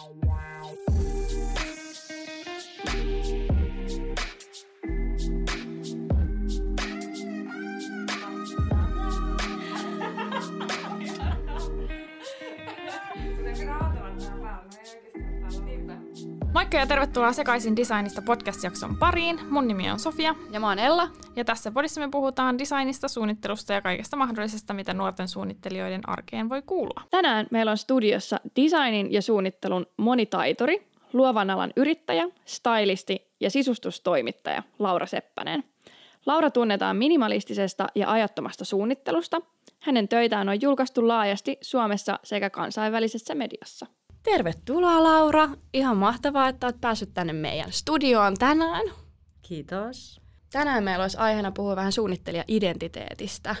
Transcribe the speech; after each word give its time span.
Wow, 0.00 0.14
wow. 0.22 0.49
Moikka 16.70 16.82
ja 16.82 16.86
tervetuloa 16.86 17.32
Sekaisin 17.32 17.76
designista 17.76 18.22
podcast-jakson 18.22 18.96
pariin. 18.96 19.40
Mun 19.48 19.68
nimi 19.68 19.90
on 19.90 19.98
Sofia. 19.98 20.34
Ja 20.50 20.60
mä 20.60 20.68
oon 20.68 20.78
Ella. 20.78 21.08
Ja 21.36 21.44
tässä 21.44 21.70
podissa 21.70 22.00
me 22.00 22.08
puhutaan 22.10 22.58
designista, 22.58 23.08
suunnittelusta 23.08 23.72
ja 23.72 23.80
kaikesta 23.80 24.16
mahdollisesta, 24.16 24.74
mitä 24.74 24.94
nuorten 24.94 25.28
suunnittelijoiden 25.28 26.00
arkeen 26.06 26.48
voi 26.48 26.62
kuulua. 26.62 27.02
Tänään 27.10 27.46
meillä 27.50 27.70
on 27.70 27.78
studiossa 27.78 28.40
designin 28.56 29.12
ja 29.12 29.22
suunnittelun 29.22 29.86
monitaitori, 29.96 30.88
luovan 31.12 31.50
alan 31.50 31.72
yrittäjä, 31.76 32.28
stylisti 32.44 33.26
ja 33.40 33.50
sisustustoimittaja 33.50 34.62
Laura 34.78 35.06
Seppänen. 35.06 35.64
Laura 36.26 36.50
tunnetaan 36.50 36.96
minimalistisesta 36.96 37.86
ja 37.94 38.12
ajattomasta 38.12 38.64
suunnittelusta. 38.64 39.40
Hänen 39.80 40.08
töitään 40.08 40.48
on 40.48 40.62
julkaistu 40.62 41.08
laajasti 41.08 41.58
Suomessa 41.60 42.18
sekä 42.24 42.50
kansainvälisessä 42.50 43.34
mediassa. 43.34 43.86
Tervetuloa 44.22 45.02
Laura. 45.02 45.48
Ihan 45.72 45.96
mahtavaa, 45.96 46.48
että 46.48 46.66
olet 46.66 46.80
päässyt 46.80 47.14
tänne 47.14 47.32
meidän 47.32 47.72
studioon 47.72 48.34
tänään. 48.34 48.86
Kiitos. 49.42 50.20
Tänään 50.52 50.84
meillä 50.84 51.02
olisi 51.04 51.16
aiheena 51.16 51.52
puhua 51.52 51.76
vähän 51.76 51.92
suunnittelijaidentiteetistä. 51.92 53.56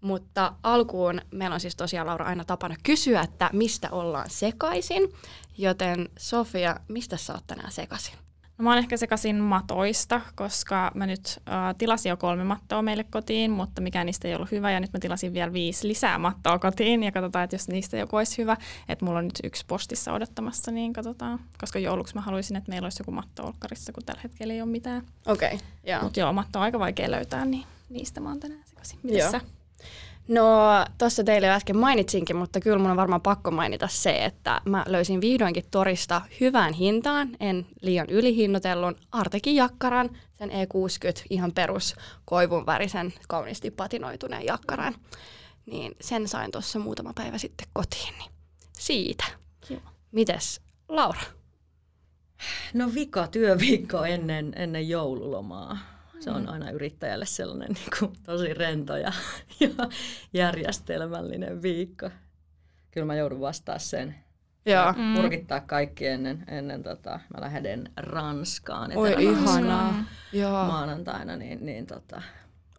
Mutta 0.00 0.52
alkuun 0.62 1.20
meillä 1.30 1.54
on 1.54 1.60
siis 1.60 1.76
tosiaan 1.76 2.06
Laura 2.06 2.24
aina 2.26 2.44
tapana 2.44 2.76
kysyä, 2.82 3.20
että 3.20 3.50
mistä 3.52 3.88
ollaan 3.90 4.30
sekaisin. 4.30 5.12
Joten 5.58 6.08
Sofia, 6.18 6.80
mistä 6.88 7.16
sä 7.16 7.32
oot 7.32 7.46
tänään 7.46 7.72
sekaisin? 7.72 8.14
No, 8.58 8.62
mä 8.64 8.70
oon 8.70 8.78
ehkä 8.78 8.96
sekaisin 8.96 9.36
matoista, 9.36 10.20
koska 10.34 10.90
mä 10.94 11.06
nyt 11.06 11.40
äh, 11.48 11.74
tilasin 11.78 12.10
jo 12.10 12.16
kolme 12.16 12.44
mattoa 12.44 12.82
meille 12.82 13.04
kotiin, 13.04 13.50
mutta 13.50 13.80
mikään 13.80 14.06
niistä 14.06 14.28
ei 14.28 14.34
ollut 14.34 14.50
hyvä 14.50 14.70
ja 14.70 14.80
nyt 14.80 14.92
mä 14.92 14.98
tilasin 14.98 15.34
vielä 15.34 15.52
viisi 15.52 15.88
lisää 15.88 16.18
mattoa 16.18 16.58
kotiin 16.58 17.02
ja 17.02 17.12
katsotaan, 17.12 17.44
että 17.44 17.54
jos 17.54 17.68
niistä 17.68 17.96
joku 17.96 18.16
olisi 18.16 18.38
hyvä, 18.38 18.56
että 18.88 19.04
mulla 19.04 19.18
on 19.18 19.24
nyt 19.24 19.40
yksi 19.44 19.64
postissa 19.66 20.12
odottamassa, 20.12 20.70
niin 20.70 20.92
katsotaan. 20.92 21.40
Koska 21.60 21.78
jouluksi 21.78 22.14
mä 22.14 22.20
haluaisin, 22.20 22.56
että 22.56 22.70
meillä 22.70 22.86
olisi 22.86 23.00
joku 23.00 23.10
matto 23.10 23.46
olkkarissa, 23.46 23.92
kun 23.92 24.02
tällä 24.06 24.20
hetkellä 24.24 24.54
ei 24.54 24.62
ole 24.62 24.70
mitään. 24.70 25.02
Okei, 25.26 25.54
okay, 25.54 25.66
joo. 25.84 26.02
Mutta 26.02 26.20
joo, 26.20 26.32
matto 26.32 26.58
on 26.58 26.62
aika 26.62 26.78
vaikea 26.78 27.10
löytää, 27.10 27.44
niin 27.44 27.64
niistä 27.88 28.20
mä 28.20 28.28
oon 28.28 28.40
tänään 28.40 28.64
sekaisin. 28.66 28.98
Joo. 29.02 29.57
No, 30.28 30.44
tuossa 30.98 31.24
teille 31.24 31.46
jo 31.46 31.52
äsken 31.52 31.76
mainitsinkin, 31.76 32.36
mutta 32.36 32.60
kyllä 32.60 32.78
mun 32.78 32.90
on 32.90 32.96
varmaan 32.96 33.20
pakko 33.20 33.50
mainita 33.50 33.88
se, 33.88 34.24
että 34.24 34.60
mä 34.64 34.84
löysin 34.86 35.20
vihdoinkin 35.20 35.64
torista 35.70 36.22
hyvään 36.40 36.74
hintaan, 36.74 37.28
en 37.40 37.66
liian 37.80 38.10
ylihinnotellun 38.10 38.96
Artekin 39.12 39.56
jakkaran, 39.56 40.10
sen 40.38 40.50
E60 40.50 41.26
ihan 41.30 41.52
perus 41.52 41.96
koivun 42.24 42.66
värisen 42.66 43.12
kauniisti 43.28 43.70
patinoituneen 43.70 44.46
jakkaran. 44.46 44.94
Niin 45.66 45.96
sen 46.00 46.28
sain 46.28 46.50
tuossa 46.50 46.78
muutama 46.78 47.12
päivä 47.14 47.38
sitten 47.38 47.68
kotiin, 47.72 48.14
niin 48.18 48.30
siitä. 48.72 49.24
Kiva. 49.68 49.90
Mites 50.12 50.60
Laura? 50.88 51.20
No 52.74 52.94
vika 52.94 53.26
työviikko 53.26 54.04
ennen, 54.04 54.52
ennen 54.56 54.88
joululomaa 54.88 55.97
se 56.20 56.30
on 56.30 56.48
aina 56.48 56.70
yrittäjälle 56.70 57.26
sellainen 57.26 57.68
niin 57.72 57.90
kuin, 57.98 58.12
tosi 58.22 58.54
rento 58.54 58.96
ja, 58.96 59.12
ja 59.60 59.88
järjestelmällinen 60.32 61.62
viikko. 61.62 62.10
Kyllä 62.90 63.06
mä 63.06 63.14
joudun 63.14 63.40
vastaa 63.40 63.78
sen. 63.78 64.14
Joo. 64.66 64.92
Mm. 64.92 65.14
Purkittaa 65.14 65.60
kaikki 65.60 66.06
ennen, 66.06 66.44
ennen 66.48 66.82
tota, 66.82 67.10
mä 67.10 67.40
lähden 67.40 67.92
Ranskaan. 67.96 68.96
Oi 68.96 69.14
ihanaa. 69.18 70.04
Joo. 70.32 70.66
Maanantaina, 70.66 71.36
niin, 71.36 71.66
niin 71.66 71.86
tota, 71.86 72.22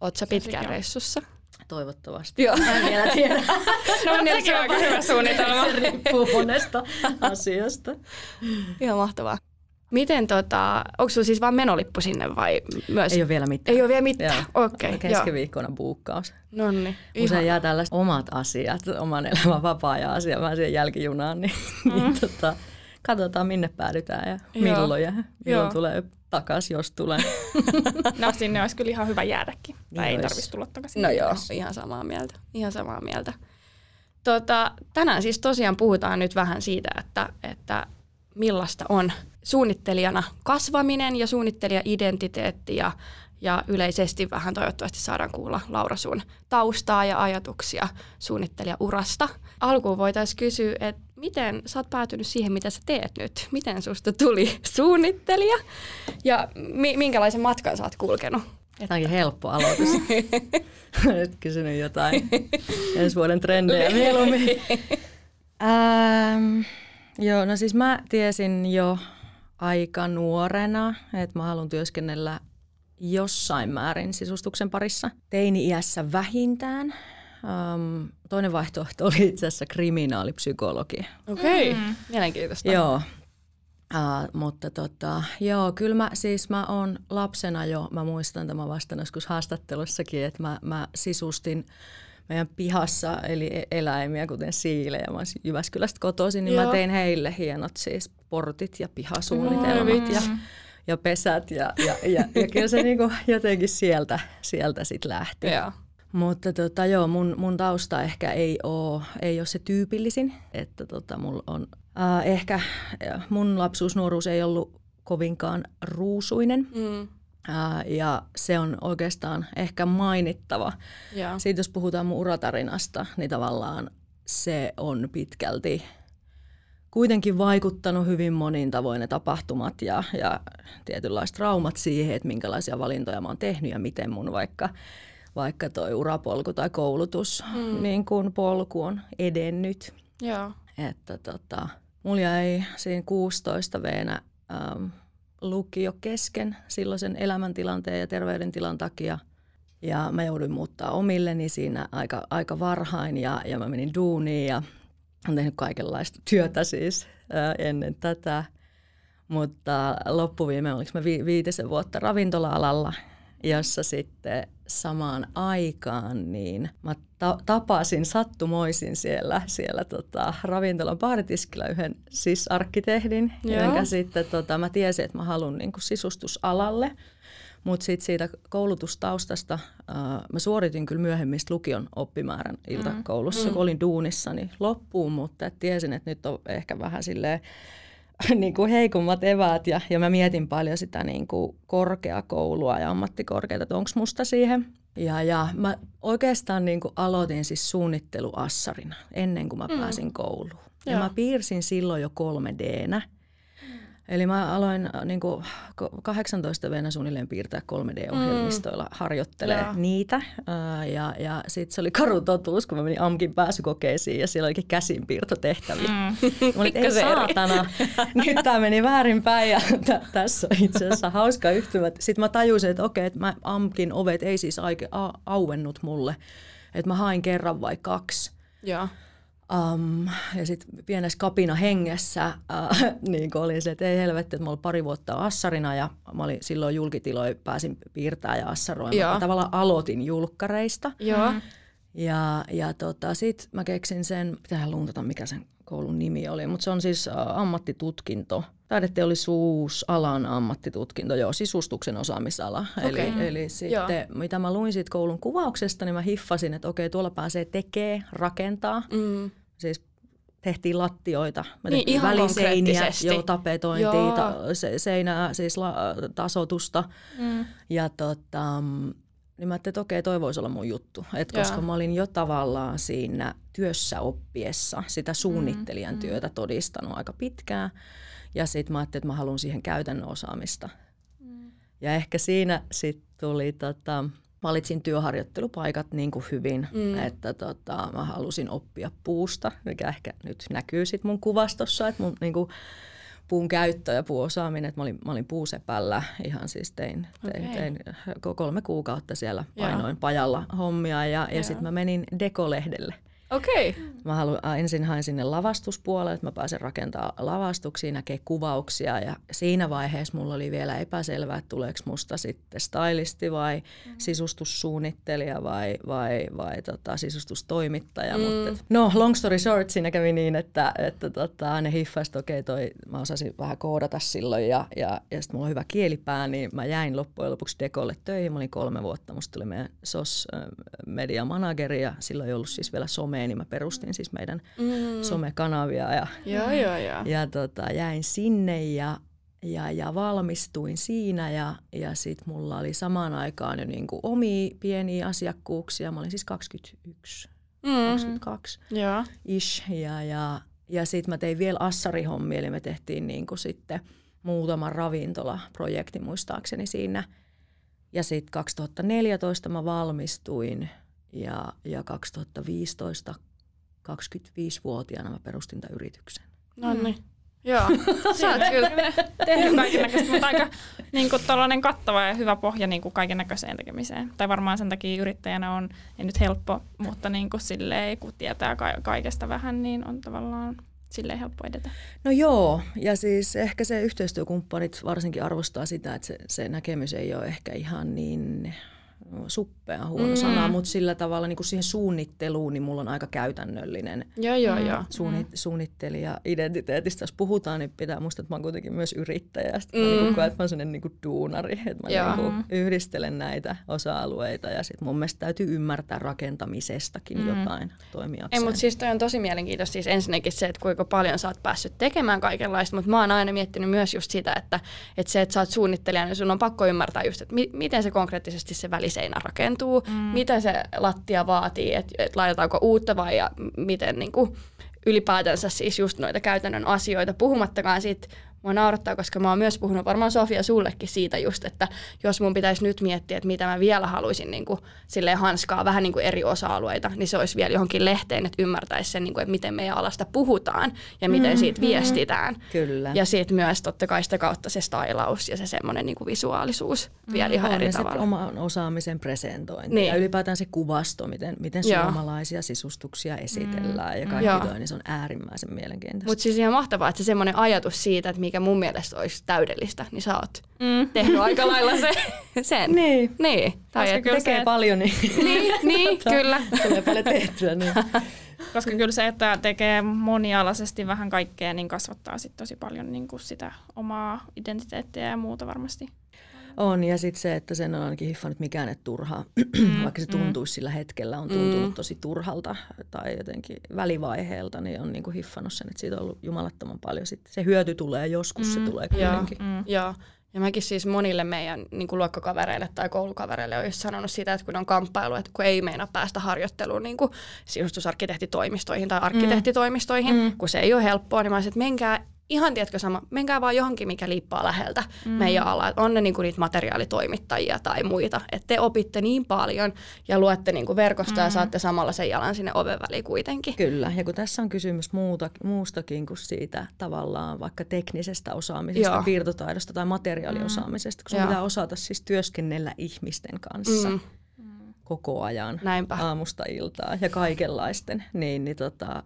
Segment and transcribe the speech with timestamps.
[0.01, 1.21] Oot sä pitkään reissussa?
[1.67, 2.43] Toivottavasti.
[2.43, 2.57] Joo.
[2.57, 3.35] Mä en vielä tiedä.
[4.05, 5.65] no niin, se on hyvä suunnitelma.
[5.65, 6.83] Se riippuu monesta
[7.21, 7.95] asiasta.
[8.81, 9.37] Ihan mahtavaa.
[9.91, 13.13] Miten tota, onko sulla siis vain menolippu sinne vai myös?
[13.13, 13.75] Ei ole vielä mitään.
[13.75, 14.95] Ei ole vielä mitään, okei.
[14.95, 16.33] Okay, Keskiviikkona buukkaus.
[16.51, 16.95] No niin.
[17.19, 21.51] Usein jää tällaiset omat asiat, oman elämän vapaa-ajan vähän siihen jälkijunaan, niin,
[21.85, 21.93] mm.
[21.93, 22.55] niin tota,
[23.01, 25.11] katsotaan minne päädytään ja milloin ja
[25.45, 25.73] milloin Joo.
[25.73, 27.19] tulee takaisin, jos tulee.
[28.19, 29.75] no sinne olisi kyllä ihan hyvä jäädäkin.
[29.95, 31.01] Tai ei tarvitsisi tulla takaisin.
[31.01, 32.35] No joo, ihan samaa mieltä.
[32.53, 33.33] Ihan samaa mieltä.
[34.23, 37.87] Tota, tänään siis tosiaan puhutaan nyt vähän siitä, että, että
[38.35, 39.11] millaista on
[39.49, 42.91] suunnittelijana kasvaminen ja suunnittelijaidentiteetti ja,
[43.41, 47.87] ja yleisesti vähän toivottavasti saadaan kuulla Laura sun taustaa ja ajatuksia
[48.19, 49.29] suunnittelijaurasta.
[49.59, 53.47] Alkuun voitaisiin kysyä, että miten sä oot päätynyt siihen, mitä sä teet nyt?
[53.51, 55.57] Miten susta tuli suunnittelija
[56.23, 58.43] ja mi- minkälaisen matkan sä oot kulkenut?
[58.87, 59.89] Tämä onkin helppo aloitus.
[61.05, 62.29] Nyt kysynyt jotain
[62.95, 64.49] ensi vuoden trendejä mieluummin.
[65.61, 66.61] Ähm,
[67.17, 68.97] joo, no siis mä tiesin jo
[69.59, 72.39] aika nuorena, että mä haluan työskennellä
[72.99, 75.09] jossain määrin sisustuksen parissa.
[75.29, 76.93] Teini-iässä vähintään.
[77.43, 81.05] Um, toinen vaihtoehto oli itse asiassa kriminaalipsykologi.
[81.27, 81.83] Okei, okay.
[81.83, 81.95] mm.
[82.09, 82.71] mielenkiintoista.
[82.71, 83.01] Joo,
[83.95, 88.99] Uh, mutta tota, joo, kyllä mä siis mä oon lapsena jo, mä muistan tämän vastaan
[88.99, 91.65] joskus haastattelussakin, että mä, mä sisustin
[92.29, 95.05] meidän pihassa, eli e- eläimiä, kuten siilejä.
[95.11, 96.65] Mä olisin Jyväskylästä kotoisin, niin Joo.
[96.65, 100.13] mä tein heille hienot siis portit ja pihasuunnitelmat mm.
[100.13, 100.21] ja,
[100.87, 101.51] ja pesät.
[101.51, 105.47] Ja, ja, ja, ja kyllä se niinku jotenkin sieltä, sieltä sitten lähti.
[105.47, 105.71] Joo.
[106.11, 111.43] Mutta tota, joo, mun, mun tausta ehkä ei ole, ei se tyypillisin, että tota, mulla
[111.47, 111.67] on
[111.99, 112.59] äh, ehkä
[113.29, 116.67] mun lapsuus, nuoruus ei ollut kovinkaan ruusuinen.
[116.75, 117.07] Mm.
[117.47, 120.73] Ää, ja se on oikeastaan ehkä mainittava.
[121.15, 121.39] Ja.
[121.39, 123.91] Siitä jos puhutaan mun uratarinasta, niin tavallaan
[124.25, 125.83] se on pitkälti
[126.91, 130.39] kuitenkin vaikuttanut hyvin monin tavoin ne tapahtumat ja, ja
[130.85, 134.69] tietynlaiset traumat siihen, että minkälaisia valintoja mä oon tehnyt ja miten mun vaikka,
[135.35, 137.83] vaikka toi urapolku tai koulutus mm.
[137.83, 139.93] niin kun polku on edennyt.
[140.21, 140.51] Ja.
[140.77, 141.69] Että tota,
[142.03, 144.21] mulla jäi siinä 16 veenä
[144.51, 144.85] ähm,
[145.41, 149.19] lukio kesken silloisen elämäntilanteen ja terveydentilan takia.
[149.81, 154.61] Ja mä jouduin muuttaa omilleni siinä aika, aika varhain ja, ja mä menin duuniin ja
[155.27, 158.43] olen tehnyt kaikenlaista työtä siis ää, ennen tätä.
[159.27, 162.93] Mutta loppuviime oliko mä vi- viitisen vuotta ravintola-alalla
[163.43, 171.95] jossa sitten samaan aikaan niin mä ta- tapasin sattumoisin siellä, siellä tota, ravintolan baaritiskillä yhden
[172.09, 176.91] sis-arkkitehdin, jonka sitten tota, mä tiesin, että mä haluan niin sisustusalalle.
[177.63, 179.97] Mutta sitten siitä koulutustaustasta äh,
[180.33, 183.53] mä suoritin kyllä myöhemmistä lukion oppimäärän iltakoulussa, mm.
[183.53, 187.41] kun olin duunissa, niin loppuun, mutta et tiesin, että nyt on ehkä vähän silleen
[188.35, 193.63] niin kuin heikommat eväät ja, ja mä mietin paljon sitä niin kuin korkeakoulua ja ammattikorkeita,
[193.63, 194.65] että onko musta siihen.
[194.95, 199.79] Ja, ja mä oikeastaan niin kuin aloitin siis suunnitteluassarina ennen kuin mä mm.
[199.79, 200.59] pääsin kouluun.
[200.85, 201.01] Ja Joo.
[201.01, 203.01] mä piirsin silloin jo 3Dnä.
[204.09, 205.43] Eli mä aloin äh, niin kuin
[206.03, 209.73] 18 vuonna suunnilleen piirtää 3D-ohjelmistoilla, harjoittelee Joo.
[209.75, 210.21] niitä.
[210.47, 214.47] Ää, Ja, ja sitten se oli karu totuus, kun mä menin AMKin pääsykokeisiin ja siellä
[214.47, 215.87] olikin käsinpiirtotehtäviä.
[215.87, 216.15] Mm.
[216.55, 217.65] Mä olin, ei saatana,
[218.15, 221.91] nyt tämä meni väärinpäin ja t- tässä on itse asiassa hauska yhtymä.
[221.99, 226.15] Sitten mä tajusin, että okei, että mä AMKin ovet ei siis aike, a, auennut mulle.
[226.75, 228.31] Että mä hain kerran vai kaksi.
[228.63, 228.87] Joo.
[229.53, 232.77] Um, ja sitten pienessä kapina hengessä uh,
[233.09, 236.37] niin oli se, että ei helvetti, että mä olin pari vuotta assarina ja mä olin
[236.41, 239.13] silloin julkitiloja, pääsin piirtää ja assaroimaan.
[239.13, 240.91] Mä tavallaan aloitin julkkareista.
[240.99, 241.33] Joo.
[241.93, 246.63] Ja, ja tota, sitten mä keksin sen, pitää luntata mikä sen koulun nimi oli, mutta
[246.63, 248.43] se on siis ammattitutkinto.
[248.67, 252.65] Taideteollisuus alan ammattitutkinto, joo, sisustuksen osaamisala.
[252.85, 253.07] Okei.
[253.07, 257.09] Eli, eli sitten, mitä mä luin siitä koulun kuvauksesta, niin mä hiffasin, että okei, tuolla
[257.09, 258.83] pääsee tekee, rakentaa.
[258.93, 259.31] Mm.
[259.57, 259.83] Siis
[260.41, 264.15] tehtiin lattioita, me Niin, tehtiin väliseiniä, joo, tapetointia, Joo.
[264.15, 265.75] ta, se, seinää, siis la,
[266.15, 266.83] tasotusta.
[267.17, 267.45] Mm.
[267.69, 268.93] Ja tota, mm,
[269.39, 271.05] niin mä ajattelin, että okei, toi voisi olla mun juttu.
[271.13, 271.41] Et Joo.
[271.43, 277.69] koska mä olin jo tavallaan siinä työssä oppiessa sitä suunnittelijan mm, työtä todistanut aika pitkään.
[278.35, 280.69] Ja sitten mä ajattelin, että mä haluan siihen käytännön osaamista.
[281.19, 281.51] Mm.
[281.81, 284.05] Ja ehkä siinä sitten tuli, tota,
[284.43, 286.97] valitsin työharjoittelupaikat niin kuin hyvin, mm.
[286.97, 292.15] että tota, mä halusin oppia puusta, mikä ehkä nyt näkyy sitten mun kuvastossa, että mun
[292.21, 292.49] niin kuin,
[293.29, 297.57] puun käyttö ja puuosaaminen, että mä olin, mä olin puusepällä ihan siis tein, tein, Okei.
[297.57, 299.67] tein ko- kolme kuukautta siellä Joo.
[299.67, 301.43] painoin pajalla hommia ja, ja Joo.
[301.43, 302.95] sitten mä menin dekolehdelle.
[303.31, 303.69] Okei.
[303.69, 303.83] Okay.
[304.03, 309.15] Mä haluin, ä, ensin hain sinne lavastuspuolelle, että mä pääsen rakentamaan lavastuksia, näkee kuvauksia ja
[309.31, 313.93] siinä vaiheessa mulla oli vielä epäselvää, että tuleeko musta sitten stylisti vai mm.
[313.97, 318.17] sisustussuunnittelija vai, vai, vai tota, sisustustoimittaja.
[318.17, 318.23] Mm.
[318.23, 322.43] Mutta, et- no long story short, siinä kävi niin, että, että tota, ne hiffasivat, okei,
[322.43, 326.49] toi, mä osasin vähän koodata silloin ja, ja, ja sitten mulla on hyvä kielipää, niin
[326.53, 328.31] mä jäin loppujen lopuksi Dekolle töihin.
[328.31, 330.41] Mä olin kolme vuotta, musta tuli meidän SOS äh,
[331.81, 332.87] ja silloin ei ollut siis vielä
[333.19, 335.03] somea, niin mä perustin siis meidän mm.
[335.03, 337.03] somekanavia ja, Joo, joo, joo.
[337.05, 338.97] ja tota, jäin sinne ja,
[339.43, 345.07] ja, ja valmistuin siinä ja, ja sitten mulla oli samaan aikaan jo niinku omia pieniä
[345.07, 345.91] asiakkuuksia.
[345.91, 347.29] Mä olin siis 21,
[347.63, 347.71] Mm.
[347.89, 349.03] 22 Joo.
[349.25, 353.81] ish ja, ja, ja sitten mä tein vielä assarihommia, eli me tehtiin niinku sitten
[354.23, 357.03] muutama ravintolaprojekti muistaakseni siinä.
[357.93, 360.69] Ja sitten 2014 mä valmistuin
[361.13, 363.15] ja, ja 2015
[363.89, 366.23] 25-vuotiaana mä perustin tämän yrityksen.
[366.57, 367.03] No niin.
[367.43, 367.61] Joo.
[368.19, 368.71] Sä oot kyllä.
[369.25, 370.47] tehnyt kaiken näköistä, mutta aika
[370.91, 374.11] niin kuin, kattava ja hyvä pohja niin kuin kaiken näköiseen tekemiseen.
[374.17, 375.69] Tai varmaan sen takia yrittäjänä on,
[375.99, 380.55] ei nyt helppo, mutta niin kuin, silleen, kun tietää ka- kaikesta vähän, niin on tavallaan
[380.89, 381.69] silleen helppo edetä.
[382.03, 387.13] No joo, ja siis ehkä se yhteistyökumppanit varsinkin arvostaa sitä, että se, se näkemys ei
[387.13, 388.53] ole ehkä ihan niin
[389.27, 390.15] suppea huono mm.
[390.15, 394.57] sana, mutta sillä tavalla niin kuin siihen suunnitteluun, niin mulla on aika käytännöllinen Joo, joo,
[394.57, 394.83] joo.
[394.89, 397.03] suunni, suunnittelija identiteetistä.
[397.03, 399.49] Jos puhutaan, niin pitää muistaa, että mä oon kuitenkin myös yrittäjä.
[399.53, 399.87] Ja sitten mm.
[399.87, 402.15] mä niin koen, että mä oon sellainen niin kuin duunari, että mä Joo.
[402.15, 404.49] niin kuin yhdistelen näitä osa-alueita.
[404.49, 407.27] Ja sitten mun mielestä täytyy ymmärtää rakentamisestakin mm.
[407.27, 408.41] jotain toimijakseen.
[408.41, 411.43] Ei, mutta siis toi on tosi mielenkiintoista siis ensinnäkin se, että kuinka paljon sä oot
[411.43, 414.59] päässyt tekemään kaikenlaista, mutta mä oon aina miettinyt myös just sitä, että,
[414.97, 417.83] että se, että sä oot suunnittelija, niin sun on pakko ymmärtää just, että mi- miten
[417.83, 419.93] se konkreettisesti se väliseinä rakentuu, mm.
[419.93, 424.35] mitä se lattia vaatii, että, että laitetaanko uutta vai ja miten niin kuin,
[424.85, 428.07] ylipäätänsä siis just noita käytännön asioita, puhumattakaan siitä
[428.41, 431.67] Mua naurattaa, koska mä oon myös puhunut varmaan Sofia sullekin siitä just, että
[432.03, 435.83] jos mun pitäisi nyt miettiä, että mitä mä vielä haluaisin niin kuin, silleen hanskaa vähän
[435.83, 439.21] niin kuin eri osa-alueita, niin se olisi vielä johonkin lehteen, että ymmärtäisi sen, niin kuin,
[439.21, 442.35] että miten meidän alasta puhutaan ja miten siitä viestitään.
[442.51, 442.91] Kyllä.
[442.93, 446.91] Ja sitten myös totta kai sitä kautta se stylaus ja se semmoinen niin kuin visuaalisuus
[447.13, 448.01] vielä ihan on, eri ja tavalla.
[448.01, 449.87] oman osaamisen presentointi Niin.
[449.87, 451.83] ja ylipäätään se kuvasto, miten, miten Joo.
[451.83, 454.39] suomalaisia sisustuksia esitellään ja kaikki Joo.
[454.39, 456.09] toi, niin se on äärimmäisen mielenkiintoista.
[456.09, 459.85] Mutta siis ihan mahtavaa, että se semmoinen ajatus siitä, että mikä mun mielestä olisi täydellistä,
[459.91, 460.89] niin sä oot mm.
[460.89, 461.91] tehnyt aika lailla se,
[462.41, 462.71] sen.
[462.71, 463.15] Niin.
[463.19, 463.53] Niin.
[463.71, 464.93] Tai Koska tekee se, paljon, niin,
[465.23, 466.41] niin, niin kyllä.
[466.63, 467.55] tulee paljon tehtyä.
[467.55, 467.73] Niin.
[468.53, 473.19] Koska kyllä se, että tekee monialaisesti vähän kaikkea, niin kasvattaa sit tosi paljon niin kuin
[473.19, 475.87] sitä omaa identiteettiä ja muuta varmasti.
[476.57, 479.25] On, ja sitten se, että sen on ainakin hiffannut, mikään ei turhaa,
[479.59, 480.55] mm, vaikka se tuntuisi mm.
[480.55, 481.73] sillä hetkellä, on tuntunut mm.
[481.73, 482.55] tosi turhalta
[482.91, 487.07] tai jotenkin välivaiheelta, niin on niinku hiffannut sen, että siitä on ollut jumalattoman paljon.
[487.07, 488.53] Sitten se hyöty tulee joskus, mm.
[488.53, 489.37] se tulee kuitenkin.
[489.41, 489.63] Mm.
[489.67, 489.93] Joo.
[490.33, 494.55] Ja mäkin siis monille meidän niin kuin luokkakavereille tai koulukavereille olen sanonut sitä, että kun
[494.55, 497.11] on kamppailu, että kun ei meina päästä harjoitteluun niin kuin
[497.45, 500.37] sisustusarkkitehtitoimistoihin tai arkkitehtitoimistoihin, mm.
[500.37, 503.55] kun se ei ole helppoa, niin mä olisin, että menkää ihan tiedätkö sama, menkää vaan
[503.55, 505.11] johonkin, mikä liippaa läheltä mm.
[505.11, 505.73] meidän ala.
[505.77, 508.21] On ne niinku niitä materiaalitoimittajia tai muita.
[508.31, 509.73] Että te opitte niin paljon
[510.07, 511.25] ja luette niinku verkosta mm.
[511.25, 513.55] ja saatte samalla sen jalan sinne oven väliin kuitenkin.
[513.55, 519.03] Kyllä, ja kun tässä on kysymys muuta, muustakin kuin siitä tavallaan vaikka teknisestä osaamisesta, Joo.
[519.03, 523.89] piirtotaidosta tai materiaaliosaamisesta, kun sun pitää osata siis työskennellä ihmisten kanssa.
[523.89, 523.99] Mm
[524.89, 525.95] koko ajan Näinpä.
[525.95, 529.03] aamusta iltaa ja kaikenlaisten, niin, niin tota,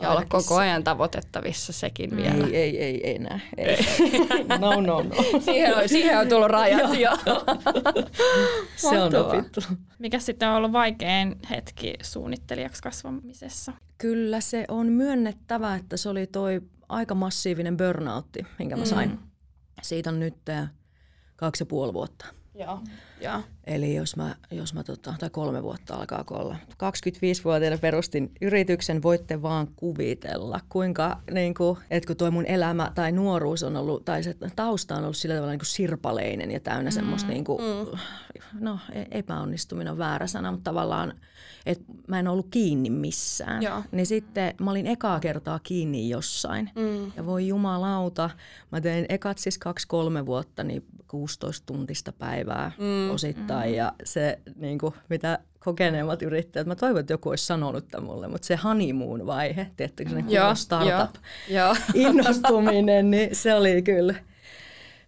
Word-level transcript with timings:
ja 0.00 0.10
olla 0.10 0.24
koko 0.28 0.56
ajan 0.56 0.84
tavoitettavissa 0.84 1.72
sekin 1.72 2.16
vielä. 2.16 2.46
Ei, 2.46 2.56
ei, 2.56 2.82
ei, 2.82 3.00
ei 3.06 3.16
enää. 3.16 3.40
Ei. 3.56 3.78
No, 4.60 4.80
no, 4.80 5.02
no. 5.02 5.40
siihen, 5.40 5.76
on, 5.76 5.88
siihen 5.88 6.18
on 6.18 6.28
tullut 6.28 6.48
rajat 6.48 6.98
jo. 6.98 7.10
Se 8.76 9.00
on 9.00 9.14
opittu. 9.16 9.60
Mikä 9.98 10.18
sitten 10.18 10.48
on 10.48 10.54
ollut 10.54 10.72
vaikein 10.72 11.36
hetki 11.50 11.94
suunnittelijaksi 12.02 12.82
kasvamisessa? 12.82 13.72
Kyllä 13.98 14.40
se 14.40 14.64
on 14.68 14.86
myönnettävä, 14.86 15.74
että 15.74 15.96
se 15.96 16.08
oli 16.08 16.26
toi 16.26 16.60
aika 16.88 17.14
massiivinen 17.14 17.76
burnoutti, 17.76 18.46
minkä 18.58 18.76
mä 18.76 18.84
sain. 18.84 19.10
Mm. 19.10 19.18
Siitä 19.82 20.10
on 20.10 20.20
nyt 20.20 20.36
kaksi 21.36 21.62
ja 21.62 21.66
puoli 21.66 21.92
vuotta. 21.92 22.26
Joo. 22.54 22.80
Ja. 23.20 23.42
Eli 23.66 23.94
jos 23.94 24.16
mä, 24.16 24.34
jos 24.50 24.74
mä 24.74 24.84
tota, 24.84 25.14
tai 25.18 25.30
kolme 25.30 25.62
vuotta 25.62 25.94
alkaa 25.94 26.24
olla. 26.30 26.56
25-vuotiaana 26.72 27.78
perustin 27.78 28.32
yrityksen, 28.40 29.02
voitte 29.02 29.42
vaan 29.42 29.68
kuvitella, 29.76 30.60
kuinka, 30.68 31.20
niin 31.30 31.54
kuin, 31.54 31.78
että 31.90 32.06
kun 32.06 32.16
tuo 32.16 32.30
mun 32.30 32.46
elämä 32.46 32.92
tai 32.94 33.12
nuoruus 33.12 33.62
on 33.62 33.76
ollut, 33.76 34.04
tai 34.04 34.22
se 34.22 34.34
tausta 34.56 34.96
on 34.96 35.02
ollut 35.02 35.16
sillä 35.16 35.34
tavalla 35.34 35.52
niin 35.52 35.58
kuin 35.58 35.66
sirpaleinen 35.66 36.50
ja 36.50 36.60
täynnä 36.60 36.90
mm, 36.90 36.94
semmoista, 36.94 37.28
niin 37.28 37.44
kuin, 37.44 37.60
mm. 37.62 37.98
no 38.60 38.78
e-, 38.92 39.18
epäonnistuminen 39.18 39.92
on 39.92 39.98
väärä 39.98 40.26
sana, 40.26 40.50
mutta 40.50 40.70
tavallaan 40.70 41.14
että 41.66 41.84
mä 42.06 42.18
en 42.18 42.28
ollut 42.28 42.46
kiinni 42.50 42.90
missään. 42.90 43.62
Joo. 43.62 43.82
Niin 43.92 44.06
sitten 44.06 44.54
mä 44.60 44.70
olin 44.70 44.86
ekaa 44.86 45.20
kertaa 45.20 45.58
kiinni 45.62 46.08
jossain. 46.08 46.70
Mm. 46.74 47.12
Ja 47.16 47.26
voi 47.26 47.48
jumalauta, 47.48 48.30
mä 48.72 48.80
tein 48.80 49.06
ekat 49.08 49.38
siis 49.38 49.58
kaksi-kolme 49.58 50.26
vuotta, 50.26 50.64
niin 50.64 50.84
16 51.08 51.66
tuntista 51.66 52.12
päivää 52.12 52.72
mm. 52.78 53.07
Osittain. 53.10 53.70
Mm. 53.70 53.76
Ja 53.76 53.92
se, 54.04 54.38
niin 54.56 54.78
kuin, 54.78 54.94
mitä 55.08 55.38
kokeneemmat 55.58 56.22
yrittäjät, 56.22 56.66
mä 56.66 56.76
toivon, 56.76 57.00
että 57.00 57.12
joku 57.12 57.28
olisi 57.28 57.46
sanonut 57.46 57.88
tämän 57.88 58.06
mulle, 58.06 58.28
mutta 58.28 58.46
se 58.46 58.56
honeymoon-vaihe, 58.56 59.66
tiettäkö 59.76 60.10
se 60.10 60.16
startup-innostuminen, 60.54 63.04
niin 63.10 63.36
se 63.36 63.54
oli 63.54 63.82
kyllä 63.82 64.14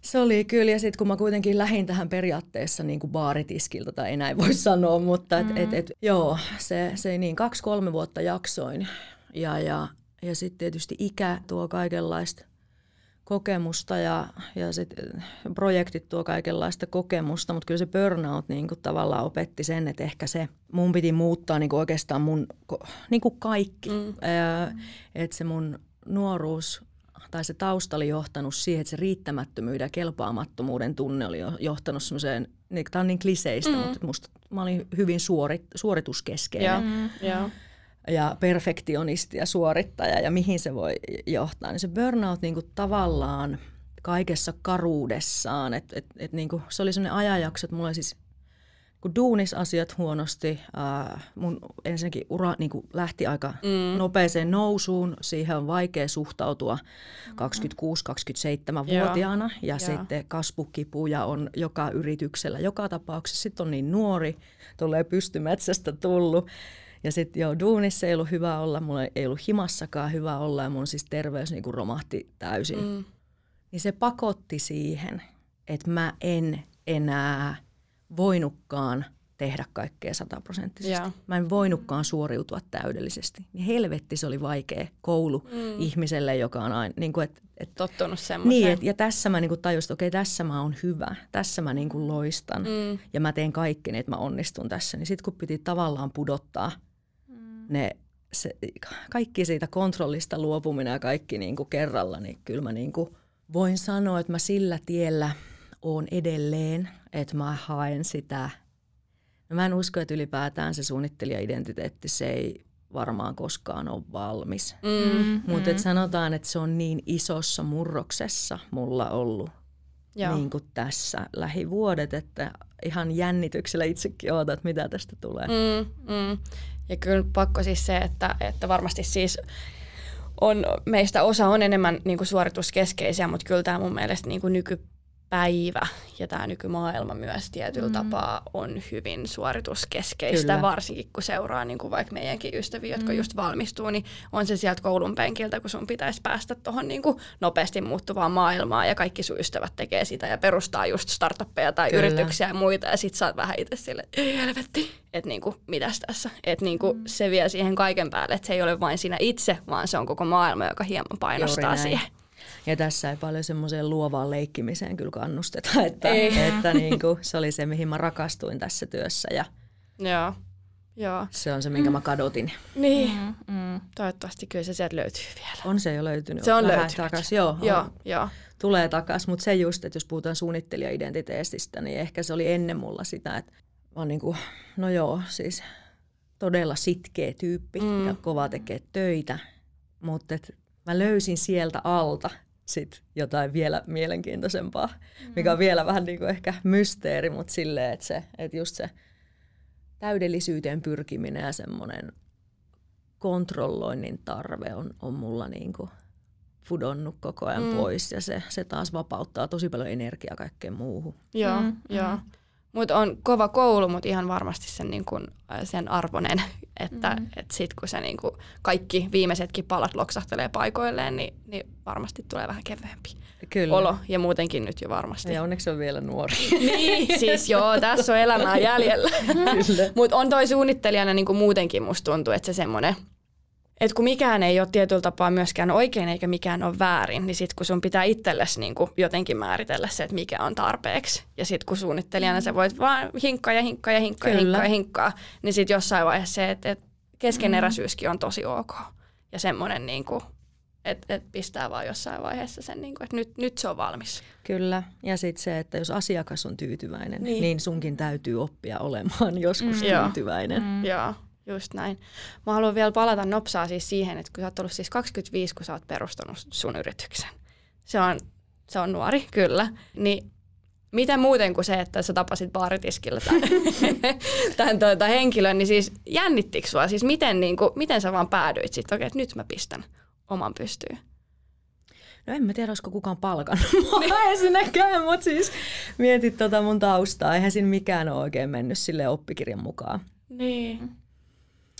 se 0.01 0.19
oli 0.19 0.45
kyllä, 0.45 0.71
ja 0.71 0.79
sitten 0.79 0.97
kun 0.97 1.07
mä 1.07 1.17
kuitenkin 1.17 1.57
lähdin 1.57 1.85
tähän 1.85 2.09
periaatteessa 2.09 2.83
niin 2.83 2.99
kuin 2.99 3.11
baaritiskiltä, 3.11 3.91
tai 3.91 4.09
ei 4.09 4.17
näin 4.17 4.37
voi 4.37 4.53
sanoa, 4.67 4.99
mutta 4.99 5.39
et, 5.39 5.47
mm. 5.47 5.57
et, 5.57 5.73
et, 5.73 5.91
joo, 6.01 6.37
se, 6.57 6.91
se 6.95 7.17
niin 7.17 7.35
kaksi-kolme 7.35 7.91
vuotta 7.91 8.21
jaksoin. 8.21 8.87
Ja, 9.33 9.59
ja, 9.59 9.87
ja 10.21 10.35
sitten 10.35 10.57
tietysti 10.57 10.95
ikä 10.99 11.41
tuo 11.47 11.67
kaikenlaista 11.67 12.45
kokemusta 13.31 13.97
ja, 13.97 14.27
ja 14.55 14.71
sit 14.73 14.93
projektit 15.55 16.09
tuo 16.09 16.23
kaikenlaista 16.23 16.87
kokemusta, 16.87 17.53
mutta 17.53 17.65
kyllä 17.65 17.77
se 17.77 17.85
burnout 17.85 18.49
niin 18.49 18.67
kuin 18.67 18.79
tavallaan 18.81 19.25
opetti 19.25 19.63
sen, 19.63 19.87
että 19.87 20.03
ehkä 20.03 20.27
se 20.27 20.47
mun 20.71 20.91
piti 20.91 21.11
muuttaa 21.11 21.59
niin 21.59 21.69
kuin 21.69 21.79
oikeastaan 21.79 22.21
mun 22.21 22.47
niin 23.09 23.21
kuin 23.21 23.39
kaikki. 23.39 23.89
Mm. 23.89 24.13
Että 25.15 25.37
se 25.37 25.43
mun 25.43 25.79
nuoruus 26.05 26.81
tai 27.31 27.43
se 27.43 27.53
tausta 27.53 27.95
oli 27.95 28.07
johtanut 28.07 28.55
siihen, 28.55 28.81
että 28.81 28.91
se 28.91 28.97
riittämättömyyden 28.97 29.85
ja 29.85 29.89
kelpaamattomuuden 29.91 30.95
tunne 30.95 31.27
oli 31.27 31.39
johtanut 31.59 32.03
semmoiseen, 32.03 32.47
niin, 32.69 32.85
tämä 32.91 33.01
on 33.01 33.07
niin 33.07 33.19
kliseistä, 33.19 33.71
mm. 33.71 33.77
mutta 33.77 34.05
musta 34.05 34.29
mä 34.49 34.61
olin 34.61 34.87
hyvin 34.97 35.19
suorit, 35.19 35.65
suorituskeskeinen. 35.75 36.83
Mm, 36.83 37.09
yeah. 37.23 37.51
Ja 38.07 38.37
perfektionisti 38.39 39.37
ja 39.37 39.45
suorittaja 39.45 40.19
ja 40.19 40.31
mihin 40.31 40.59
se 40.59 40.73
voi 40.73 40.93
johtaa. 41.27 41.71
Niin 41.71 41.79
se 41.79 41.87
burnout 41.87 42.41
niin 42.41 42.53
kuin 42.53 42.65
tavallaan 42.75 43.57
kaikessa 44.01 44.53
karuudessaan, 44.61 45.73
että 45.73 45.99
et, 45.99 46.05
et 46.17 46.33
niin 46.33 46.49
kuin, 46.49 46.61
se 46.69 46.83
oli 46.83 46.93
sellainen 46.93 47.17
ajanjakso, 47.17 47.65
että 47.65 47.75
mulla 47.75 47.93
siis 47.93 48.15
kun 49.01 49.15
duunisasiat 49.15 49.97
huonosti, 49.97 50.59
äh, 50.77 51.31
mun 51.35 51.59
ensinnäkin 51.85 52.25
ura 52.29 52.55
niin 52.59 52.69
kuin 52.69 52.87
lähti 52.93 53.27
aika 53.27 53.53
mm. 53.63 53.97
nopeeseen 53.97 54.51
nousuun, 54.51 55.17
siihen 55.21 55.57
on 55.57 55.67
vaikea 55.67 56.07
suhtautua 56.07 56.77
mm. 57.27 57.31
26-27-vuotiaana 57.31 59.49
ja, 59.61 59.73
ja 59.73 59.79
sitten 59.79 60.25
kasvukipuja 60.27 61.25
on 61.25 61.49
joka 61.55 61.89
yrityksellä, 61.89 62.59
joka 62.59 62.89
tapauksessa. 62.89 63.41
Sitten 63.41 63.63
on 63.63 63.71
niin 63.71 63.91
nuori, 63.91 64.37
tulee 64.77 65.03
pystymetsästä 65.03 65.91
tullut 65.91 66.47
ja 67.03 67.11
sitten 67.11 67.39
joo, 67.39 67.59
duunissa 67.59 68.07
ei 68.07 68.13
ollut 68.13 68.31
hyvä 68.31 68.59
olla, 68.59 68.79
mulla 68.79 69.05
ei 69.15 69.25
ollut 69.25 69.47
himassakaan 69.47 70.13
hyvä 70.13 70.37
olla 70.37 70.63
ja 70.63 70.69
mun 70.69 70.87
siis 70.87 71.05
terveys 71.09 71.51
niin 71.51 71.63
kuin 71.63 71.73
romahti 71.73 72.29
täysin. 72.39 72.83
Mm. 72.83 73.03
Niin 73.71 73.79
se 73.79 73.91
pakotti 73.91 74.59
siihen, 74.59 75.21
että 75.67 75.89
mä 75.91 76.13
en 76.21 76.63
enää– 76.87 77.55
voinutkaan 78.17 79.05
tehdä 79.37 79.65
kaikkea 79.73 80.13
sataprosenttisesti. 80.13 81.09
Mä 81.27 81.37
en 81.37 81.49
voinutkaan 81.49 82.05
suoriutua 82.05 82.59
täydellisesti. 82.71 83.45
Niin 83.53 83.65
helvetti 83.65 84.17
se 84.17 84.27
oli 84.27 84.41
vaikea 84.41 84.87
koulu 85.01 85.39
mm. 85.51 85.79
ihmiselle, 85.79 86.37
joka 86.37 86.63
on 86.63 86.71
aina... 86.71 86.93
Niin 86.97 87.13
kuin, 87.13 87.23
et, 87.23 87.43
et, 87.57 87.75
Tottunut 87.75 88.19
semmoiseen. 88.19 88.61
Niin, 88.61 88.73
et, 88.73 88.83
ja 88.83 88.93
tässä 88.93 89.29
mä 89.29 89.41
niin 89.41 89.61
tajusin, 89.61 89.85
että 89.85 89.93
okei, 89.93 90.11
tässä 90.11 90.43
mä 90.43 90.61
oon 90.61 90.75
hyvä. 90.83 91.15
Tässä 91.31 91.61
mä 91.61 91.73
niin 91.73 91.89
kuin 91.89 92.07
loistan. 92.07 92.61
Mm. 92.61 92.99
Ja 93.13 93.19
mä 93.19 93.33
teen 93.33 93.53
kaikkeni, 93.53 93.97
että 93.97 94.11
mä 94.11 94.17
onnistun 94.17 94.69
tässä. 94.69 94.97
Niin 94.97 95.07
sitten 95.07 95.23
kun 95.23 95.33
piti 95.33 95.57
tavallaan 95.57 96.11
pudottaa. 96.13 96.71
Ne 97.69 97.91
se, 98.33 98.57
kaikki 99.11 99.45
siitä 99.45 99.67
kontrollista 99.67 100.39
luopuminen 100.39 100.91
ja 100.91 100.99
kaikki 100.99 101.37
niin 101.37 101.55
kuin 101.55 101.69
kerralla, 101.69 102.19
niin 102.19 102.39
kyllä 102.45 102.61
mä 102.61 102.71
niin 102.71 102.93
kuin 102.93 103.15
voin 103.53 103.77
sanoa, 103.77 104.19
että 104.19 104.31
mä 104.31 104.39
sillä 104.39 104.79
tiellä– 104.85 105.31
oon 105.81 106.07
edelleen, 106.11 106.89
että 107.13 107.37
mä 107.37 107.57
haen 107.61 108.05
sitä. 108.05 108.49
No 109.49 109.55
mä 109.55 109.65
en 109.65 109.73
usko, 109.73 109.99
että 109.99 110.13
ylipäätään 110.13 110.73
se 110.73 110.83
suunnittelijaidentiteetti, 110.83 112.07
se 112.07 112.29
ei 112.29 112.65
varmaan 112.93 113.35
koskaan 113.35 113.87
ole 113.87 114.03
valmis. 114.11 114.75
Mm, 114.81 115.25
mm. 115.25 115.41
Mutta 115.47 115.69
mm. 115.69 115.77
sanotaan, 115.77 116.33
että 116.33 116.47
se 116.47 116.59
on 116.59 116.77
niin 116.77 117.03
isossa 117.05 117.63
murroksessa 117.63 118.59
mulla 118.71 119.09
ollut 119.09 119.49
Joo. 120.15 120.35
niin 120.35 120.49
kuin 120.49 120.63
tässä 120.73 121.29
lähivuodet, 121.35 122.13
että 122.13 122.51
ihan 122.85 123.11
jännityksellä 123.11 123.85
itsekin 123.85 124.33
ootat, 124.33 124.53
että 124.53 124.67
mitä 124.67 124.89
tästä 124.89 125.15
tulee. 125.21 125.47
Mm, 125.47 125.91
mm. 126.13 126.37
Ja 126.91 126.97
kyllä 126.97 127.23
pakko 127.33 127.63
siis 127.63 127.85
se, 127.85 127.97
että, 127.97 128.35
että 128.39 128.67
varmasti 128.67 129.03
siis 129.03 129.37
on, 130.41 130.65
meistä 130.85 131.23
osa 131.23 131.47
on 131.47 131.61
enemmän 131.61 131.99
niin 132.03 132.17
kuin 132.17 132.27
suorituskeskeisiä, 132.27 133.27
mutta 133.27 133.45
kyllä 133.47 133.63
tämä 133.63 133.79
mun 133.79 133.93
mielestä 133.93 134.27
niin 134.27 134.41
kuin 134.41 134.53
nyky, 134.53 134.79
päivä 135.31 135.87
ja 136.19 136.27
tämä 136.27 136.47
nykymaailma 136.47 137.13
myös 137.13 137.51
tietyllä 137.51 137.87
mm. 137.87 137.93
tapaa 137.93 138.41
on 138.53 138.81
hyvin 138.91 139.27
suorituskeskeistä, 139.27 140.53
Kyllä. 140.53 140.61
varsinkin 140.61 141.09
kun 141.13 141.23
seuraa 141.23 141.65
niin 141.65 141.77
kuin 141.77 141.91
vaikka 141.91 142.13
meidänkin 142.13 142.55
ystäviä, 142.55 142.95
jotka 142.95 143.11
mm. 143.11 143.17
just 143.17 143.35
valmistuu, 143.35 143.89
niin 143.89 144.05
on 144.31 144.47
se 144.47 144.57
sieltä 144.57 144.81
koulun 144.81 145.15
penkiltä, 145.15 145.59
kun 145.59 145.69
sun 145.69 145.87
pitäisi 145.87 146.21
päästä 146.23 146.55
tuohon 146.55 146.87
niin 146.87 147.01
nopeasti 147.41 147.81
muuttuvaan 147.81 148.31
maailmaan 148.31 148.87
ja 148.87 148.95
kaikki 148.95 149.23
sun 149.23 149.39
ystävät 149.39 149.73
tekee 149.75 150.05
sitä 150.05 150.27
ja 150.27 150.37
perustaa 150.37 150.85
just 150.85 151.09
startuppeja 151.09 151.71
tai 151.71 151.89
Kyllä. 151.89 152.07
yrityksiä 152.07 152.47
ja 152.47 152.53
muita 152.53 152.87
ja 152.87 152.97
sit 152.97 153.13
sä 153.13 153.25
oot 153.25 153.35
vähän 153.35 153.55
itse 153.57 153.75
sille, 153.75 154.07
ei 154.17 154.37
helvetti, 154.37 154.91
että 155.13 155.27
niin 155.27 155.41
kuin, 155.41 155.55
mitäs 155.67 155.99
tässä, 155.99 156.29
että 156.43 156.65
niin 156.65 156.79
kuin 156.79 156.97
mm. 156.97 157.03
se 157.07 157.31
vie 157.31 157.49
siihen 157.49 157.75
kaiken 157.75 158.09
päälle, 158.09 158.35
että 158.35 158.47
se 158.47 158.53
ei 158.53 158.61
ole 158.61 158.79
vain 158.79 158.97
sinä 158.97 159.17
itse, 159.19 159.57
vaan 159.69 159.87
se 159.87 159.97
on 159.97 160.05
koko 160.05 160.25
maailma, 160.25 160.65
joka 160.65 160.83
hieman 160.83 161.17
painostaa 161.19 161.77
siihen. 161.77 162.20
Ja 162.65 162.75
tässä 162.75 163.09
ei 163.11 163.17
paljon 163.17 163.43
semmoiseen 163.43 163.89
luovaan 163.89 164.29
leikkimiseen 164.29 164.97
kyllä 164.97 165.11
kannusteta, 165.11 165.69
että, 165.85 166.09
että 166.47 166.73
niin 166.73 166.99
kuin, 166.99 167.17
se 167.21 167.37
oli 167.37 167.51
se, 167.51 167.65
mihin 167.65 167.87
mä 167.87 167.97
rakastuin 167.97 168.59
tässä 168.59 168.85
työssä 168.85 169.29
ja 169.33 169.45
Joo. 169.99 170.33
Joo. 170.95 171.27
se 171.31 171.53
on 171.53 171.63
se, 171.63 171.69
minkä 171.69 171.89
mä 171.89 172.01
kadotin. 172.01 172.51
Niin. 172.75 173.11
Mm, 173.19 173.53
mm. 173.55 173.81
Toivottavasti 173.95 174.47
kyllä 174.47 174.63
se 174.63 174.73
sieltä 174.73 174.95
löytyy 174.95 175.23
vielä. 175.35 175.61
On 175.65 175.79
se 175.79 175.93
jo 175.93 176.03
löytynyt. 176.03 176.43
Se 176.43 176.53
on 176.53 176.63
vähän 176.63 176.79
löytynyt. 176.79 177.11
Takas. 177.11 177.31
Joo, 177.31 177.57
Joo, 177.61 177.79
on. 177.79 177.93
joo. 178.05 178.27
tulee 178.59 178.89
takas, 178.89 179.27
mutta 179.27 179.43
se 179.43 179.55
just, 179.55 179.85
että 179.85 179.97
jos 179.97 180.05
puhutaan 180.05 180.35
suunnittelijaidentiteetistä, 180.35 181.81
niin 181.81 181.99
ehkä 181.99 182.23
se 182.23 182.33
oli 182.33 182.51
ennen 182.51 182.77
mulla 182.77 183.03
sitä, 183.03 183.37
että 183.37 183.51
mä 183.51 184.01
oon 184.01 184.07
niinku, 184.07 184.35
no 184.77 184.89
joo, 184.89 185.21
siis 185.29 185.63
todella 186.39 186.75
sitkeä 186.75 187.33
tyyppi 187.39 187.79
Mm. 187.79 187.85
mm. 187.85 188.07
ja 188.07 188.15
kova 188.21 188.49
tekee 188.49 188.81
töitä, 188.93 189.39
mutta 190.01 190.35
et 190.35 190.55
mä 190.85 190.99
löysin 190.99 191.37
sieltä 191.37 191.81
alta 191.83 192.29
sit 192.65 193.01
jotain 193.15 193.53
vielä 193.53 193.83
mielenkiintoisempaa, 193.87 194.87
mm. 194.87 195.31
mikä 195.35 195.51
on 195.51 195.59
vielä 195.59 195.85
vähän 195.85 196.03
niinku 196.03 196.25
ehkä 196.25 196.53
mysteeri, 196.63 197.29
mutta 197.29 197.53
silleen, 197.53 197.93
että 197.93 198.05
se, 198.05 198.23
että 198.37 198.57
just 198.57 198.75
se 198.75 198.89
täydellisyyteen 199.99 200.81
pyrkiminen 200.81 201.43
ja 201.43 201.51
semmoinen 201.51 202.11
kontrolloinnin 203.19 204.19
tarve 204.25 204.75
on, 204.75 204.93
on 205.01 205.13
mulla 205.13 205.47
niinku 205.47 205.89
pudonnut 206.69 207.15
koko 207.19 207.45
ajan 207.45 207.63
Mm. 207.63 207.75
pois 207.77 208.11
ja 208.11 208.21
se, 208.21 208.43
se 208.49 208.63
taas 208.63 208.93
vapauttaa 208.93 209.47
tosi 209.47 209.69
paljon 209.69 209.89
energiaa 209.89 210.35
kaikkeen 210.35 210.73
muuhun. 210.73 211.15
Joo, 211.33 211.61
Mm, 211.61 211.65
mm, 211.67 211.73
mm. 211.89 212.31
Mutta 212.73 212.97
on 212.97 213.17
kova 213.23 213.47
koulu, 213.47 213.87
mutta 213.87 214.09
ihan 214.09 214.27
varmasti 214.27 214.71
sen, 214.71 214.91
niin 214.91 215.05
kun, 215.05 215.27
äh, 215.51 215.59
sen 215.63 215.91
arvonen, 215.91 216.41
että 216.79 217.15
mm. 217.19 217.27
et 217.35 217.51
sit 217.51 217.73
kun 217.73 217.87
se 217.87 218.01
niin 218.01 218.17
kun 218.17 218.37
kaikki 218.61 219.09
viimeisetkin 219.11 219.65
palat 219.65 219.95
loksahtelee 219.95 220.49
paikoilleen, 220.49 221.15
niin, 221.15 221.33
niin 221.47 221.67
varmasti 221.85 222.25
tulee 222.29 222.47
vähän 222.47 222.63
kevyempi 222.63 223.09
Kyllä. 223.49 223.77
olo 223.77 223.95
ja 224.07 224.19
muutenkin 224.19 224.65
nyt 224.65 224.81
jo 224.81 224.89
varmasti. 224.89 225.33
Ja 225.33 225.43
onneksi 225.43 225.69
on 225.69 225.77
vielä 225.77 226.01
nuori. 226.01 226.35
niin, 226.59 227.19
siis 227.19 227.49
joo, 227.49 227.79
tässä 227.79 228.13
on 228.13 228.19
elämää 228.19 228.57
jäljellä. 228.57 229.09
Mutta 229.95 230.17
on 230.17 230.29
toi 230.29 230.47
suunnittelijana 230.47 231.13
niin 231.13 231.25
kuin 231.25 231.37
muutenkin 231.37 231.83
musta 231.83 232.11
tuntuu, 232.11 232.33
että 232.33 232.45
se 232.45 232.53
semmoinen, 232.53 232.95
että 233.81 233.95
kun 233.95 234.03
mikään 234.03 234.43
ei 234.43 234.59
ole 234.59 234.67
tietyllä 234.71 235.01
tapaa 235.01 235.31
myöskään 235.31 235.71
oikein 235.71 236.09
eikä 236.09 236.27
mikään 236.27 236.63
ole 236.63 236.79
väärin, 236.79 237.25
niin 237.27 237.35
sitten 237.35 237.55
kun 237.55 237.65
sun 237.65 237.81
pitää 237.81 238.03
itsellesi 238.03 238.59
niin 238.59 238.75
kuin 238.75 238.89
jotenkin 238.97 239.37
määritellä 239.37 239.87
se, 239.87 240.03
että 240.03 240.15
mikä 240.15 240.43
on 240.43 240.55
tarpeeksi. 240.55 241.23
Ja 241.37 241.45
sitten 241.45 241.65
kun 241.65 241.77
suunnittelijana 241.77 242.41
sä 242.41 242.53
voit 242.55 242.79
vaan 242.79 243.09
hinkkaa 243.23 243.53
ja 243.53 243.61
hinkkaa 243.61 243.93
ja 243.93 243.99
hinkkaa 243.99 244.29
ja 244.31 244.37
Kyllä. 244.37 244.47
hinkkaa 244.47 244.63
ja 244.65 244.69
hinkkaa, 244.69 245.11
niin 245.41 245.53
sitten 245.53 245.73
jossain 245.73 246.05
vaiheessa 246.05 246.33
se, 246.35 246.51
että, 246.51 246.71
että 246.71 246.85
keskeneräisyyskin 247.19 248.09
on 248.09 248.19
tosi 248.19 248.45
ok. 248.45 248.73
Ja 249.31 249.39
semmoinen, 249.39 249.85
niin 249.85 250.05
kuin, 250.05 250.21
että, 250.85 251.15
että 251.15 251.29
pistää 251.31 251.69
vaan 251.69 251.87
jossain 251.87 252.23
vaiheessa 252.23 252.61
sen, 252.61 252.81
niin 252.81 252.95
kuin, 252.95 253.03
että 253.03 253.15
nyt, 253.15 253.37
nyt 253.37 253.57
se 253.57 253.67
on 253.67 253.77
valmis. 253.77 254.23
Kyllä. 254.43 254.83
Ja 255.03 255.17
sitten 255.17 255.43
se, 255.43 255.59
että 255.59 255.77
jos 255.77 255.91
asiakas 255.91 256.45
on 256.45 256.57
tyytyväinen, 256.57 257.23
Niin. 257.23 257.41
niin, 257.41 257.59
sunkin 257.59 257.97
täytyy 257.97 258.41
oppia 258.41 258.79
olemaan 258.79 259.37
joskus 259.47 259.81
Mm. 259.81 260.03
Tyytyväinen. 260.03 260.61
Mm. 260.63 260.85
Joo, 260.85 261.13
just 261.51 261.73
näin. 261.73 261.99
Mä 262.45 262.53
haluan 262.53 262.75
vielä 262.75 262.91
palata 262.91 263.25
nopsaa 263.25 263.67
siis 263.67 263.89
siihen, 263.89 264.17
että 264.17 264.31
kun 264.35 264.41
sä 264.41 264.47
oot 264.47 264.59
ollut 264.59 264.71
siis 264.71 264.89
25, 264.89 265.55
kun 265.55 265.65
sä 265.65 265.73
oot 265.73 265.87
perustanut 265.87 266.37
sun 266.51 266.75
yrityksen. 266.75 267.29
Se 267.83 267.99
on, 267.99 268.19
se 268.69 268.79
on 268.79 268.91
nuori, 268.91 269.27
kyllä. 269.31 269.67
Niin 269.95 270.31
miten 270.91 271.19
muuten 271.19 271.53
kuin 271.53 271.65
se, 271.65 271.73
että 271.73 272.01
sä 272.01 272.13
tapasit 272.13 272.51
baaritiskillä 272.51 273.19
tämän, 273.19 273.41
tämän 274.57 274.79
tuota, 274.79 275.05
henkilön, 275.05 275.57
niin 275.57 275.67
siis 275.67 275.93
jännittikö 276.05 276.67
sua? 276.67 276.87
Siis 276.87 277.03
miten, 277.03 277.39
niin 277.39 277.57
kuin, 277.57 277.69
miten 277.75 278.01
sä 278.01 278.11
vaan 278.11 278.29
päädyit 278.29 278.73
sitten, 278.73 278.95
okei, 278.95 279.07
että 279.07 279.19
nyt 279.19 279.35
mä 279.35 279.43
pistän 279.43 279.85
oman 280.29 280.53
pystyyn? 280.53 280.99
No 282.27 282.33
en 282.33 282.43
mä 282.43 282.53
tiedä, 282.53 282.71
olisiko 282.71 282.91
kukaan 282.91 283.17
palkannut 283.17 283.67
mua 283.73 284.17
ensinnäkään, 284.29 285.03
mutta 285.03 285.23
siis 285.23 285.51
mietit 285.97 286.37
tota 286.37 286.61
mun 286.61 286.79
taustaa. 286.79 287.35
Eihän 287.35 287.51
siinä 287.51 287.67
mikään 287.67 288.09
ole 288.09 288.21
oikein 288.21 288.49
mennyt 288.49 288.77
sille 288.77 289.07
oppikirjan 289.07 289.63
mukaan. 289.63 289.99
Niin. 290.29 290.91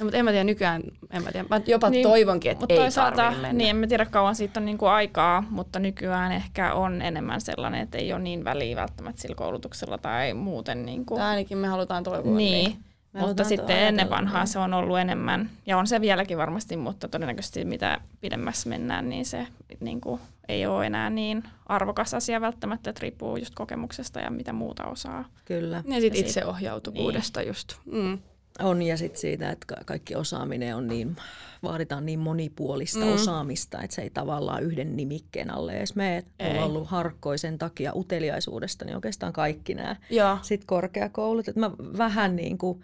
No, 0.01 0.05
mutta 0.05 0.17
en 0.17 0.25
mä 0.25 0.31
tiedä 0.31 0.43
nykyään, 0.43 0.81
en 1.11 1.23
mä 1.23 1.31
tiedä. 1.31 1.47
Mä 1.49 1.61
jopa 1.65 1.89
Niin, 1.89 2.03
toivonkin, 2.03 2.51
että 2.51 2.61
Mutta 2.61 2.73
ei 2.73 2.79
toisaalta, 2.79 3.31
mennä. 3.31 3.53
niin 3.53 3.69
en 3.69 3.75
mä 3.75 3.87
tiedä 3.87 4.05
kauan 4.05 4.35
siitä 4.35 4.59
on 4.59 4.65
niinku 4.65 4.85
aikaa, 4.85 5.43
mutta 5.49 5.79
nykyään 5.79 6.31
ehkä 6.31 6.73
on 6.73 7.01
enemmän 7.01 7.41
sellainen, 7.41 7.81
että 7.81 7.97
ei 7.97 8.13
ole 8.13 8.21
niin 8.21 8.43
väliä 8.43 8.75
välttämättä 8.75 9.21
sillä 9.21 9.35
koulutuksella 9.35 9.97
tai 9.97 10.33
muuten. 10.33 10.85
Niinku. 10.85 11.15
Tai 11.15 11.25
ainakin 11.25 11.57
me 11.57 11.67
halutaan 11.67 12.03
toivoa. 12.03 12.35
Niin. 12.35 12.77
Me 13.13 13.19
Mutta 13.19 13.43
sitten 13.43 13.65
ajatella, 13.65 13.87
ennen 13.87 14.09
vanhaa 14.09 14.41
niin. 14.41 14.47
se 14.47 14.59
on 14.59 14.73
ollut 14.73 14.99
enemmän, 14.99 15.49
ja 15.65 15.77
on 15.77 15.87
se 15.87 16.01
vieläkin 16.01 16.37
varmasti, 16.37 16.77
mutta 16.77 17.07
todennäköisesti 17.07 17.65
mitä 17.65 18.01
pidemmässä 18.21 18.69
mennään, 18.69 19.09
niin 19.09 19.25
se 19.25 19.47
niin 19.79 20.01
kuin, 20.01 20.21
ei 20.47 20.65
ole 20.65 20.85
enää 20.85 21.09
niin 21.09 21.43
arvokas 21.65 22.13
asia 22.13 22.41
välttämättä, 22.41 22.89
että 22.89 23.01
riippuu 23.01 23.37
just 23.37 23.55
kokemuksesta 23.55 24.19
ja 24.19 24.31
mitä 24.31 24.53
muuta 24.53 24.83
osaa. 24.83 25.25
Kyllä. 25.45 25.83
Ja 25.87 26.01
sitten 26.01 26.21
itseohjautuvuudesta 26.21 27.39
niin. 27.39 27.47
just. 27.47 27.75
Mm. 27.85 28.19
On 28.59 28.81
ja 28.81 28.97
sitten 28.97 29.21
siitä, 29.21 29.49
että 29.49 29.65
ka- 29.67 29.83
kaikki 29.85 30.15
osaaminen 30.15 30.75
on 30.75 30.87
niin, 30.87 31.15
vaaditaan 31.63 32.05
niin 32.05 32.19
monipuolista 32.19 33.05
Mm. 33.05 33.13
osaamista, 33.13 33.81
että 33.81 33.95
se 33.95 34.01
ei 34.01 34.09
tavallaan 34.09 34.63
yhden 34.63 34.95
nimikkeen 34.95 35.53
alle 35.53 35.73
edes 35.73 35.95
mene. 35.95 36.23
On 36.39 36.63
ollut 36.63 36.87
harkkoisen 36.87 37.51
sen 37.51 37.57
takia 37.57 37.91
uteliaisuudesta, 37.95 38.85
niin 38.85 38.95
oikeastaan 38.95 39.33
kaikki 39.33 39.73
nämä 39.73 39.95
sitten 40.41 40.67
korkeakoulut. 40.67 41.47
Että 41.47 41.59
mä 41.59 41.71
vähän 41.97 42.35
niin 42.35 42.57
kuin 42.57 42.83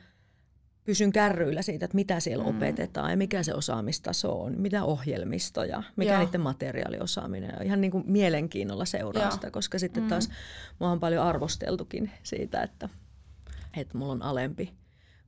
pysyn 0.84 1.12
kärryillä 1.12 1.62
siitä, 1.62 1.86
että 1.86 1.96
mitä 1.96 2.20
siellä 2.20 2.44
mm. 2.44 2.50
opetetaan 2.50 3.12
ja 3.12 3.18
mikä 3.18 3.44
se 3.44 3.54
osaamistaso 3.54 4.42
on, 4.42 4.54
mitä 4.62 4.84
ohjelmistoja, 4.84 5.84
mikä 5.96 6.14
Joo. 6.14 6.24
niiden 6.24 6.42
materiaaliosaaminen 6.42 7.56
on. 7.60 7.66
Ihan 7.66 7.82
niin 7.82 7.92
kuin 7.92 8.04
mielenkiinnolla 8.08 8.86
seuraa 8.86 9.32
sitä, 9.32 9.52
koska 9.52 9.80
sitten 9.80 10.04
mm. 10.04 10.10
taas 10.10 10.30
mua 10.80 10.92
on 10.92 11.00
paljon 11.00 11.24
arvosteltukin 11.24 12.12
siitä, 12.24 12.62
että, 12.62 12.90
että 13.78 13.98
mulla 13.98 14.12
on 14.12 14.22
alempi 14.22 14.74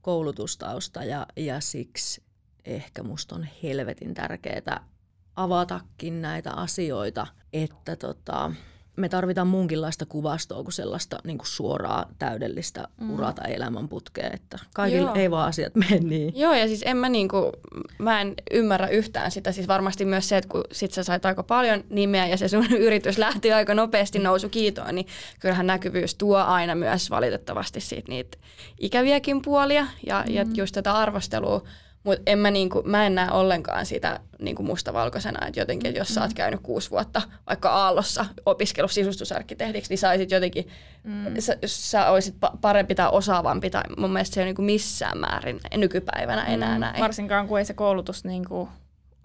koulutustausta 0.01 1.03
ja, 1.03 1.27
ja 1.35 1.59
siksi 1.59 2.23
ehkä 2.65 3.03
musta 3.03 3.35
on 3.35 3.47
helvetin 3.63 4.13
tärkeää 4.13 4.87
avatakin 5.35 6.21
näitä 6.21 6.51
asioita, 6.51 7.27
että 7.53 7.95
tota, 7.95 8.51
me 8.99 9.09
tarvitaan 9.09 9.47
muunkinlaista 9.47 10.05
kuvastoa 10.05 10.63
kuin 10.63 10.73
sellaista 10.73 11.17
niin 11.23 11.37
kuin 11.37 11.47
suoraa 11.47 12.05
täydellistä 12.19 12.87
mm. 13.01 13.13
urata 13.13 13.41
elämänputkea, 13.41 14.29
että 14.33 14.59
kaikilla 14.73 15.09
Joo. 15.09 15.15
ei 15.15 15.31
vaan 15.31 15.47
asiat 15.47 15.75
mene 15.75 15.99
niin. 15.99 16.33
Joo, 16.35 16.53
ja 16.53 16.67
siis 16.67 16.83
en 16.85 16.97
mä, 16.97 17.09
niinku, 17.09 17.51
mä 17.97 18.21
en 18.21 18.33
ymmärrä 18.51 18.87
yhtään 18.87 19.31
sitä. 19.31 19.51
Siis 19.51 19.67
varmasti 19.67 20.05
myös 20.05 20.29
se, 20.29 20.37
että 20.37 20.49
kun 20.49 20.63
sit 20.71 20.91
sä 20.91 21.03
sait 21.03 21.25
aika 21.25 21.43
paljon 21.43 21.83
nimeä 21.89 22.27
ja 22.27 22.37
se 22.37 22.47
sun 22.47 22.65
yritys 22.87 23.17
lähti 23.17 23.53
aika 23.53 23.73
nopeasti 23.73 24.19
nousu 24.19 24.49
kiitoon, 24.49 24.95
niin 24.95 25.07
kyllähän 25.39 25.67
näkyvyys 25.67 26.15
tuo 26.15 26.37
aina 26.37 26.75
myös 26.75 27.09
valitettavasti 27.09 27.81
siitä 27.81 28.11
niitä 28.11 28.37
ikäviäkin 28.79 29.41
puolia 29.41 29.87
ja, 30.07 30.23
mm. 30.27 30.33
ja 30.33 30.45
just 30.55 30.73
tätä 30.73 30.93
arvostelua. 30.93 31.63
Mutta 32.03 32.21
en 32.25 32.39
mä, 32.39 32.51
niinku, 32.51 32.83
mä 32.85 33.05
en 33.05 33.15
näe 33.15 33.31
ollenkaan 33.31 33.85
sitä 33.85 34.19
niinku 34.41 34.63
mustavalkoisena, 34.63 35.47
että 35.47 35.59
jotenkin, 35.59 35.87
että 35.89 35.99
jos 35.99 36.07
sä 36.07 36.21
oot 36.21 36.33
käynyt 36.33 36.59
kuusi 36.63 36.91
vuotta 36.91 37.21
vaikka 37.47 37.69
Aallossa 37.69 38.25
opiskellut 38.45 38.91
sisustusarkkitehdiksi, 38.91 39.89
niin 39.89 39.97
saisit 39.97 40.31
jotenkin, 40.31 40.67
mm. 41.03 41.25
sä, 41.39 41.57
sä 41.65 42.09
olisit 42.09 42.35
pa- 42.45 42.57
parempi 42.61 42.95
tai 42.95 43.09
osaavampi, 43.11 43.69
tai 43.69 43.83
mun 43.97 44.13
mielestä 44.13 44.33
se 44.33 44.39
ei 44.39 44.43
ole 44.43 44.47
niinku 44.47 44.61
missään 44.61 45.17
määrin 45.17 45.59
nykypäivänä 45.77 46.45
enää 46.45 46.73
mm. 46.73 46.81
näin. 46.81 46.99
Varsinkaan 46.99 47.47
kun 47.47 47.59
ei 47.59 47.65
se 47.65 47.73
koulutus 47.73 48.25
niin 48.25 48.47
kuin 48.47 48.69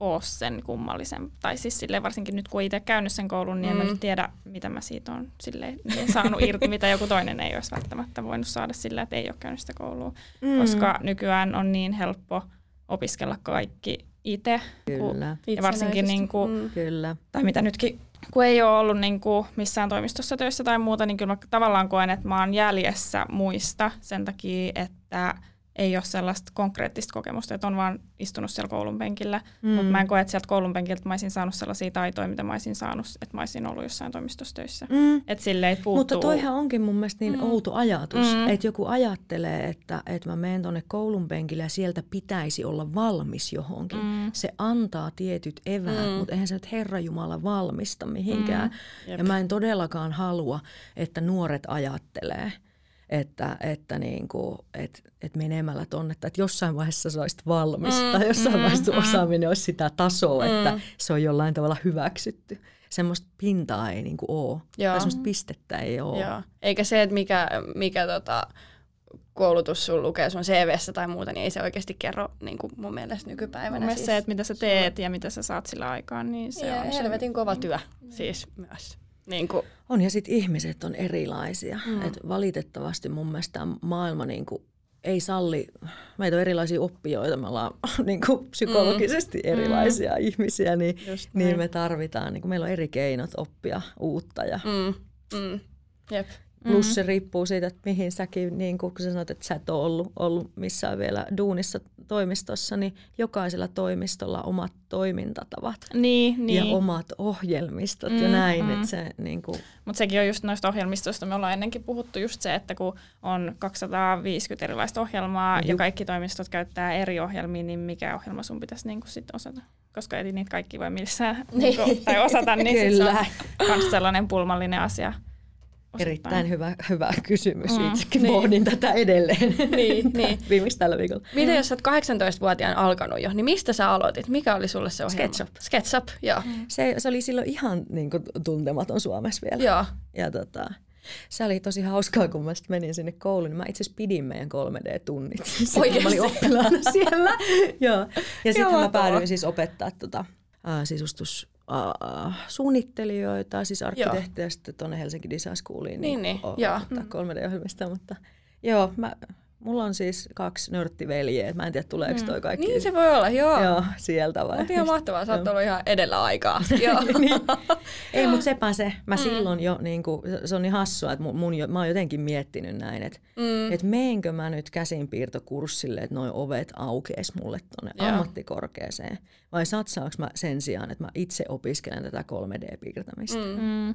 ole 0.00 0.22
sen 0.22 0.62
kummallisen. 0.64 1.30
Tai 1.40 1.56
siis 1.56 1.78
silleen, 1.78 2.02
varsinkin 2.02 2.36
nyt 2.36 2.48
kun 2.48 2.62
itse 2.62 2.80
käynyt 2.80 3.12
sen 3.12 3.28
koulun, 3.28 3.60
niin 3.60 3.74
mm. 3.74 3.80
en 3.80 3.86
mä 3.86 3.92
nyt 3.92 4.00
tiedä, 4.00 4.28
mitä 4.44 4.68
mä 4.68 4.80
siitä 4.80 5.12
on 5.12 5.28
silleen, 5.40 5.80
saanut 6.12 6.42
irti, 6.42 6.68
mitä 6.68 6.88
joku 6.88 7.06
toinen 7.06 7.40
ei 7.40 7.54
olisi 7.54 7.70
välttämättä 7.70 8.24
voinut 8.24 8.46
saada 8.46 8.72
sillä, 8.72 9.02
että 9.02 9.16
ei 9.16 9.28
ole 9.28 9.36
käynyt 9.40 9.60
sitä 9.60 9.72
koulua. 9.78 10.12
Mm. 10.40 10.58
Koska 10.58 10.98
nykyään 11.02 11.54
on 11.54 11.72
niin 11.72 11.92
helppo 11.92 12.42
opiskella 12.94 13.36
kaikki 13.42 13.98
itse. 14.24 14.60
Kyllä, 14.86 15.36
Ja 15.46 15.62
varsinkin, 15.62 16.04
niin 16.04 16.28
kuin, 16.28 16.50
Mm. 16.50 16.70
kyllä. 16.70 17.16
tai 17.32 17.42
mitä 17.44 17.62
nytkin, 17.62 18.00
kun 18.30 18.44
ei 18.44 18.62
ole 18.62 18.78
ollut 18.78 18.98
niin 18.98 19.20
kuin 19.20 19.46
missään 19.56 19.88
toimistossa 19.88 20.36
töissä 20.36 20.64
tai 20.64 20.78
muuta, 20.78 21.06
niin 21.06 21.16
kyllä 21.16 21.32
mä 21.32 21.38
tavallaan 21.50 21.88
koen, 21.88 22.10
että 22.10 22.28
mä 22.28 22.40
oon 22.40 22.54
jäljessä 22.54 23.26
muista 23.30 23.90
sen 24.00 24.24
takia, 24.24 24.72
että 24.74 25.34
ei 25.76 25.96
ole 25.96 26.04
sellaista 26.04 26.52
konkreettista 26.54 27.12
kokemusta, 27.12 27.54
että 27.54 27.66
on 27.66 27.76
vaan 27.76 27.98
istunut 28.18 28.50
siellä 28.50 28.68
koulun 28.68 28.98
penkillä, 28.98 29.40
mm. 29.62 29.70
mutta 29.70 29.90
mä 29.90 30.00
en 30.00 30.06
koe, 30.06 30.20
että 30.20 30.30
sieltä 30.30 30.48
koulun 30.48 30.72
penkiltä 30.72 31.02
mä 31.08 31.12
olisin 31.12 31.30
saanut 31.30 31.54
sellaisia 31.54 31.90
taitoja, 31.90 32.28
mitä 32.28 32.42
mä 32.42 32.52
olisin 32.52 32.74
saanut, 32.76 33.06
että 33.22 33.36
mä 33.36 33.40
olisin 33.40 33.66
ollut 33.66 33.82
jossain 33.82 34.12
toimistossa 34.12 34.54
töissä. 34.54 34.86
Mm. 34.90 35.16
Että 35.26 35.44
silleen 35.44 35.76
puuttuu. 35.76 35.96
Mutta 36.00 36.18
toihan 36.18 36.54
onkin 36.54 36.80
mun 36.82 36.94
mielestä 36.94 37.24
niin 37.24 37.34
mm. 37.38 37.42
outo 37.42 37.74
ajatus, 37.74 38.34
Mm. 38.34 38.48
että 38.48 38.66
joku 38.66 38.86
ajattelee, 38.86 39.64
että, 39.68 40.02
että 40.06 40.28
mä 40.28 40.36
menen 40.36 40.62
tuonne 40.62 40.82
koulun 40.88 41.28
penkille 41.28 41.62
ja 41.62 41.68
sieltä 41.68 42.02
pitäisi 42.10 42.64
olla 42.64 42.94
valmis 42.94 43.52
johonkin. 43.52 43.98
Mm. 43.98 44.30
Se 44.32 44.48
antaa 44.58 45.10
tietyt 45.16 45.60
eväät, 45.66 46.06
Mm. 46.06 46.12
mutta 46.12 46.32
eihän 46.32 46.48
se 46.48 46.54
nyt 46.54 46.72
Herra 46.72 47.00
Jumala 47.00 47.42
valmista 47.42 48.06
mihinkään. 48.06 48.68
Mm. 48.70 48.74
Mm. 49.06 49.10
Jep. 49.10 49.18
Ja 49.18 49.24
mä 49.24 49.38
en 49.38 49.48
todellakaan 49.48 50.12
halua, 50.12 50.60
että 50.96 51.20
nuoret 51.20 51.62
ajattelee, 51.68 52.52
että, 53.10 53.56
että 53.60 53.98
niin 53.98 54.28
kuin, 54.28 54.58
et, 54.74 55.02
et 55.22 55.36
menemällä 55.36 55.86
tonne, 55.90 56.12
että 56.12 56.30
jossain 56.36 56.76
vaiheessa 56.76 57.10
sä 57.10 57.20
olisit 57.20 57.46
valmis 57.46 57.94
mm, 57.94 58.12
tai 58.12 58.26
jossain 58.28 58.56
mm, 58.56 58.62
vaiheessa 58.62 58.92
mm. 58.92 58.98
osaaminen 58.98 59.48
olisi 59.48 59.62
sitä 59.62 59.90
tasoa, 59.96 60.44
mm. 60.44 60.50
että 60.50 60.80
se 60.98 61.12
on 61.12 61.22
jollain 61.22 61.54
tavalla 61.54 61.76
hyväksytty. 61.84 62.60
Semmoista 62.90 63.26
pintaa 63.38 63.90
ei 63.90 64.02
niin 64.02 64.16
kuin 64.16 64.30
ole, 64.30 64.60
Joo. 64.78 64.92
tai 64.92 65.00
semmoista 65.00 65.22
pistettä 65.22 65.78
ei 65.78 66.00
ole. 66.00 66.24
Joo. 66.24 66.42
Eikä 66.62 66.84
se, 66.84 67.02
että 67.02 67.14
mikä, 67.14 67.48
mikä 67.74 68.06
tota, 68.06 68.46
koulutus 69.32 69.86
sun 69.86 70.02
lukee 70.02 70.30
sun 70.30 70.42
CVssä 70.42 70.92
tai 70.92 71.08
muuta, 71.08 71.32
niin 71.32 71.44
ei 71.44 71.50
se 71.50 71.62
oikeasti 71.62 71.96
kerro 71.98 72.28
niin 72.40 72.58
kuin 72.58 72.72
mun 72.76 72.94
mielestä 72.94 73.30
nykypäivänä. 73.30 73.70
Mun 73.70 73.78
mielestä 73.78 73.96
siis, 73.96 74.06
se, 74.06 74.16
että 74.16 74.28
mitä 74.28 74.44
sä 74.44 74.54
teet 74.54 74.98
ja 74.98 75.10
mitä 75.10 75.30
sä 75.30 75.42
saat 75.42 75.66
sillä 75.66 75.90
aikaan, 75.90 76.32
niin 76.32 76.52
se 76.52 76.66
ja 76.66 76.80
on 76.80 76.86
helvetin 76.86 77.30
se. 77.30 77.34
kova 77.34 77.56
työ 77.56 77.78
siis 78.10 78.46
myös. 78.56 78.98
Niin 79.26 79.48
kuin. 79.48 79.66
On 79.88 80.00
ja 80.00 80.10
sitten 80.10 80.34
ihmiset 80.34 80.84
on 80.84 80.94
erilaisia. 80.94 81.80
Mm. 81.86 82.02
Et 82.02 82.18
valitettavasti 82.28 83.08
mun 83.08 83.26
mielestä 83.26 83.66
maailma 83.82 84.26
niin 84.26 84.46
kuin 84.46 84.62
ei 85.04 85.20
salli, 85.20 85.66
meitä 86.18 86.36
on 86.36 86.40
erilaisia 86.40 86.80
oppijoita, 86.80 87.36
me 87.36 87.48
ollaan 87.48 87.74
niin 88.06 88.20
kuin 88.26 88.50
psykologisesti 88.50 89.38
mm. 89.44 89.52
erilaisia 89.52 90.12
mm. 90.12 90.18
ihmisiä, 90.20 90.76
niin, 90.76 90.96
niin 91.32 91.58
me 91.58 91.68
tarvitaan, 91.68 92.32
niin 92.32 92.40
kuin 92.40 92.48
meillä 92.48 92.64
on 92.64 92.72
eri 92.72 92.88
keinot 92.88 93.30
oppia 93.36 93.82
uutta. 94.00 94.44
Ja, 94.44 94.60
mm. 94.64 94.94
Mm. 95.38 95.60
Jep. 96.10 96.26
Plus 96.64 96.86
mm-hmm. 96.86 96.94
se 96.94 97.02
riippuu 97.02 97.46
siitä, 97.46 97.66
että 97.66 97.80
mihin 97.84 98.12
säkin, 98.12 98.58
niin 98.58 98.78
kun 98.78 98.92
sä 98.98 99.10
sanoit, 99.10 99.30
että 99.30 99.44
sä 99.44 99.54
et 99.54 99.70
ole 99.70 99.84
ollut, 99.84 100.12
ollut 100.18 100.56
missään 100.56 100.98
vielä 100.98 101.26
duunissa 101.36 101.80
toimistossa, 102.08 102.76
niin 102.76 102.94
jokaisella 103.18 103.68
toimistolla 103.68 104.42
omat 104.42 104.72
toimintatavat 104.88 105.76
niin, 105.94 106.46
niin. 106.46 106.68
ja 106.68 106.76
omat 106.76 107.06
ohjelmistot 107.18 108.12
mm, 108.12 108.22
ja 108.22 108.28
näin. 108.28 108.64
Mm. 108.64 108.84
Se, 108.84 109.10
niin 109.18 109.42
kuin... 109.42 109.60
Mutta 109.84 109.98
sekin 109.98 110.20
on 110.20 110.26
just 110.26 110.44
noista 110.44 110.68
ohjelmistoista, 110.68 111.26
me 111.26 111.34
ollaan 111.34 111.52
ennenkin 111.52 111.84
puhuttu 111.84 112.18
just 112.18 112.42
se, 112.42 112.54
että 112.54 112.74
kun 112.74 112.94
on 113.22 113.56
250 113.58 114.64
erilaista 114.64 115.00
ohjelmaa 115.00 115.60
Juh. 115.60 115.68
ja 115.68 115.76
kaikki 115.76 116.04
toimistot 116.04 116.48
käyttää 116.48 116.92
eri 116.92 117.20
ohjelmia, 117.20 117.62
niin 117.62 117.80
mikä 117.80 118.14
ohjelma 118.14 118.42
sun 118.42 118.60
pitäisi 118.60 118.88
niin 118.88 119.00
sitten 119.06 119.36
osata? 119.36 119.60
Koska 119.94 120.18
ei 120.18 120.32
niitä 120.32 120.50
kaikki 120.50 120.78
voi 120.78 120.90
missään 120.90 121.44
niin 121.52 122.04
tai 122.04 122.18
osata, 122.18 122.56
niin 122.56 122.90
Kyllä. 122.90 123.12
se 123.24 123.30
on 123.60 123.66
myös 123.66 123.90
sellainen 123.90 124.28
pulmallinen 124.28 124.80
asia. 124.80 125.12
Osittain. 125.94 126.08
Erittäin 126.08 126.48
hyvä, 126.48 126.74
hyvä 126.90 127.10
kysymys. 127.22 127.78
Mm, 127.78 127.88
Itsekin 127.88 128.22
niin. 128.22 128.34
pohdin 128.34 128.64
tätä 128.64 128.92
edelleen 128.92 129.54
niin, 129.76 130.10
niin. 130.12 130.38
viimeksi 130.50 130.78
tällä 130.78 130.98
viikolla. 130.98 131.26
Miten 131.34 131.56
jos 131.56 131.72
olet 131.72 131.82
18-vuotiaan 131.88 132.76
alkanut 132.76 133.20
jo, 133.20 133.32
niin 133.32 133.44
mistä 133.44 133.72
sä 133.72 133.90
aloitit? 133.90 134.28
Mikä 134.28 134.54
oli 134.54 134.68
sulle 134.68 134.90
se 134.90 135.04
ohjelma? 135.04 135.32
SketchUp. 135.32 135.56
SketchUp, 135.60 136.08
joo. 136.22 136.40
Mm. 136.44 136.64
Se, 136.68 136.94
se 136.98 137.08
oli 137.08 137.20
silloin 137.20 137.48
ihan 137.48 137.82
niin 137.88 138.10
kuin, 138.10 138.22
tuntematon 138.44 139.00
Suomessa 139.00 139.46
vielä. 139.50 139.64
Joo. 139.64 139.84
Ja 140.16 140.30
tota, 140.30 140.70
se 141.28 141.44
oli 141.44 141.60
tosi 141.60 141.82
hauskaa, 141.82 142.28
kun 142.28 142.44
mä 142.44 142.52
menin 142.68 142.94
sinne 142.94 143.12
kouluun. 143.12 143.50
Niin 143.50 143.56
mä 143.56 143.64
itse 143.68 143.82
asiassa 143.82 143.96
pidin 143.96 144.24
meidän 144.24 144.48
3D-tunnit. 144.48 145.40
Oikeasti? 145.80 146.02
Mä 146.02 146.08
olin 146.08 146.22
oppilaana 146.22 146.92
siellä. 146.92 147.30
Joo. 147.80 148.06
Ja 148.44 148.52
sitten 148.52 148.72
mä 148.72 148.88
päädyin 148.88 149.28
siis 149.28 149.44
opettaa 149.44 149.90
tota, 149.90 150.24
uh, 150.50 150.84
sisustus 150.84 151.53
uh, 151.70 152.32
suunnittelijoita, 152.48 153.64
siis 153.64 153.82
arkkitehtejä 153.82 154.50
sitten 154.50 154.74
tuonne 154.74 154.98
Helsinki 154.98 155.30
Design 155.30 155.56
Schooliin 155.56 156.00
niin, 156.00 156.22
niin, 156.22 156.40
niin. 156.42 156.46
O- 156.46 156.54
3D-ohjelmista, 157.02 157.88
mutta 157.88 158.16
joo, 158.62 158.92
mä 158.96 159.12
Mulla 159.64 159.84
on 159.84 159.94
siis 159.94 160.28
kaksi 160.34 160.72
nörttiveljeä, 160.72 161.52
mä 161.52 161.66
en 161.66 161.72
tiedä 161.72 161.86
tuleeko 161.88 162.20
mm. 162.20 162.26
toi 162.26 162.40
kaikki. 162.40 162.66
Niin 162.66 162.82
se 162.82 162.92
voi 162.92 163.14
olla, 163.14 163.28
joo. 163.28 163.64
Joo, 163.64 163.84
sieltä 163.96 164.48
vai. 164.48 164.58
Mutta 164.58 164.72
ihan 164.72 164.86
mahtavaa, 164.86 165.24
sä 165.24 165.34
oot 165.34 165.48
ollut 165.48 165.62
ihan 165.62 165.82
edellä 165.86 166.22
aikaa. 166.22 166.62
joo. 166.86 167.00
niin. 167.18 167.40
Ei, 168.12 168.26
mutta 168.26 168.44
sepä 168.44 168.72
se. 168.72 168.92
Mä 169.06 169.14
mm. 169.14 169.18
silloin 169.18 169.60
jo, 169.60 169.78
niin 169.80 170.02
kuin, 170.02 170.22
se 170.44 170.56
on 170.56 170.62
niin 170.62 170.72
hassua, 170.72 171.12
että 171.12 171.22
mun, 171.22 171.36
mun, 171.36 171.54
mä 171.68 171.78
oon 171.78 171.88
jotenkin 171.88 172.20
miettinyt 172.20 172.76
näin, 172.76 173.02
että 173.02 173.18
mm. 173.36 173.72
et 173.72 173.82
meenkö 173.82 174.32
mä 174.32 174.50
nyt 174.50 174.70
käsinpiirtokurssille, 174.70 176.00
että 176.00 176.14
noin 176.14 176.32
ovet 176.32 176.72
aukees 176.76 177.34
mulle 177.34 177.58
tuonne 177.58 178.08
ammattikorkeeseen. 178.08 179.18
Vai 179.52 179.66
satsaanko 179.66 180.14
mä 180.18 180.30
sen 180.34 180.62
sijaan, 180.62 180.90
että 180.90 181.04
mä 181.04 181.10
itse 181.14 181.44
opiskelen 181.48 182.02
tätä 182.02 182.24
3D-piirtämistä. 182.32 183.38
Mm. 183.38 183.60
Mm. 183.60 183.94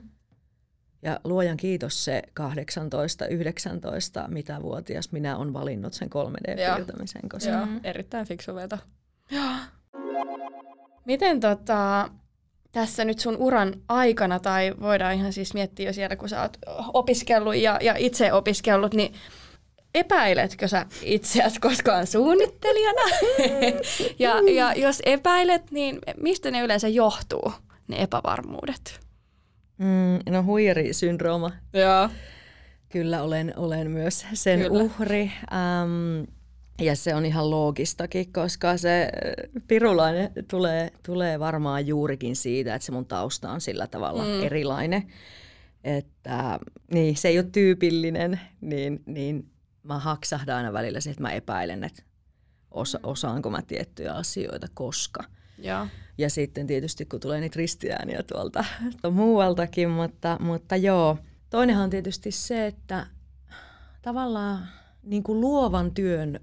Ja 1.01 1.19
luojan 1.23 1.57
kiitos 1.57 2.05
se 2.05 2.23
18-19, 2.39 2.43
mitä 4.27 4.61
vuotias 4.61 5.11
minä 5.11 5.37
on 5.37 5.53
valinnut 5.53 5.93
sen 5.93 6.09
3D-piirtämisen. 6.09 7.29
Koska... 7.29 7.49
Joo, 7.49 7.67
erittäin 7.83 8.27
fiksu 8.27 8.55
veto. 8.55 8.77
Joo. 9.31 9.53
Miten 11.05 11.39
tota, 11.39 12.09
tässä 12.71 13.05
nyt 13.05 13.19
sun 13.19 13.37
uran 13.37 13.73
aikana, 13.87 14.39
tai 14.39 14.75
voidaan 14.81 15.15
ihan 15.15 15.33
siis 15.33 15.53
miettiä 15.53 15.89
jo 15.89 15.93
siellä, 15.93 16.15
kun 16.15 16.29
sä 16.29 16.41
oot 16.41 16.57
opiskellut 16.93 17.55
ja, 17.55 17.79
ja 17.81 17.95
itse 17.97 18.33
opiskellut, 18.33 18.93
niin 18.93 19.13
epäiletkö 19.95 20.67
sä 20.67 20.85
itseäsi 21.03 21.59
koskaan 21.59 22.07
suunnittelijana? 22.07 23.01
ja, 24.19 24.33
ja 24.53 24.73
jos 24.73 25.01
epäilet, 25.05 25.71
niin 25.71 25.99
mistä 26.17 26.51
ne 26.51 26.61
yleensä 26.61 26.87
johtuu, 26.87 27.53
ne 27.87 28.01
epävarmuudet? 28.01 29.08
Mm, 29.79 30.33
no 30.33 30.43
huijarisyndrooma. 30.43 31.51
Joo. 31.73 32.09
Kyllä 32.89 33.23
olen, 33.23 33.53
olen 33.55 33.91
myös 33.91 34.25
sen 34.33 34.59
Kyllä. 34.59 34.83
uhri. 34.83 35.31
Um, 35.51 36.27
ja 36.81 36.95
se 36.95 37.15
on 37.15 37.25
ihan 37.25 37.49
loogistakin, 37.49 38.33
koska 38.33 38.77
se 38.77 39.01
äh, 39.01 39.63
pirulainen 39.67 40.31
tulee, 40.49 40.91
tulee 41.05 41.39
varmaan 41.39 41.87
juurikin 41.87 42.35
siitä, 42.35 42.75
että 42.75 42.85
se 42.85 42.91
mun 42.91 43.05
tausta 43.05 43.51
on 43.51 43.61
sillä 43.61 43.87
tavalla 43.87 44.23
mm. 44.23 44.43
erilainen. 44.43 45.07
Että 45.83 46.59
niin, 46.93 47.17
se 47.17 47.27
ei 47.27 47.39
ole 47.39 47.47
tyypillinen, 47.51 48.39
niin, 48.61 49.03
niin 49.05 49.49
mä 49.83 49.99
haksahdan 49.99 50.55
aina 50.55 50.73
välillä 50.73 50.99
se, 51.01 51.09
että 51.09 51.21
mä 51.21 51.31
epäilen, 51.31 51.83
että 51.83 52.03
osa, 52.71 52.99
osaanko 53.03 53.49
mä 53.49 53.61
tiettyjä 53.61 54.13
asioita, 54.13 54.67
koska– 54.73 55.23
ja. 55.61 55.87
Ja 56.19 56.29
sitten 56.29 56.67
tietysti 56.67 57.05
kun 57.05 57.19
tulee 57.19 57.39
niitä 57.39 57.57
ristiääniä 57.57 58.23
tuolta 58.33 58.65
muualtakin, 59.11 59.89
mutta, 59.89 60.37
mutta 60.39 60.75
joo. 60.75 61.17
Toinenhan 61.49 61.83
on 61.83 61.89
tietysti 61.89 62.31
se, 62.31 62.67
että 62.67 63.07
tavallaan 64.01 64.67
niin 65.03 65.23
kuin 65.23 65.41
luovan 65.41 65.93
työn 65.93 66.39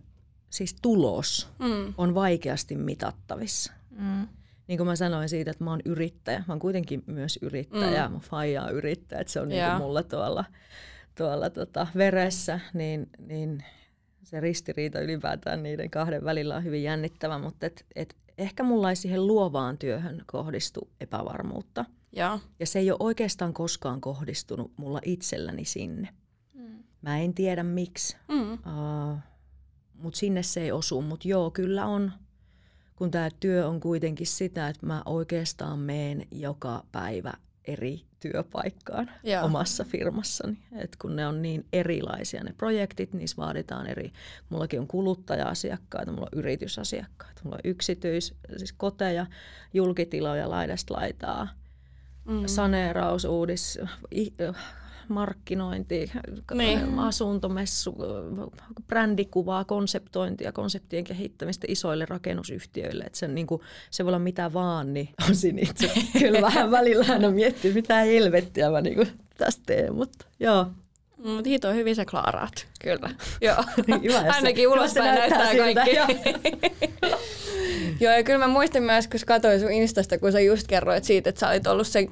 siis 0.50 0.76
tulos 0.82 1.48
mm. 1.58 1.94
on 1.98 2.14
vaikeasti 2.14 2.76
mitattavissa. 2.76 3.72
Mm. 3.90 4.28
Niin 4.68 4.76
kuin 4.76 4.86
mä 4.86 4.96
sanoin 4.96 5.28
siitä, 5.28 5.50
että 5.50 5.64
mä 5.64 5.70
oon 5.70 5.80
yrittäjä. 5.84 6.38
Mä 6.38 6.44
oon 6.48 6.58
kuitenkin 6.58 7.02
myös 7.06 7.38
yrittäjä. 7.42 8.08
Mm. 8.08 8.14
Mä 8.14 8.20
faija 8.20 8.62
on 8.62 8.72
yrittäjä. 8.72 9.20
Että 9.20 9.32
se 9.32 9.40
on 9.40 9.48
niin 9.48 9.64
kuin 9.64 9.78
mulla 9.78 10.02
tuolla, 10.02 10.44
tuolla 11.14 11.50
tota 11.50 11.86
veressä. 11.96 12.60
Niin, 12.74 13.08
niin 13.18 13.64
se 14.22 14.40
ristiriita 14.40 15.00
ylipäätään 15.00 15.62
niiden 15.62 15.90
kahden 15.90 16.24
välillä 16.24 16.56
on 16.56 16.64
hyvin 16.64 16.82
jännittävä. 16.82 17.38
Mutta 17.38 17.66
et, 17.66 17.86
et 17.96 18.16
ehkä 18.38 18.62
mulla 18.62 18.90
ei 18.90 18.96
siihen 18.96 19.26
luovaan 19.26 19.78
työhön 19.78 20.22
kohdistu 20.26 20.90
epävarmuutta. 21.00 21.84
Ja, 22.12 22.38
ja 22.60 22.66
se 22.66 22.78
ei 22.78 22.90
ole 22.90 22.96
oikeastaan 23.00 23.52
koskaan 23.52 24.00
kohdistunut 24.00 24.72
mulla 24.76 25.00
itselläni 25.04 25.64
sinne. 25.64 26.08
Mm. 26.54 26.84
Mä 27.02 27.18
en 27.18 27.34
tiedä 27.34 27.62
miksi, 27.62 28.16
mm. 28.28 28.52
uh, 28.52 29.18
mutta 29.94 30.18
sinne 30.18 30.42
se 30.42 30.60
ei 30.60 30.72
osu. 30.72 31.02
Mutta 31.02 31.28
joo, 31.28 31.50
kyllä 31.50 31.86
on, 31.86 32.12
kun 32.96 33.10
tämä 33.10 33.28
työ 33.40 33.68
on 33.68 33.80
kuitenkin 33.80 34.26
sitä, 34.26 34.68
että 34.68 34.86
mä 34.86 35.02
oikeastaan 35.06 35.78
meen 35.78 36.26
joka 36.30 36.84
päivä 36.92 37.32
eri 37.66 38.04
työpaikkaan 38.20 39.10
Joo. 39.22 39.44
omassa 39.44 39.84
firmassani. 39.84 40.58
Et 40.76 40.96
kun 40.96 41.16
ne 41.16 41.26
on 41.26 41.42
niin 41.42 41.66
erilaisia 41.72 42.44
ne 42.44 42.54
projektit, 42.56 43.12
niissä 43.12 43.36
vaaditaan 43.36 43.86
eri. 43.86 44.12
Mullakin 44.50 44.80
on 44.80 44.86
kuluttaja-asiakkaita, 44.86 46.12
mulla 46.12 46.28
on 46.32 46.38
yritysasiakkaita, 46.38 47.40
mulla 47.44 47.56
on 47.56 47.70
yksityis, 47.70 48.34
siis 48.56 48.72
koteja, 48.72 49.26
julkitiloja 49.74 50.50
laidasta 50.50 50.94
laitaa, 50.94 51.48
mm. 52.24 52.46
saneeraus, 52.46 53.24
uudis, 53.24 53.78
markkinointi, 55.08 56.12
niin. 56.54 56.98
asuntomessu, 56.98 57.96
brändikuvaa, 58.86 59.64
konseptointia, 59.64 60.52
konseptien 60.52 61.04
kehittämistä 61.04 61.66
isoille 61.70 62.06
rakennusyhtiöille. 62.06 63.04
Että 63.04 63.18
se, 63.18 63.28
niin 63.28 63.46
kuin, 63.46 63.60
se 63.90 64.04
voi 64.04 64.10
olla 64.10 64.18
mitä 64.18 64.52
vaan, 64.52 64.94
niin 64.94 65.08
osin 65.30 65.58
itse 65.58 65.90
kyllä 66.18 66.40
vähän 66.40 66.70
välillä 66.70 67.06
aina 67.08 67.30
miettii, 67.30 67.72
mitä 67.72 67.96
helvettiä 67.96 68.70
mä 68.70 68.80
niin 68.80 68.94
kuin 68.94 69.08
tästä 69.38 69.62
teen, 69.66 69.94
mutta 69.94 70.26
joo. 70.40 70.66
Mutta 71.16 71.48
hito 71.48 71.72
hyvin 71.72 71.96
sä 71.96 72.04
klaaraat, 72.04 72.66
kyllä. 72.82 73.10
Joo. 73.40 73.64
Hyvä, 74.02 74.32
Ainakin 74.32 74.68
ulospäin 74.68 75.14
näyttää, 75.14 75.54
näyttää 75.54 75.84
kaikki. 75.84 75.96
Joo, 78.00 78.12
ja 78.12 78.22
kyllä 78.22 78.38
mä 78.38 78.48
muistin 78.48 78.82
myös, 78.82 79.08
kun 79.08 79.20
katsoin 79.26 79.60
sun 79.60 79.72
Instasta, 79.72 80.18
kun 80.18 80.32
sä 80.32 80.40
just 80.40 80.66
kerroit 80.66 81.04
siitä, 81.04 81.30
että 81.30 81.40
sä 81.40 81.48
olit 81.48 81.66
ollut 81.66 81.86
sen 81.86 82.08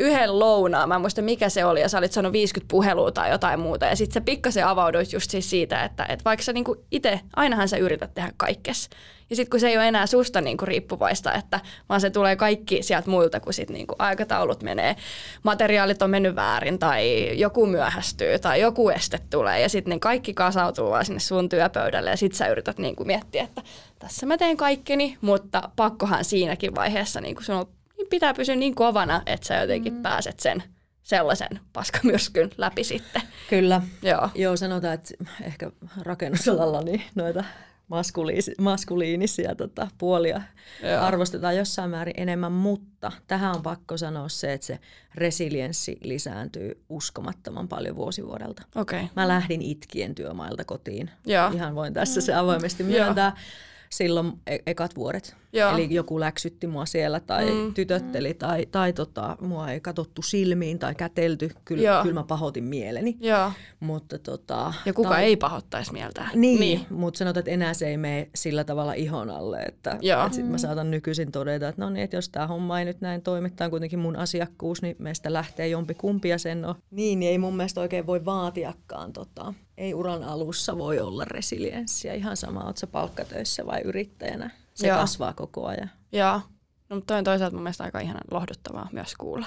yhden 0.00 0.38
lounaan, 0.38 0.88
mä 0.88 0.94
en 0.94 1.00
muista 1.00 1.22
mikä 1.22 1.48
se 1.48 1.64
oli, 1.64 1.80
ja 1.80 1.88
sä 1.88 1.98
olit 1.98 2.12
sanonut 2.12 2.32
50 2.32 2.70
puhelua 2.70 3.12
tai 3.12 3.30
jotain 3.30 3.60
muuta, 3.60 3.86
ja 3.86 3.96
sitten 3.96 4.14
sä 4.14 4.20
pikkasen 4.20 4.66
avauduit 4.66 5.12
just 5.12 5.30
siis 5.30 5.50
siitä, 5.50 5.84
että, 5.84 6.04
että 6.08 6.24
vaikka 6.24 6.44
sä 6.44 6.52
niinku 6.52 6.84
itse, 6.90 7.20
ainahan 7.36 7.68
sä 7.68 7.76
yrität 7.76 8.14
tehdä 8.14 8.32
kaikkes, 8.36 8.90
ja 9.30 9.36
sitten 9.36 9.50
kun 9.50 9.60
se 9.60 9.68
ei 9.68 9.76
ole 9.76 9.88
enää 9.88 10.06
susta 10.06 10.40
niinku 10.40 10.66
riippuvaista, 10.66 11.34
että 11.34 11.60
vaan 11.88 12.00
se 12.00 12.10
tulee 12.10 12.36
kaikki 12.36 12.82
sieltä 12.82 13.10
muilta, 13.10 13.40
kun 13.40 13.52
sit 13.52 13.70
niinku 13.70 13.94
aikataulut 13.98 14.62
menee, 14.62 14.96
materiaalit 15.42 16.02
on 16.02 16.10
mennyt 16.10 16.34
väärin 16.34 16.78
tai 16.78 17.30
joku 17.40 17.66
myöhästyy 17.66 18.38
tai 18.38 18.60
joku 18.60 18.88
este 18.88 19.18
tulee 19.30 19.60
ja 19.60 19.68
sitten 19.68 19.90
ne 19.90 19.98
kaikki 19.98 20.34
kasautuu 20.34 20.90
vaan 20.90 21.04
sinne 21.04 21.20
sun 21.20 21.48
työpöydälle 21.48 22.10
ja 22.10 22.16
sitten 22.16 22.38
sä 22.38 22.48
yrität 22.48 22.78
niinku 22.78 23.04
miettiä, 23.04 23.42
että 23.42 23.62
tässä 23.98 24.26
mä 24.26 24.36
teen 24.36 24.56
kaikkeni, 24.56 25.18
mutta 25.20 25.70
pakkohan 25.76 26.24
siinäkin 26.24 26.74
vaiheessa 26.74 27.20
niinku 27.20 27.42
sun 27.42 27.66
niin 28.00 28.10
pitää 28.10 28.34
pysyä 28.34 28.56
niin 28.56 28.74
kovana, 28.74 29.22
että 29.26 29.46
sä 29.46 29.56
jotenkin 29.56 29.94
mm. 29.94 30.02
pääset 30.02 30.40
sen 30.40 30.62
sellaisen 31.02 31.60
paskamyrskyn 31.72 32.50
läpi 32.58 32.84
sitten. 32.84 33.22
Kyllä. 33.50 33.82
Joo. 34.02 34.28
Joo, 34.34 34.56
sanotaan, 34.56 34.94
että 34.94 35.14
ehkä 35.42 35.70
rakennusalalla 36.02 36.82
niin 36.82 37.02
noita 37.14 37.44
maskuliisi, 37.88 38.54
maskuliinisia 38.60 39.54
tota, 39.54 39.88
puolia 39.98 40.42
Joo. 40.82 41.00
arvostetaan 41.00 41.56
jossain 41.56 41.90
määrin 41.90 42.14
enemmän, 42.16 42.52
mutta 42.52 43.12
tähän 43.26 43.56
on 43.56 43.62
pakko 43.62 43.96
sanoa 43.96 44.28
se, 44.28 44.52
että 44.52 44.66
se 44.66 44.78
resilienssi 45.14 45.98
lisääntyy 46.02 46.84
uskomattoman 46.88 47.68
paljon 47.68 47.96
vuosivuodelta. 47.96 48.62
Okay. 48.74 49.04
Mä 49.16 49.28
lähdin 49.28 49.62
itkien 49.62 50.14
työmailta 50.14 50.64
kotiin. 50.64 51.10
Joo. 51.26 51.50
Ihan 51.54 51.74
voin 51.74 51.94
tässä 51.94 52.20
se 52.20 52.34
avoimesti 52.34 52.82
myöntää. 52.82 53.32
Joo 53.36 53.69
silloin 53.94 54.32
e- 54.46 54.58
ekat 54.66 54.96
vuodet. 54.96 55.36
Joo. 55.52 55.74
Eli 55.74 55.94
joku 55.94 56.20
läksytti 56.20 56.66
mua 56.66 56.86
siellä 56.86 57.20
tai 57.20 57.50
mm. 57.50 57.74
tytötteli 57.74 58.34
tai, 58.34 58.66
tai 58.66 58.92
tota, 58.92 59.36
mua 59.40 59.70
ei 59.70 59.80
katsottu 59.80 60.22
silmiin 60.22 60.78
tai 60.78 60.94
kätelty. 60.94 61.50
Kyllä, 61.64 62.00
kyllä 62.02 62.14
mä 62.14 62.24
pahoitin 62.24 62.64
mieleni. 62.64 63.16
Joo. 63.20 63.52
Mutta 63.80 64.18
tota, 64.18 64.72
ja 64.86 64.92
kuka 64.92 65.08
tai... 65.08 65.24
ei 65.24 65.36
pahoittaisi 65.36 65.92
mieltä. 65.92 66.28
Niin, 66.34 66.60
niin. 66.60 66.86
mutta 66.90 67.18
sanotaan, 67.18 67.40
että 67.40 67.50
enää 67.50 67.74
se 67.74 67.88
ei 67.88 67.96
mene 67.96 68.30
sillä 68.34 68.64
tavalla 68.64 68.92
ihon 68.92 69.30
alle. 69.30 69.62
Että, 69.62 69.98
Joo. 70.00 70.24
että 70.24 70.36
sit 70.36 70.48
mä 70.48 70.58
saatan 70.58 70.90
nykyisin 70.90 71.32
todeta, 71.32 71.68
että 71.68 71.82
no 71.82 71.90
niin, 71.90 72.04
että 72.04 72.16
jos 72.16 72.28
tämä 72.28 72.46
homma 72.46 72.78
ei 72.78 72.84
nyt 72.84 73.00
näin 73.00 73.22
toimittaa 73.22 73.70
kuitenkin 73.70 73.98
mun 73.98 74.16
asiakkuus, 74.16 74.82
niin 74.82 74.96
meistä 74.98 75.32
lähtee 75.32 75.68
jompi 75.68 75.94
kumpi 75.94 76.28
ja 76.28 76.38
sen 76.38 76.64
on. 76.64 76.74
Niin, 76.90 77.20
niin 77.20 77.30
ei 77.30 77.38
mun 77.38 77.56
mielestä 77.56 77.80
oikein 77.80 78.06
voi 78.06 78.24
vaatiakaan 78.24 79.12
tota, 79.12 79.54
ei 79.80 79.94
uran 79.94 80.24
alussa 80.24 80.78
voi 80.78 81.00
olla 81.00 81.24
resilienssiä. 81.24 82.14
Ihan 82.14 82.36
sama, 82.36 82.60
oletko 82.60 82.86
palkkatöissä 82.86 83.66
vai 83.66 83.80
yrittäjänä. 83.80 84.50
Se 84.74 84.88
Joo. 84.88 84.98
kasvaa 84.98 85.32
koko 85.32 85.66
ajan. 85.66 85.90
Joo. 86.12 86.40
No, 86.88 86.96
mutta 86.96 87.06
toi 87.06 87.18
on 87.18 87.24
toisaalta 87.24 87.56
mun 87.56 87.62
mielestä 87.62 87.84
aika 87.84 88.00
ihan 88.00 88.20
lohduttavaa 88.30 88.88
myös 88.92 89.14
kuulla. 89.14 89.46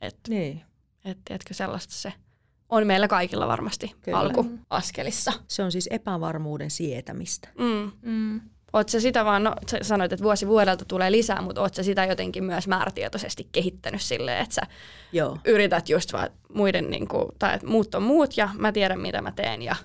Et, 0.00 0.16
niin. 0.28 0.62
Et, 1.04 1.18
tiedätkö, 1.24 1.54
sellaista 1.54 1.94
se 1.94 2.12
on 2.68 2.86
meillä 2.86 3.08
kaikilla 3.08 3.46
varmasti 3.46 3.94
Kyllä. 4.02 4.18
alkuaskelissa. 4.18 5.32
Se 5.48 5.62
on 5.62 5.72
siis 5.72 5.88
epävarmuuden 5.90 6.70
sietämistä. 6.70 7.48
Mm. 7.58 7.92
Mm. 8.02 8.40
Oot 8.72 8.88
sä 8.88 9.00
sitä 9.00 9.24
vaan, 9.24 9.44
no 9.44 9.54
sä 9.70 9.78
sanoit, 9.82 10.12
että 10.12 10.22
vuosi 10.22 10.48
vuodelta 10.48 10.84
tulee 10.84 11.12
lisää, 11.12 11.42
mutta 11.42 11.60
oot 11.60 11.74
sä 11.74 11.82
sitä 11.82 12.04
jotenkin 12.04 12.44
myös 12.44 12.68
määrätietoisesti 12.68 13.48
kehittänyt 13.52 14.02
silleen, 14.02 14.42
että 14.42 14.54
sä 14.54 14.62
Joo. 15.12 15.38
yrität 15.44 15.88
just 15.88 16.12
vaan 16.12 16.30
muiden, 16.54 16.90
niin 16.90 17.08
kuin, 17.08 17.28
tai 17.38 17.54
että 17.54 17.66
muut 17.66 17.94
on 17.94 18.02
muut 18.02 18.36
ja 18.36 18.48
mä 18.58 18.72
tiedän 18.72 19.00
mitä 19.00 19.22
mä 19.22 19.32
teen 19.32 19.62
ja 19.62 19.76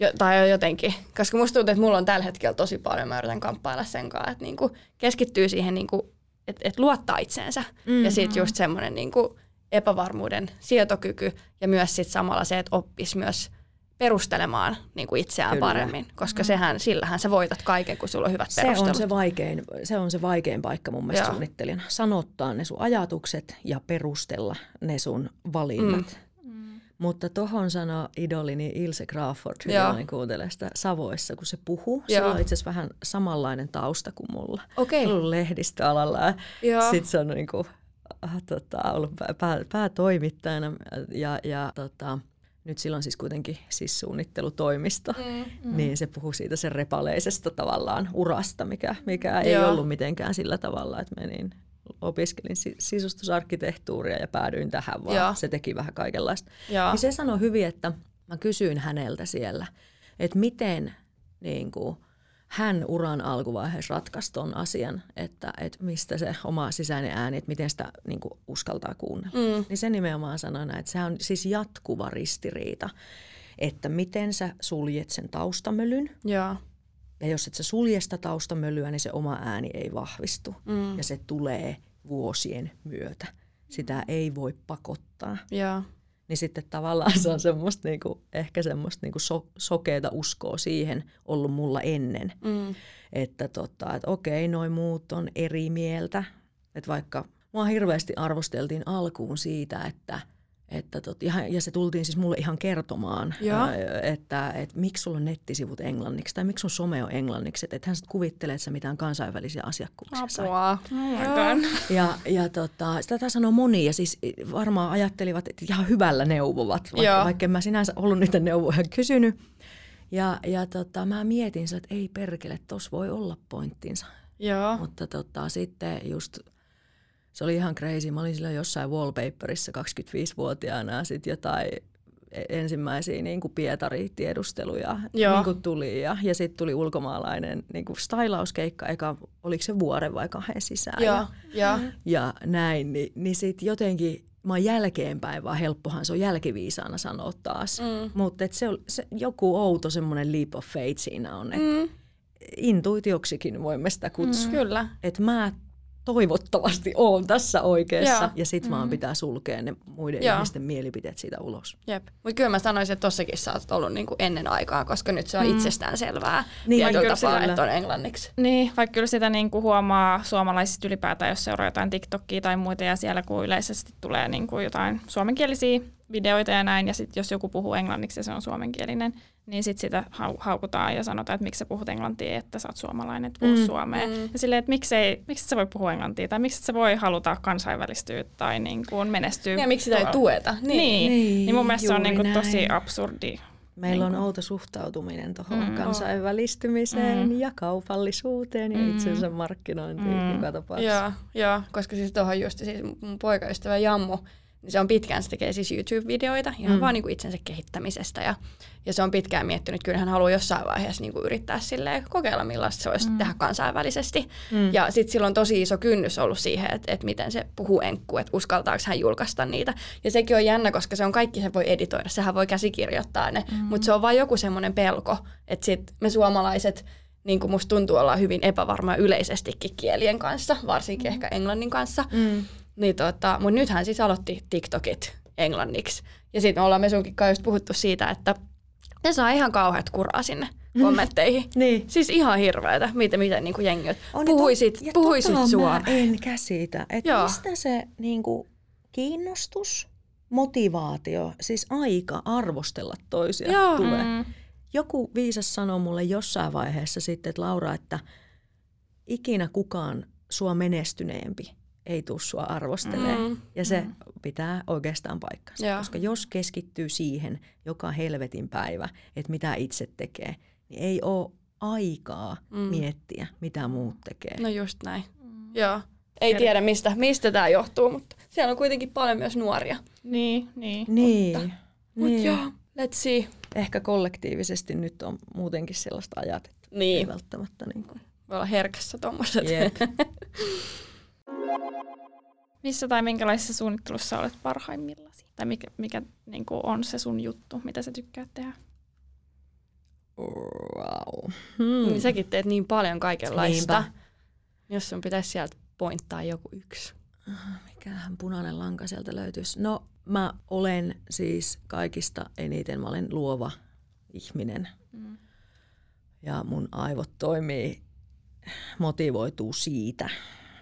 jo, 0.00 0.10
tai 0.18 0.50
jotenkin, 0.50 0.94
koska 1.16 1.38
musta 1.38 1.54
tuntuu, 1.54 1.72
että 1.72 1.80
mulla 1.80 1.98
on 1.98 2.04
tällä 2.04 2.24
hetkellä 2.24 2.54
tosi 2.54 2.78
paljon, 2.78 3.08
mä 3.08 3.18
yritän 3.18 3.40
kamppailla 3.40 3.84
sen 3.84 4.08
kanssa, 4.08 4.30
että 4.30 4.44
niin 4.44 4.56
kuin 4.56 4.72
keskittyy 4.98 5.48
siihen, 5.48 5.74
niin 5.74 5.86
kuin, 5.86 6.02
että, 6.48 6.60
että 6.64 6.82
luottaa 6.82 7.18
itseensä 7.18 7.60
mm-hmm. 7.60 8.04
ja 8.04 8.10
sitten 8.10 8.40
just 8.40 8.56
semmoinen 8.56 8.94
niin 8.94 9.10
kuin 9.10 9.28
epävarmuuden 9.72 10.50
sietokyky 10.60 11.32
ja 11.60 11.68
myös 11.68 11.96
sit 11.96 12.08
samalla 12.08 12.44
se, 12.44 12.58
että 12.58 12.76
oppisi 12.76 13.18
myös 13.18 13.50
perustelemaan 13.98 14.76
niin 14.94 15.08
kuin 15.08 15.20
itseään 15.20 15.50
Kyllä. 15.50 15.66
paremmin, 15.66 16.06
koska 16.14 16.42
mm. 16.42 16.46
sehän, 16.46 16.80
sillähän 16.80 17.18
sä 17.18 17.30
voitat 17.30 17.62
kaiken, 17.62 17.96
kun 17.96 18.08
sulla 18.08 18.26
on 18.26 18.32
hyvät 18.32 18.50
se 18.50 18.62
perustelut. 18.62 18.88
On 18.88 18.94
se, 18.94 19.08
vaikein, 19.08 19.62
se 19.84 19.98
on 19.98 20.10
se 20.10 20.22
vaikein 20.22 20.62
paikka 20.62 20.90
mun 20.90 21.06
mielestä 21.06 21.26
Joo. 21.26 21.32
suunnittelijana. 21.32 21.82
Sanottaa 21.88 22.54
ne 22.54 22.64
sun 22.64 22.80
ajatukset 22.80 23.56
ja 23.64 23.80
perustella 23.86 24.56
ne 24.80 24.98
sun 24.98 25.30
valinnat. 25.52 26.18
Mm. 26.42 26.52
mm. 26.52 26.80
Mutta 26.98 27.28
tohon 27.28 27.70
sanoi 27.70 28.08
idolini 28.16 28.72
Ilse 28.74 29.06
Crawford, 29.06 29.56
hyvin 29.92 30.06
kuuntelee 30.06 30.50
sitä 30.50 30.70
Savoissa, 30.74 31.36
kun 31.36 31.46
se 31.46 31.58
puhuu. 31.64 32.04
Se 32.08 32.22
on 32.22 32.40
itse 32.40 32.54
asiassa 32.54 32.70
vähän 32.70 32.90
samanlainen 33.02 33.68
tausta 33.68 34.12
kuin 34.12 34.32
mulla. 34.32 34.62
Okay. 34.76 35.06
Ollut 35.06 35.30
lehdistöalalla. 35.30 36.34
Sitten 36.90 37.10
se 37.10 37.18
on 37.18 37.28
niin 37.28 37.46
kuin, 37.46 37.66
äh, 38.24 38.42
tota, 38.46 38.92
ollut 38.92 39.12
pää, 39.38 39.64
päätoimittajana 39.72 40.72
ja, 41.10 41.38
ja 41.44 41.72
tota, 41.74 42.18
nyt 42.66 42.78
silloin 42.78 43.02
siis 43.02 43.16
kuitenkin 43.16 43.58
siis 43.68 44.00
suunnittelutoimisto, 44.00 45.12
mm, 45.12 45.44
mm. 45.64 45.76
niin 45.76 45.96
se 45.96 46.06
puhuu 46.06 46.32
siitä 46.32 46.56
sen 46.56 46.72
repaleisesta 46.72 47.50
tavallaan 47.50 48.08
urasta, 48.12 48.64
mikä, 48.64 48.94
mikä 49.06 49.40
ei 49.40 49.52
Joo. 49.52 49.70
ollut 49.70 49.88
mitenkään 49.88 50.34
sillä 50.34 50.58
tavalla, 50.58 51.00
että 51.00 51.14
menin 51.20 51.50
opiskelin 52.00 52.56
sisustusarkkitehtuuria 52.78 54.16
ja 54.16 54.28
päädyin 54.28 54.70
tähän, 54.70 55.04
vaan 55.04 55.16
Joo. 55.16 55.34
se 55.34 55.48
teki 55.48 55.74
vähän 55.74 55.94
kaikenlaista. 55.94 56.50
Joo. 56.70 56.90
Niin 56.90 56.98
se 56.98 57.12
sanoi 57.12 57.40
hyvin, 57.40 57.66
että 57.66 57.92
mä 58.26 58.36
kysyin 58.36 58.78
häneltä 58.78 59.24
siellä, 59.26 59.66
että 60.18 60.38
miten 60.38 60.94
niin 61.40 61.70
kuin, 61.70 61.96
hän 62.48 62.84
uran 62.88 63.20
alkuvaiheessa 63.20 63.94
ratkaisi 63.94 64.32
ton 64.32 64.56
asian, 64.56 65.02
että, 65.16 65.52
että 65.60 65.84
mistä 65.84 66.18
se 66.18 66.36
oma 66.44 66.70
sisäinen 66.70 67.10
ääni, 67.10 67.36
että 67.36 67.48
miten 67.48 67.70
sitä 67.70 67.92
niin 68.08 68.20
kuin 68.20 68.32
uskaltaa 68.46 68.94
kuunnella. 68.98 69.38
Mm. 69.38 69.64
Niin 69.68 69.78
se 69.78 69.90
nimenomaan 69.90 70.38
sanoi 70.38 70.66
näin, 70.66 70.78
että 70.78 70.92
se 70.92 71.04
on 71.04 71.16
siis 71.20 71.46
jatkuva 71.46 72.10
ristiriita, 72.10 72.90
että 73.58 73.88
miten 73.88 74.32
sä 74.32 74.54
suljet 74.60 75.10
sen 75.10 75.28
taustamölyn. 75.28 76.10
Ja, 76.24 76.56
ja 77.20 77.28
jos 77.28 77.46
et 77.46 77.54
sä 77.54 77.62
sulje 77.62 78.00
sitä 78.00 78.18
taustamölyä, 78.18 78.90
niin 78.90 79.00
se 79.00 79.12
oma 79.12 79.38
ääni 79.42 79.70
ei 79.74 79.94
vahvistu. 79.94 80.54
Mm. 80.64 80.96
Ja 80.96 81.04
se 81.04 81.20
tulee 81.26 81.76
vuosien 82.08 82.70
myötä. 82.84 83.26
Sitä 83.68 84.04
ei 84.08 84.34
voi 84.34 84.54
pakottaa. 84.66 85.36
Ja 85.50 85.82
niin 86.28 86.36
sitten 86.36 86.64
tavallaan 86.70 87.18
se 87.18 87.28
on 87.28 87.40
semmoista 87.40 87.88
niinku, 87.88 88.20
ehkä 88.32 88.62
semmoista 88.62 89.06
niinku 89.06 89.18
so, 89.18 89.46
sokeeta 89.58 90.08
uskoa 90.12 90.58
siihen 90.58 91.04
ollut 91.24 91.52
mulla 91.52 91.80
ennen. 91.80 92.32
Mm. 92.44 92.74
Että 93.12 93.48
tota, 93.48 93.94
et 93.94 94.02
okei, 94.06 94.48
noin 94.48 94.72
muut 94.72 95.12
on 95.12 95.28
eri 95.34 95.70
mieltä. 95.70 96.24
Että 96.74 96.88
vaikka 96.88 97.24
mua 97.52 97.64
hirveästi 97.64 98.12
arvosteltiin 98.16 98.82
alkuun 98.86 99.38
siitä, 99.38 99.84
että– 99.84 100.20
että 100.68 101.00
tot, 101.00 101.22
ja, 101.22 101.48
ja 101.48 101.60
se 101.60 101.70
tultiin 101.70 102.04
siis 102.04 102.16
mulle 102.16 102.36
ihan 102.36 102.58
kertomaan, 102.58 103.34
ää, 103.52 104.00
että, 104.02 104.50
että 104.50 104.78
miksi 104.78 105.02
sulla 105.02 105.16
on 105.16 105.24
nettisivut 105.24 105.80
englanniksi 105.80 106.34
tai 106.34 106.44
miksi 106.44 106.60
sun 106.60 106.70
some 106.70 107.04
on 107.04 107.12
englanniksi. 107.12 107.66
Että 107.70 107.88
hän 107.88 107.96
sitten 107.96 108.10
kuvittelee, 108.10 108.54
että 108.54 108.64
sä 108.64 108.70
mitään 108.70 108.96
kansainvälisiä 108.96 109.62
asiakkuuksia 109.66 110.44
Apua. 110.44 110.70
Oh 110.72 110.78
ja, 111.90 112.14
ja 112.26 112.48
tota, 112.48 113.02
sitä 113.02 113.28
sanoo 113.28 113.50
moni 113.50 113.84
ja 113.84 113.92
siis 113.92 114.18
varmaan 114.52 114.90
ajattelivat, 114.90 115.48
että 115.48 115.64
ihan 115.70 115.88
hyvällä 115.88 116.24
neuvovat, 116.24 116.90
vaikka, 116.96 117.24
vaikka 117.24 117.44
en 117.44 117.50
mä 117.50 117.60
sinänsä 117.60 117.92
ollut 117.96 118.18
niitä 118.18 118.40
neuvoja 118.40 118.82
kysynyt. 118.94 119.38
Ja, 120.10 120.40
ja 120.46 120.66
tota, 120.66 121.06
mä 121.06 121.24
mietin, 121.24 121.64
että 121.76 121.94
ei 121.94 122.08
perkele, 122.08 122.58
tuossa 122.68 122.90
voi 122.92 123.10
olla 123.10 123.36
pointtinsa. 123.48 124.06
Joo. 124.38 124.78
Mutta 124.78 125.06
tota, 125.06 125.48
sitten 125.48 126.00
just 126.04 126.38
se 127.36 127.44
oli 127.44 127.54
ihan 127.54 127.74
crazy. 127.74 128.10
Mä 128.10 128.20
olin 128.20 128.34
sillä 128.34 128.50
jossain 128.50 128.90
wallpaperissa 128.90 129.72
25-vuotiaana 129.78 130.92
ja 130.92 131.04
sitten 131.04 131.30
jotain 131.30 131.68
e- 132.32 132.44
ensimmäisiä 132.48 133.22
niin 133.22 133.40
kuin 133.40 133.52
Pietari-tiedusteluja 133.54 135.00
niin 135.12 135.44
kuin 135.44 135.62
tuli. 135.62 136.00
Ja, 136.00 136.16
ja 136.22 136.34
sitten 136.34 136.56
tuli 136.56 136.74
ulkomaalainen 136.74 137.64
niin 137.72 137.84
kuin 137.84 137.96
stylauskeikka, 137.96 138.86
eka, 138.86 139.16
oliko 139.42 139.62
se 139.62 139.78
vuoden 139.78 140.14
vai 140.14 140.28
kahden 140.28 140.62
sisään. 140.62 141.04
Joo, 141.04 141.14
ja, 141.14 141.26
ja. 141.54 141.78
ja 142.04 142.34
näin, 142.46 142.92
niin, 142.92 143.12
niin 143.14 143.36
sitten 143.36 143.66
jotenkin 143.66 144.24
mä 144.42 144.52
oon 144.52 144.64
jälkeenpäin, 144.64 145.44
vaan 145.44 145.56
helppohan 145.56 146.04
se 146.04 146.12
on 146.12 146.20
jälkiviisaana 146.20 146.98
sanoa 146.98 147.32
taas. 147.42 147.80
Mm. 147.80 148.10
Mutta 148.14 148.44
se, 148.50 148.66
se, 148.88 149.06
joku 149.10 149.56
outo 149.56 149.90
semmoinen 149.90 150.32
leap 150.32 150.54
of 150.54 150.66
faith 150.66 150.98
siinä 150.98 151.36
on, 151.36 151.52
että 151.52 151.86
mm. 151.86 151.88
intuitioksikin 152.56 153.62
voimme 153.62 153.90
sitä 153.90 154.10
kutsua. 154.10 154.50
Mm, 154.50 154.58
kyllä. 154.58 154.88
Että 155.02 155.22
mä 155.22 155.52
toivottavasti 156.06 156.92
oon 156.96 157.26
tässä 157.26 157.62
oikeassa. 157.62 158.24
Joo. 158.24 158.30
Ja 158.36 158.46
sit 158.46 158.70
vaan 158.70 158.86
mm. 158.86 158.90
pitää 158.90 159.14
sulkea 159.14 159.62
ne 159.62 159.76
muiden 159.86 160.22
Joo. 160.22 160.34
ihmisten 160.34 160.62
mielipiteet 160.62 161.18
siitä 161.18 161.36
ulos. 161.40 161.76
Jep. 161.86 162.06
Mutta 162.22 162.34
kyllä 162.34 162.50
mä 162.50 162.58
sanoisin, 162.58 162.92
että 162.92 163.00
tossakin 163.06 163.38
sä 163.38 163.52
oot 163.52 163.70
ollut 163.70 163.92
niinku 163.92 164.16
ennen 164.18 164.48
aikaa, 164.48 164.84
koska 164.84 165.12
nyt 165.12 165.26
se 165.26 165.38
on 165.38 165.46
mm. 165.46 165.50
itsestään 165.50 165.98
selvää 165.98 166.44
niin, 166.66 166.88
tietyllä 166.88 167.16
tapaa, 167.16 167.44
että 167.44 167.62
on 167.62 167.68
englanniksi. 167.68 168.30
Niin, 168.36 168.72
vaikka 168.76 168.92
kyllä 168.94 169.06
sitä 169.06 169.30
niinku 169.30 169.62
huomaa 169.62 170.22
suomalaisista 170.22 170.86
ylipäätään, 170.86 171.28
jos 171.28 171.44
seuraa 171.44 171.66
jotain 171.66 171.90
TikTokia 171.90 172.40
tai 172.40 172.56
muita 172.56 172.84
ja 172.84 172.96
siellä 172.96 173.22
kun 173.22 173.44
yleisesti 173.44 173.94
tulee 174.00 174.28
niinku 174.28 174.58
jotain 174.58 175.00
suomenkielisiä 175.06 175.80
videoita 176.12 176.50
ja 176.50 176.64
näin, 176.64 176.88
ja 176.88 176.94
sitten 176.94 177.20
jos 177.20 177.30
joku 177.30 177.48
puhuu 177.48 177.74
englanniksi 177.74 178.20
ja 178.20 178.24
se 178.24 178.32
on 178.32 178.42
suomenkielinen, 178.42 179.14
niin 179.46 179.62
sitten 179.64 179.80
sitä 179.80 180.04
hau- 180.10 180.36
haukutaan 180.38 180.96
ja 180.96 181.02
sanotaan, 181.02 181.34
että 181.34 181.44
miksi 181.44 181.58
sä 181.58 181.66
puhut 181.66 181.88
englantia, 181.88 182.36
että 182.36 182.58
sä 182.58 182.68
oot 182.68 182.76
suomalainen, 182.76 183.24
että 183.24 183.40
puhu 183.40 183.56
mm. 183.56 183.66
suomea. 183.66 184.06
Mm. 184.06 184.12
Ja 184.32 184.38
silleen, 184.38 184.58
että 184.58 184.68
miksei, 184.68 185.22
miksi 185.28 185.48
sä 185.48 185.56
voi 185.56 185.66
puhua 185.66 185.92
englantia, 185.92 186.28
tai 186.28 186.38
miksi 186.38 186.62
sä 186.62 186.74
voi 186.74 186.94
haluta 186.94 187.36
kansainvälistyä 187.42 188.24
tai 188.36 188.60
niin 188.60 188.82
kuin 188.90 189.08
menestyä. 189.08 189.54
Ja 189.54 189.68
miksi 189.68 189.84
sitä 189.84 189.96
ei 189.96 190.06
tueta. 190.06 190.52
Niin, 190.52 190.76
niin, 190.76 191.10
niin, 191.10 191.46
niin 191.46 191.54
mun 191.54 191.66
mielestä 191.66 191.88
se 191.88 191.94
on 191.94 192.02
niin 192.02 192.16
kuin 192.16 192.32
tosi 192.32 192.66
absurdi 192.68 193.38
Meillä 193.76 194.08
niin 194.08 194.16
on 194.16 194.24
outo 194.24 194.42
suhtautuminen 194.42 195.34
tuohon 195.34 195.68
mm, 195.68 195.74
kansainvälistymiseen 195.74 197.28
mm. 197.28 197.38
ja 197.38 197.52
kaupallisuuteen 197.54 198.72
ja 198.72 198.78
mm. 198.78 198.90
itsensä 198.90 199.30
markkinointiin 199.30 200.16
mm. 200.16 200.34
joka 200.34 200.52
tapauksessa. 200.52 201.12
Joo, 201.34 201.48
joo, 201.48 201.62
koska 201.72 201.96
siis 201.96 202.12
tuohon 202.12 202.40
just 202.40 202.58
siis 202.58 202.82
mun 203.00 203.18
poikaystävä 203.18 203.78
Jammu, 203.78 204.16
niin 204.16 204.26
se 204.68 204.80
on 204.80 204.88
pitkään, 204.88 205.22
se 205.22 205.30
tekee 205.30 205.52
siis 205.52 205.72
YouTube-videoita 205.72 206.54
ihan 206.58 206.76
mm. 206.76 206.80
vaan 206.80 206.94
niin 206.94 207.02
kuin 207.02 207.12
itsensä 207.12 207.38
kehittämisestä 207.44 208.20
ja, 208.20 208.34
ja 208.86 208.92
se 208.92 209.02
on 209.02 209.10
pitkään 209.10 209.46
miettinyt, 209.46 209.82
kyllä 209.82 209.98
hän 209.98 210.08
haluaa 210.08 210.30
jossain 210.30 210.66
vaiheessa 210.66 211.02
niin 211.02 211.12
kuin 211.12 211.24
yrittää 211.24 211.60
silleen, 211.60 212.04
kokeilla 212.08 212.44
millaista 212.44 212.82
se 212.82 212.90
olisi 212.90 213.10
mm. 213.10 213.18
tehdä 213.18 213.34
kansainvälisesti. 213.38 214.28
Mm. 214.50 214.72
Ja 214.72 214.90
sitten 214.90 215.12
sillä 215.12 215.26
on 215.26 215.34
tosi 215.34 215.62
iso 215.62 215.78
kynnys 215.78 216.18
ollut 216.18 216.38
siihen, 216.38 216.74
että, 216.74 216.92
että 216.92 217.04
miten 217.04 217.32
se 217.32 217.46
puhuu 217.56 217.80
enkku, 217.80 218.18
että 218.18 218.30
uskaltaako 218.32 218.82
hän 218.86 219.00
julkaista 219.00 219.44
niitä. 219.44 219.74
Ja 220.04 220.10
sekin 220.10 220.36
on 220.36 220.44
jännä, 220.44 220.72
koska 220.72 220.96
se 220.96 221.04
on 221.04 221.12
kaikki, 221.12 221.40
se 221.40 221.52
voi 221.52 221.64
editoida, 221.66 222.08
sehän 222.08 222.34
voi 222.34 222.46
käsikirjoittaa 222.46 223.30
ne, 223.30 223.44
mm. 223.50 223.56
mutta 223.56 223.84
se 223.84 223.92
on 223.92 224.02
vain 224.02 224.18
joku 224.18 224.36
semmoinen 224.36 224.74
pelko, 224.74 225.16
että 225.48 225.66
sit 225.66 225.94
me 226.00 226.10
suomalaiset, 226.10 226.84
niin 227.24 227.40
kuin 227.40 227.50
musta 227.50 227.68
tuntuu 227.68 227.96
olla 227.96 228.16
hyvin 228.16 228.40
epävarma 228.42 228.96
yleisestikin 228.96 229.76
kielien 229.76 230.18
kanssa, 230.18 230.56
varsinkin 230.66 231.10
mm. 231.10 231.14
ehkä 231.14 231.28
englannin 231.28 231.70
kanssa. 231.70 232.04
Mm. 232.12 232.44
Niin 232.76 232.96
tota, 232.96 233.38
mutta 233.40 233.54
nythän 233.54 233.84
siis 233.84 234.00
aloitti 234.00 234.44
TikTokit 234.50 235.16
englanniksi. 235.38 236.02
Ja 236.32 236.40
sitten 236.40 236.62
me 236.62 236.64
ollaan 236.64 236.80
me 236.80 236.88
sunkin 236.88 237.14
just 237.28 237.42
puhuttu 237.42 237.72
siitä, 237.72 238.10
että 238.10 238.34
ne 239.04 239.12
saa 239.12 239.30
ihan 239.30 239.52
kauheat 239.52 239.90
kuraa 239.90 240.22
sinne 240.22 240.48
mm. 240.74 240.82
kommentteihin. 240.82 241.44
niin. 241.54 241.84
Siis 241.86 242.10
ihan 242.10 242.38
hirveätä, 242.38 242.90
miten, 242.94 243.20
miten 243.20 243.44
niin 243.44 243.54
kuin 243.54 243.64
jengi 243.64 243.88
puhuisit, 244.26 244.74
to, 244.74 244.90
puhuisit 244.94 245.34
tota 245.34 245.48
suomea. 245.48 245.82
en 245.86 246.20
käsitä, 246.20 246.86
että 246.90 247.22
mistä 247.22 247.54
se 247.54 247.82
niin 247.98 248.22
kuin, 248.22 248.48
kiinnostus, 248.92 249.88
motivaatio, 250.30 251.32
siis 251.40 251.66
aika 251.70 252.22
arvostella 252.24 252.94
toisia 253.10 253.52
Joo. 253.52 253.76
tulee. 253.76 254.02
Mm. 254.02 254.24
Joku 254.72 255.10
viisas 255.14 255.54
sanoi 255.54 255.78
mulle 255.78 256.02
jossain 256.02 256.52
vaiheessa 256.52 257.00
sitten, 257.00 257.30
että 257.30 257.42
Laura, 257.42 257.74
että 257.74 257.98
ikinä 259.06 259.48
kukaan 259.52 260.06
sua 260.30 260.54
menestyneempi 260.54 261.54
ei 261.86 262.02
tuu 262.02 262.18
sua 262.18 262.42
arvostelemaan. 262.42 263.30
Mm, 263.30 263.36
ja 263.54 263.64
se 263.64 263.80
mm. 263.80 263.94
pitää 264.22 264.64
oikeastaan 264.66 265.20
paikkansa. 265.20 265.66
Joo. 265.66 265.78
Koska 265.78 265.98
jos 265.98 266.26
keskittyy 266.26 266.88
siihen 266.88 267.40
joka 267.64 267.90
helvetin 267.90 268.48
päivä, 268.48 268.88
että 269.16 269.30
mitä 269.30 269.54
itse 269.54 269.88
tekee, 269.96 270.36
niin 270.68 270.82
ei 270.82 271.02
ole 271.02 271.30
aikaa 271.60 272.36
mm. 272.50 272.58
miettiä, 272.58 273.26
mitä 273.40 273.68
muut 273.68 273.96
tekee. 274.04 274.40
No 274.40 274.48
just 274.48 274.78
näin. 274.84 275.04
Mm. 275.22 275.56
Joo. 275.56 275.80
Ei 276.20 276.30
Eri. 276.30 276.38
tiedä, 276.38 276.60
mistä, 276.60 276.92
mistä 276.96 277.32
tämä 277.32 277.48
johtuu, 277.48 277.90
mutta 277.90 278.16
siellä 278.30 278.50
on 278.50 278.56
kuitenkin 278.56 278.90
paljon 278.90 279.18
myös 279.18 279.36
nuoria. 279.36 279.76
Niin, 280.02 280.48
niin. 280.56 280.86
Niin. 280.88 281.38
Mutta, 281.38 281.56
niin. 281.94 282.16
Mut 282.16 282.24
joo, 282.24 282.52
let's 282.78 282.92
see. 282.92 283.28
Ehkä 283.54 283.80
kollektiivisesti 283.80 284.74
nyt 284.74 285.02
on 285.02 285.18
muutenkin 285.34 285.76
sellaista 285.76 286.20
ajatetta. 286.20 286.68
Niin. 286.70 286.98
Ei 286.98 287.06
välttämättä 287.06 287.66
niin 287.74 287.84
kuin. 287.84 288.00
Voi 288.28 288.36
olla 288.36 288.46
herkässä 288.46 288.98
tuommoiset. 288.98 289.44
Missä 292.62 292.88
tai 292.88 293.02
minkälaisessa 293.02 293.54
suunnittelussa 293.54 294.18
olet 294.18 294.38
parhaimmillaan? 294.42 295.12
Tai 295.36 295.46
mikä, 295.46 295.66
mikä 295.78 296.02
niin 296.26 296.46
kuin 296.46 296.60
on 296.64 296.84
se 296.84 296.98
sun 296.98 297.20
juttu, 297.20 297.60
mitä 297.64 297.82
sä 297.82 297.92
tykkäät 297.92 298.28
tehdä? 298.34 298.52
Wow. 300.18 301.30
Hmm. 301.58 301.88
Niin 301.88 302.00
säkin 302.00 302.26
teet 302.26 302.46
niin 302.46 302.64
paljon 302.64 303.00
kaikenlaista. 303.00 303.80
Niinpä. 303.80 303.98
Jos 304.68 304.88
sun 304.88 305.00
pitäisi 305.00 305.30
sieltä 305.30 305.56
pointtaa 305.78 306.22
joku 306.22 306.48
yksi. 306.52 306.94
Mikähän 307.68 308.16
punainen 308.16 308.58
lanka 308.58 308.86
sieltä 308.86 309.16
löytyisi? 309.16 309.60
No 309.60 309.86
mä 310.04 310.34
olen 310.50 310.94
siis 311.10 311.58
kaikista 311.66 312.30
eniten, 312.38 312.80
mä 312.80 312.88
olen 312.88 313.08
luova 313.10 313.50
ihminen. 314.12 314.68
Mm. 314.92 315.18
Ja 316.22 316.44
mun 316.44 316.68
aivot 316.72 317.10
toimii, 317.18 317.82
motivoituu 318.78 319.52
siitä 319.52 320.10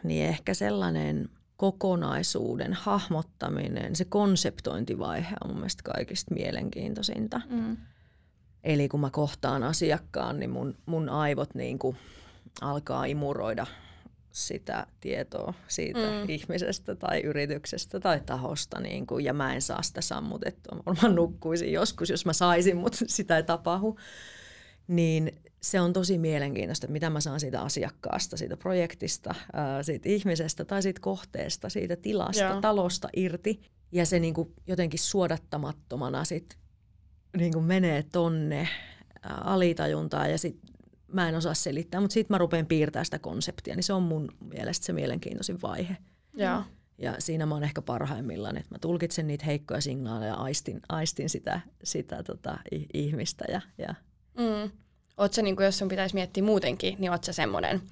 niin 0.05 0.27
ehkä 0.27 0.55
sellainen 0.55 1.29
kokonaisuuden 1.57 2.73
hahmottaminen, 2.73 3.97
se 3.97 4.05
konseptointivaihe 4.05 5.35
on 5.45 5.51
mun 5.51 5.57
mielestä 5.57 5.83
kaikista 5.83 6.35
mielenkiintoisinta. 6.35 7.41
Mm. 7.51 7.77
Eli 8.65 8.89
kun 8.89 9.01
mä 9.01 9.11
kohtaan 9.11 9.63
asiakkaan, 9.63 10.41
niin 10.41 10.51
mun, 10.51 10.77
mun 10.87 11.09
aivot 11.09 11.55
niin 11.55 11.79
kuin 11.79 11.97
alkaa 12.61 13.05
imuroida 13.05 13.67
sitä 14.35 14.87
tietoa 15.01 15.55
siitä 15.69 15.99
mm. 15.99 16.29
ihmisestä 16.29 16.95
tai 16.95 17.21
yrityksestä 17.21 18.01
tai 18.01 18.21
tahosta, 18.27 18.81
niin 18.81 19.07
kuin, 19.07 19.25
ja 19.25 19.33
mä 19.33 19.55
en 19.55 19.63
saa 19.63 19.83
sitä 19.83 20.01
sammutettua. 20.01 20.83
Mä 21.03 21.09
nukkuisin 21.09 21.73
joskus, 21.73 22.11
jos 22.11 22.27
mä 22.27 22.33
saisin, 22.33 22.77
mutta 22.77 22.99
sitä 23.07 23.37
ei 23.37 23.43
tapahdu. 23.43 23.99
Niin 24.89 25.43
se 25.65 25.81
on 25.81 25.93
tosi 25.93 26.19
mielenkiintoista, 26.19 26.87
mitä 26.89 27.11
mä 27.11 27.21
saan 27.21 27.41
siitä 27.41 27.61
asiakkaasta, 27.61 28.37
siitä 28.37 28.57
projektista, 28.57 29.35
siitä 29.83 30.09
ihmisestä 30.09 30.65
tai 30.65 30.83
siitä 30.83 31.01
kohteesta, 31.01 31.69
siitä 31.69 31.97
tilasta, 31.97 32.43
Joo. 32.43 32.61
talosta 32.61 33.09
irti. 33.17 33.61
Ja 33.93 34.07
se 34.07 34.19
niin 34.19 34.35
kuin 34.35 34.55
jotenkin 34.67 35.01
suodattamattomana 35.01 36.25
sit 36.25 36.59
niin 37.37 37.53
kuin 37.53 37.65
menee 37.65 38.03
tonne 38.03 38.69
alitajuntaan 39.45 40.31
ja 40.31 40.39
sit 40.39 40.59
mä 41.13 41.29
en 41.29 41.35
osaa 41.35 41.55
selittää, 41.55 42.01
mutta 42.01 42.15
sitten 42.15 42.35
mä 42.35 42.39
rupean 42.39 42.67
piirtämään 42.67 43.05
sitä 43.05 43.19
konseptia, 43.19 43.75
niin 43.75 43.85
se 43.85 43.93
on 43.93 44.03
mun 44.03 44.29
mielestä 44.41 44.87
se 44.87 44.93
mielenkiintoisin 44.93 45.63
vaihe. 45.63 45.97
Joo. 46.37 46.63
Ja 46.99 47.17
siinä 47.19 47.47
mä 47.47 47.55
oon 47.55 47.65
ehkä 47.65 47.83
parhaimmillaan, 47.83 48.57
että 48.57 48.75
mä 48.75 48.79
tulkitsen 48.79 49.27
niitä 49.27 49.45
heikkoja 49.45 49.81
signaaleja, 49.81 50.35
aistin, 50.35 50.81
aistin 50.89 51.29
sitä, 51.29 51.61
sitä 51.85 52.23
tota, 52.23 52.59
ihmistä 52.95 53.45
ja, 53.49 53.61
ja 53.79 53.95
mm. 54.39 54.71
Oot 55.17 55.33
sä, 55.33 55.43
niin 55.43 55.57
kuin, 55.57 55.65
jos 55.65 55.79
sun 55.79 55.89
pitäisi 55.89 56.15
miettiä 56.15 56.43
muutenkin, 56.43 56.97
niin 56.99 57.11
oot 57.11 57.25
sä 57.25 57.33
semmoinen 57.33 57.83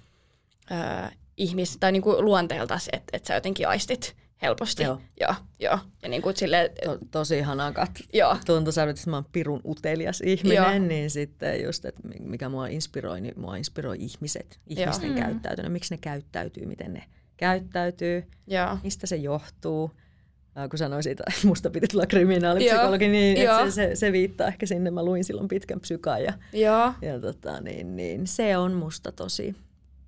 öö, 0.70 1.08
ihmis, 1.36 1.76
tai 1.80 1.92
niin 1.92 2.02
kuin 2.02 2.24
luonteeltas, 2.24 2.88
että 2.92 3.16
et 3.16 3.24
sä 3.24 3.34
jotenkin 3.34 3.68
aistit 3.68 4.16
helposti. 4.42 4.82
Joo. 4.82 5.00
Joo, 5.20 5.34
joo. 5.58 5.78
Ja 6.02 6.08
niin 6.08 6.22
kuin 6.22 6.36
sille, 6.36 6.72
to, 6.84 6.98
tosi 7.10 7.40
hanakat. 7.40 7.90
Joo. 8.12 8.36
Tuntuu 8.46 8.72
sanoa, 8.72 8.90
että 8.90 9.10
mä 9.10 9.16
oon 9.16 9.26
pirun 9.32 9.60
utelias 9.64 10.20
ihminen, 10.20 10.56
joo. 10.56 10.78
niin 10.78 11.10
sitten 11.10 11.62
just, 11.62 11.84
että 11.84 12.02
mikä 12.20 12.48
mua 12.48 12.66
inspiroi, 12.66 13.20
niin 13.20 13.34
mua 13.36 13.56
inspiroi 13.56 13.96
ihmiset, 14.00 14.60
ihmisten 14.66 15.08
joo. 15.08 15.16
Mm. 15.16 15.22
käyttäytyminen, 15.22 15.72
miksi 15.72 15.94
ne 15.94 15.98
käyttäytyy, 15.98 16.66
miten 16.66 16.92
ne 16.92 17.04
käyttäytyy, 17.36 18.24
joo. 18.46 18.78
mistä 18.82 19.06
se 19.06 19.16
johtuu 19.16 19.90
kun 20.70 20.78
sanoin 20.78 21.02
siitä, 21.02 21.24
että 21.28 21.46
musta 21.46 21.70
piti 21.70 21.86
tulla 21.86 22.06
kriminaalipsykologi, 22.06 23.08
niin 23.08 23.36
että 23.36 23.64
se, 23.64 23.70
se, 23.70 23.96
se, 23.96 24.12
viittaa 24.12 24.48
ehkä 24.48 24.66
sinne. 24.66 24.90
Mä 24.90 25.04
luin 25.04 25.24
silloin 25.24 25.48
pitkän 25.48 25.80
psykan 25.80 26.22
ja, 26.22 26.32
Joo. 26.52 26.94
ja 27.02 27.20
tota, 27.20 27.60
niin, 27.60 27.96
niin, 27.96 28.26
se 28.26 28.56
on 28.56 28.72
musta 28.72 29.12
tosi, 29.12 29.56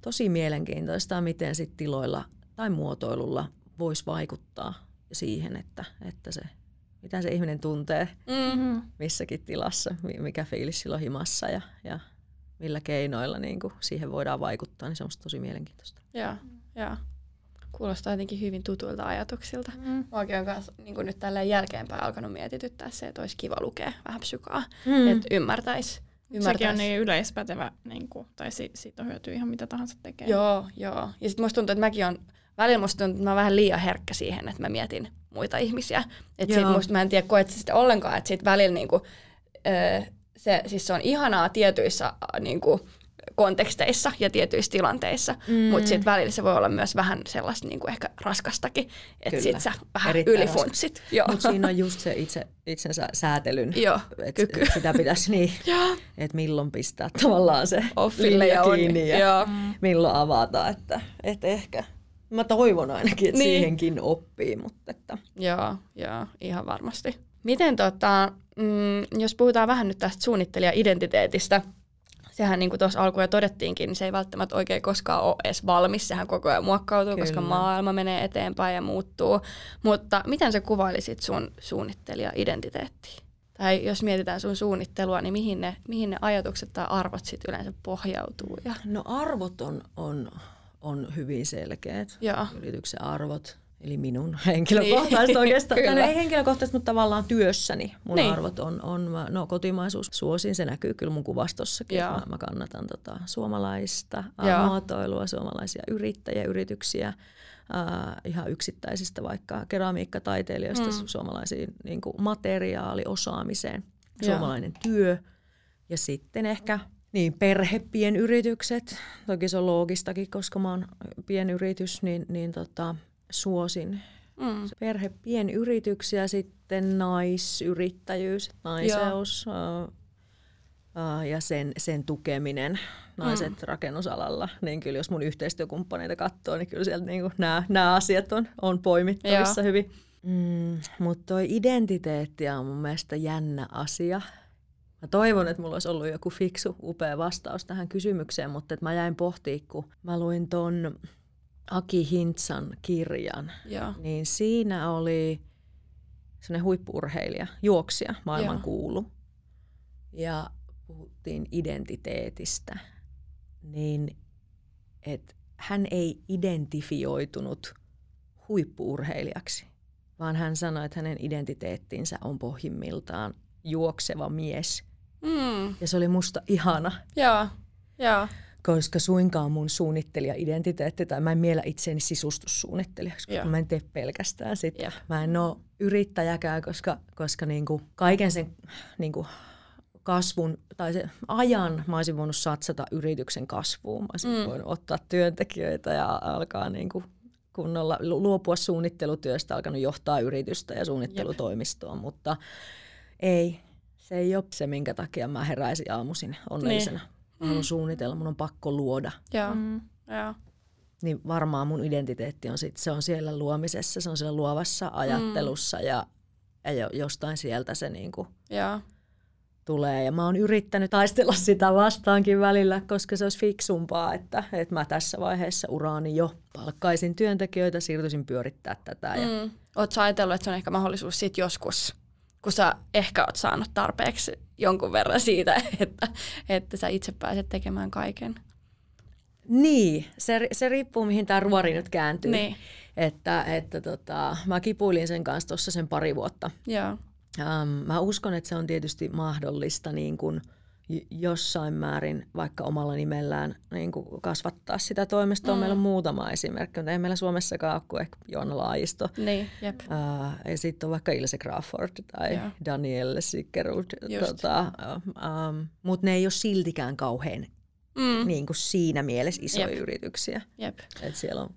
tosi 0.01 0.29
mielenkiintoista, 0.29 1.21
miten 1.21 1.55
sit 1.55 1.77
tiloilla 1.77 2.25
tai 2.57 2.71
muotoilulla 2.71 3.49
voisi 3.79 4.07
vaikuttaa 4.07 4.75
siihen, 5.13 5.57
että, 5.57 5.85
että 6.09 6.33
se, 6.33 6.43
mitä 7.03 7.23
se 7.23 7.29
ihminen 7.29 7.61
tuntee 7.61 8.09
mm-hmm. 8.27 8.83
missäkin 8.99 9.41
tilassa, 9.47 9.95
mikä 10.19 10.45
fiilis 10.45 10.81
sillä 10.81 10.95
on 10.95 11.01
himassa 11.01 11.49
ja, 11.49 11.61
ja 11.85 12.01
millä 12.59 12.81
keinoilla 12.81 13.39
niin 13.39 13.61
kuin 13.61 13.73
siihen 13.81 14.13
voidaan 14.13 14.41
vaikuttaa, 14.41 14.89
niin 14.89 14.97
se 14.97 15.05
on 15.05 15.11
tosi 15.23 15.41
mielenkiintoista. 15.41 16.01
Joo, 16.15 16.35
joo. 16.75 16.97
Kuulostaa 17.79 18.13
jotenkin 18.13 18.41
hyvin 18.41 18.63
tutuilta 18.63 19.05
ajatuksilta. 19.05 19.73
Mm. 19.85 20.05
Mäkin 20.13 20.39
on 20.39 20.45
kanssa, 20.45 20.73
niin 20.79 20.95
nyt 21.03 21.19
tällä 21.19 21.43
jälkeenpäin 21.43 22.03
alkanut 22.03 22.33
mietityttää 22.33 22.91
se, 22.91 23.07
että 23.07 23.23
olisi 23.23 23.37
kiva 23.37 23.57
lukea 23.61 23.93
vähän 24.09 24.21
psykaa, 24.21 24.63
mm. 24.87 25.09
että 25.09 25.29
ymmärtäisi. 25.31 26.01
Ymmärtäis. 26.31 26.59
Sekin 26.59 26.69
on 26.69 26.77
niin 26.77 27.01
yleispätevä, 27.01 27.73
niin 27.85 28.09
kuin, 28.09 28.27
tai 28.37 28.51
si- 28.51 28.71
siitä 28.75 29.03
on 29.03 29.09
hyötyä 29.09 29.35
ihan 29.35 29.49
mitä 29.49 29.67
tahansa 29.67 29.97
tekee. 30.03 30.29
Joo, 30.29 30.67
joo. 30.77 31.09
Ja 31.21 31.29
sitten 31.29 31.45
musta 31.45 31.55
tuntuu, 31.55 31.73
että 31.73 31.81
mäkin 31.81 32.07
on, 32.07 32.19
välillä 32.59 32.79
musta 32.79 33.05
tuntuu, 33.05 33.17
että 33.17 33.25
mä 33.25 33.31
oon 33.31 33.37
vähän 33.37 33.57
liian 33.57 33.81
herkkä 33.81 34.15
siihen, 34.15 34.49
että 34.49 34.63
mä 34.63 34.69
mietin 34.69 35.09
muita 35.31 35.59
ihmisiä. 35.59 36.05
Että 36.39 36.55
sit 36.55 36.69
musta 36.69 36.93
mä 36.93 37.03
en 37.03 37.09
tiedä, 37.09 37.27
koet 37.27 37.51
sitä 37.51 37.75
ollenkaan, 37.75 38.19
että 38.19 38.29
sit 38.29 38.45
välillä 38.45 38.75
niin 38.75 38.89
kuin, 38.89 39.03
öö, 39.67 40.03
se, 40.37 40.63
siis 40.67 40.87
se 40.87 40.93
on 40.93 41.01
ihanaa 41.01 41.49
tietyissä 41.49 42.13
niin 42.41 42.61
kuin, 42.61 42.81
konteksteissa 43.35 44.13
ja 44.21 44.31
tietyissä 44.31 44.73
tilanteissa, 44.73 45.35
mm. 45.49 45.55
mutta 45.55 45.89
sitten 45.89 46.05
välillä 46.05 46.31
se 46.31 46.45
voi 46.45 46.57
olla 46.57 46.69
myös 46.69 46.97
vähän 46.97 47.21
sellaista 47.29 47.69
niin 47.69 47.81
kuin 47.81 47.91
ehkä 47.91 48.11
raskastakin, 48.21 48.89
että 49.21 49.41
sitten 49.41 49.61
sä 49.61 49.73
vähän 49.95 50.11
Erittäin 50.11 50.37
ylifuntsit. 50.37 51.03
Mutta 51.29 51.51
siinä 51.51 51.69
on 51.69 51.79
just 51.79 52.01
se 52.01 52.13
itse, 52.13 52.47
itsensä 52.67 53.09
säätelyn, 53.13 53.75
että 54.25 54.43
et 54.43 54.51
sitä 54.75 54.95
pitäisi 54.97 55.31
niin, 55.31 55.53
että 56.19 56.37
milloin 56.37 56.71
pistää 56.71 57.11
tavallaan 57.23 57.67
se 57.67 57.85
Offille 57.97 58.47
ja 58.47 58.63
kiinni 58.63 59.09
ja 59.09 59.19
Joo. 59.19 59.47
milloin 59.81 60.17
avata, 60.17 60.69
että, 60.69 61.01
että 61.23 61.47
ehkä 61.47 61.85
Mä 62.31 62.45
toivon 62.45 62.91
ainakin, 62.91 63.29
että 63.29 63.39
niin. 63.39 63.59
siihenkin 63.59 64.01
oppii. 64.01 64.57
Mutta 64.57 64.91
että. 64.91 65.19
Joo, 65.37 65.77
joo, 65.95 66.27
ihan 66.41 66.67
varmasti. 66.67 67.19
Miten 67.43 67.77
tota, 67.77 68.33
mm, 68.57 69.21
jos 69.21 69.35
puhutaan 69.35 69.69
vähän 69.69 69.89
nyt 69.89 69.99
tästä 69.99 70.25
suunnittelija-identiteetistä, 70.25 71.63
sehän 72.35 72.59
niin 72.59 72.71
kuin 72.71 72.79
tuossa 72.79 73.05
alkuun 73.05 73.23
jo 73.23 73.29
todettiinkin, 73.29 73.89
niin 73.89 73.97
se 73.97 74.05
ei 74.05 74.13
välttämättä 74.13 74.57
oikein 74.57 74.83
koskaan 74.83 75.23
ole 75.23 75.37
edes 75.45 75.67
valmis. 75.67 76.09
Sehän 76.09 76.27
koko 76.27 76.49
ajan 76.49 76.65
muokkautuu, 76.65 77.15
Kyllä. 77.15 77.27
koska 77.27 77.41
maailma 77.41 77.93
menee 77.93 78.25
eteenpäin 78.25 78.75
ja 78.75 78.81
muuttuu. 78.83 79.41
Mutta 79.83 80.23
miten 80.27 80.53
sä 80.53 80.61
kuvailisit 80.61 81.21
sun 81.21 81.51
suunnittelija-identiteettiä? 81.61 83.21
Tai 83.59 83.85
jos 83.85 84.03
mietitään 84.03 84.41
sun 84.41 84.57
suunnittelua, 84.57 85.21
niin 85.21 85.33
mihin 85.33 85.61
ne, 85.61 85.77
mihin 85.89 86.11
ne 86.11 86.17
ajatukset 86.21 86.73
tai 86.73 86.87
arvot 86.89 87.25
sitten 87.25 87.55
yleensä 87.55 87.73
pohjautuu? 87.83 88.59
Ja... 88.65 88.75
No 88.85 89.03
arvot 89.05 89.61
on, 89.61 89.83
on, 89.97 90.31
on 90.81 91.07
hyvin 91.17 91.47
selkeät. 91.47 92.19
Joo. 92.21 92.47
Yrityksen 92.57 93.03
arvot, 93.03 93.57
eli 93.85 93.97
minun 93.97 94.39
henkilökohtaiset 94.47 95.29
niin. 95.29 95.39
oikeastaan. 95.39 95.81
Ei 95.81 96.15
henkilökohtaiset, 96.15 96.73
mutta 96.73 96.91
tavallaan 96.93 97.25
työssäni 97.25 97.95
mun 98.05 98.17
niin. 98.17 98.33
arvot 98.33 98.59
on, 98.59 98.83
on 98.83 99.13
no, 99.29 99.47
kotimaisuus. 99.47 100.09
Suosin, 100.13 100.55
se 100.55 100.65
näkyy 100.65 100.95
kyllä 100.95 101.13
mun 101.13 101.25
kuvastossakin. 101.25 101.99
Mä, 101.99 102.23
mä 102.29 102.39
kannatan 102.39 102.87
tota, 102.87 103.21
suomalaista 103.27 104.25
muotoilua, 104.67 105.27
suomalaisia 105.27 105.83
yrittäjiä, 105.89 106.45
yrityksiä 106.45 107.09
äh, 107.09 107.15
ihan 108.25 108.51
yksittäisistä 108.51 109.23
vaikka 109.23 109.67
keramiikkataiteilijoista 109.69 110.87
mm. 110.87 111.07
suomalaisiin 111.07 111.75
niin 111.85 112.01
kuin 112.01 112.15
materiaaliosaamiseen, 112.19 113.85
suomalainen 114.25 114.73
Joo. 114.85 114.95
työ 114.95 115.19
ja 115.89 115.99
sitten 115.99 116.47
ehkä 116.47 116.79
niin, 117.13 117.33
perhepienyritykset, 117.33 118.97
toki 119.27 119.49
se 119.49 119.59
on 119.59 119.67
loogistakin, 119.67 120.31
koska 120.31 120.59
mä 120.59 120.71
oon 120.71 120.85
pienyritys, 121.27 122.03
niin, 122.03 122.27
niin 122.29 122.53
tota, 122.53 122.95
suosin 123.31 124.01
mm. 124.37 124.69
perhepienyrityksiä, 124.79 126.29
sitten 126.29 126.99
naisyrittäjyys, 126.99 128.51
naiseus, 128.65 129.47
Joo 129.47 129.89
ja 131.31 131.41
sen, 131.41 131.73
sen 131.77 132.05
tukeminen 132.05 132.79
naiset 133.17 133.53
mm. 133.53 133.57
rakennusalalla, 133.63 134.49
niin 134.61 134.81
kyllä 134.81 134.99
jos 134.99 135.11
mun 135.11 135.23
yhteistyökumppaneita 135.23 136.17
katsoo, 136.17 136.57
niin 136.57 136.69
kyllä 136.69 136.85
sieltä 136.85 137.07
niin 137.07 137.31
nämä, 137.39 137.63
nämä 137.69 137.95
asiat 137.95 138.33
on, 138.33 138.49
on 138.63 138.79
poimittavissa 138.79 139.61
Joo. 139.61 139.67
hyvin. 139.67 139.91
Mm, 140.23 140.81
mutta 140.99 141.25
toi 141.27 141.47
identiteetti 141.49 142.49
on 142.49 142.67
mun 142.67 142.77
mielestä 142.77 143.17
jännä 143.17 143.67
asia. 143.73 144.21
Mä 145.03 145.09
toivon, 145.09 145.49
että 145.49 145.63
mulla 145.63 145.75
olisi 145.75 145.89
ollut 145.89 146.07
joku 146.07 146.31
fiksu, 146.31 146.77
upea 146.83 147.19
vastaus 147.19 147.65
tähän 147.65 147.89
kysymykseen, 147.89 148.51
mutta 148.51 148.75
että 148.75 148.87
mä 148.87 148.95
jäin 148.95 149.17
pohtimaan, 149.17 149.69
kun 149.69 149.85
mä 150.03 150.19
luin 150.19 150.49
ton 150.49 150.99
Aki 151.71 152.11
Hintsan 152.11 152.77
kirjan, 152.83 153.53
Joo. 153.67 153.95
niin 153.99 154.27
siinä 154.27 154.91
oli 154.91 155.41
sellainen 156.41 156.65
huippurheilija, 156.65 157.47
juoksija, 157.63 158.15
maailman 158.25 158.63
kuulu. 158.63 159.13
Ja 160.13 160.51
puhuttiin 160.87 161.47
identiteetistä, 161.53 162.79
niin 163.63 164.17
että 165.03 165.35
hän 165.57 165.87
ei 165.91 166.23
identifioitunut 166.29 167.75
huippuurheilijaksi, 168.49 169.67
vaan 170.19 170.37
hän 170.37 170.57
sanoi, 170.57 170.85
että 170.85 170.99
hänen 170.99 171.17
identiteettinsä 171.21 172.19
on 172.25 172.39
pohjimmiltaan 172.39 173.35
juokseva 173.65 174.29
mies. 174.29 174.85
Mm. 175.23 175.77
Ja 175.81 175.89
se 175.89 175.97
oli 175.97 176.09
musta 176.09 176.43
ihana. 176.47 176.93
Joo, 177.17 177.47
joo. 177.99 178.29
Koska 178.67 178.99
suinkaan 178.99 179.53
mun 179.53 179.69
suunnittelija-identiteetti, 179.69 181.07
tai 181.07 181.21
mä 181.21 181.33
en 181.33 181.39
miellä 181.39 181.63
itseäni 181.65 182.01
sisustussuunnittelijaksi, 182.01 183.27
koska 183.27 183.45
mä 183.45 183.59
en 183.59 183.67
tee 183.67 183.81
pelkästään 183.93 184.57
sitä. 184.57 184.93
Mä 185.09 185.25
en 185.25 185.37
ole 185.37 185.57
yrittäjäkään, 185.81 186.63
koska, 186.63 186.99
koska 187.15 187.47
niinku 187.47 187.81
kaiken 187.95 188.31
sen 188.31 188.57
niinku 188.99 189.27
kasvun 190.03 190.59
tai 190.77 190.93
se 190.93 191.09
ajan 191.29 191.85
mä 191.87 191.97
olisin 191.97 192.17
voinut 192.17 192.37
satsata 192.37 192.87
yrityksen 192.91 193.47
kasvuun. 193.47 194.03
Mä 194.03 194.09
olisin 194.13 194.31
mm. 194.31 194.47
voinut 194.47 194.67
ottaa 194.67 194.99
työntekijöitä 195.09 195.93
ja 195.93 196.19
alkaa 196.23 196.71
niin 196.71 196.89
kuin 196.89 197.05
kunnolla 197.53 197.99
luopua 198.01 198.57
suunnittelutyöstä, 198.57 199.55
alkanut 199.55 199.81
johtaa 199.81 200.21
yritystä 200.21 200.75
ja 200.75 200.85
suunnittelutoimistoa, 200.85 201.93
Jep. 201.93 202.03
mutta 202.03 202.37
ei, 203.21 203.61
se 203.97 204.15
ei 204.15 204.37
ole 204.37 204.45
se, 204.51 204.67
minkä 204.67 204.95
takia 204.95 205.29
mä 205.29 205.45
heräisin 205.45 205.93
aamuisin 205.93 206.37
onnellisena. 206.51 206.99
Niin. 206.99 207.14
Mä 207.41 207.47
haluan 207.47 207.65
mm. 207.65 207.65
suunnitella, 207.65 208.15
mun 208.15 208.27
on 208.27 208.37
pakko 208.37 208.73
luoda. 208.73 209.13
Joo. 209.35 209.55
Mm. 209.55 209.81
Joo. 210.09 210.35
Niin 211.03 211.21
varmaan 211.27 211.67
mun 211.67 211.85
identiteetti 211.85 212.51
on 212.51 212.59
sit, 212.59 212.77
se 212.77 212.91
on 212.91 213.03
siellä 213.03 213.39
luomisessa, 213.39 214.01
se 214.01 214.11
on 214.11 214.17
siellä 214.17 214.37
luovassa 214.37 214.91
ajattelussa 214.95 215.77
mm. 215.77 215.85
ja, 215.85 216.07
ja 216.65 216.91
jostain 216.93 217.37
sieltä 217.37 217.75
se 217.75 217.89
niinku, 217.89 218.27
Joo 218.51 218.81
tulee. 219.65 220.05
Ja 220.05 220.13
mä 220.13 220.25
oon 220.25 220.37
yrittänyt 220.37 220.91
taistella 220.91 221.33
sitä 221.33 221.75
vastaankin 221.75 222.41
välillä, 222.41 222.83
koska 222.87 223.17
se 223.17 223.25
olisi 223.25 223.39
fiksumpaa, 223.39 224.15
että, 224.15 224.45
että 224.53 224.75
mä 224.75 224.85
tässä 224.85 225.21
vaiheessa 225.21 225.69
uraani 225.71 226.17
jo 226.17 226.35
palkkaisin 226.53 227.15
työntekijöitä, 227.15 227.81
siirtyisin 227.81 228.27
pyörittää 228.27 228.77
tätä. 228.85 229.17
Ja... 229.17 229.27
Mm. 229.27 229.51
Oletko 229.77 230.01
ajatellut, 230.01 230.35
että 230.35 230.45
se 230.45 230.51
on 230.51 230.57
ehkä 230.57 230.71
mahdollisuus 230.71 231.19
sitten 231.19 231.43
joskus, 231.43 231.95
kun 232.43 232.53
sä 232.53 232.75
ehkä 232.95 233.25
oot 233.25 233.37
saanut 233.37 233.71
tarpeeksi 233.75 234.39
jonkun 234.59 234.93
verran 234.93 235.21
siitä, 235.21 235.55
että, 235.81 236.09
että 236.49 236.77
sä 236.77 236.89
itse 236.89 237.13
pääset 237.13 237.49
tekemään 237.49 237.91
kaiken? 237.91 238.35
Niin, 239.49 240.05
se, 240.19 240.49
se 240.53 240.69
riippuu 240.69 241.05
mihin 241.05 241.27
tämä 241.27 241.41
ruori 241.41 241.75
nyt 241.75 241.89
kääntyy. 241.89 242.31
Niin. 242.31 242.57
Että, 242.97 243.43
että 243.43 243.81
tota, 243.81 244.37
mä 244.47 244.61
kipuilin 244.61 245.09
sen 245.09 245.25
kanssa 245.25 245.49
tuossa 245.49 245.71
sen 245.71 245.89
pari 245.89 246.15
vuotta. 246.15 246.51
Joo. 246.67 246.99
Ähm, 247.41 247.69
mä 247.69 248.01
uskon, 248.01 248.35
että 248.35 248.49
se 248.49 248.57
on 248.57 248.67
tietysti 248.67 249.09
mahdollista 249.09 249.93
niin 249.93 250.17
kuin 250.17 250.43
jossain 251.11 251.75
määrin 251.75 252.27
vaikka 252.37 252.65
omalla 252.65 252.95
nimellään 252.95 253.57
niin 253.71 253.93
kuin 253.93 254.21
kasvattaa 254.23 254.79
sitä 254.79 255.07
toimistoa. 255.07 255.55
Mm. 255.55 255.61
Meillä 255.61 255.73
on 255.73 255.79
muutama 255.79 256.31
esimerkki, 256.31 256.81
mutta 256.81 256.93
ei 256.93 256.99
meillä 256.99 257.17
Suomessakaan 257.17 257.75
ole 257.75 257.83
kuin 257.89 258.01
ehkä 258.01 258.17
Joona 258.29 258.57
Laajisto. 258.57 259.09
Niin, 259.17 259.51
jep. 259.63 259.81
Äh, 259.81 260.51
ja 260.51 260.59
sitten 260.59 260.87
on 260.87 260.91
vaikka 260.91 261.13
Ilse 261.13 261.39
Crawford 261.39 261.93
tai 262.13 262.31
yeah. 262.31 262.53
Danielle 262.65 263.21
Sickerud. 263.21 263.87
Tota, 264.27 264.59
ähm, 264.59 265.61
mutta 265.83 266.07
ne 266.07 266.15
ei 266.15 266.25
ole 266.25 266.31
siltikään 266.31 266.97
kauhean 266.97 267.47
mm. 267.95 268.27
niin 268.27 268.47
kuin 268.47 268.57
siinä 268.57 269.03
mielessä 269.03 269.43
isoja 269.45 269.69
Jep. 269.69 269.79
yrityksiä. 269.79 270.43
Jep. 270.59 270.79
Et 271.03 271.17
siellä 271.17 271.43
on 271.43 271.55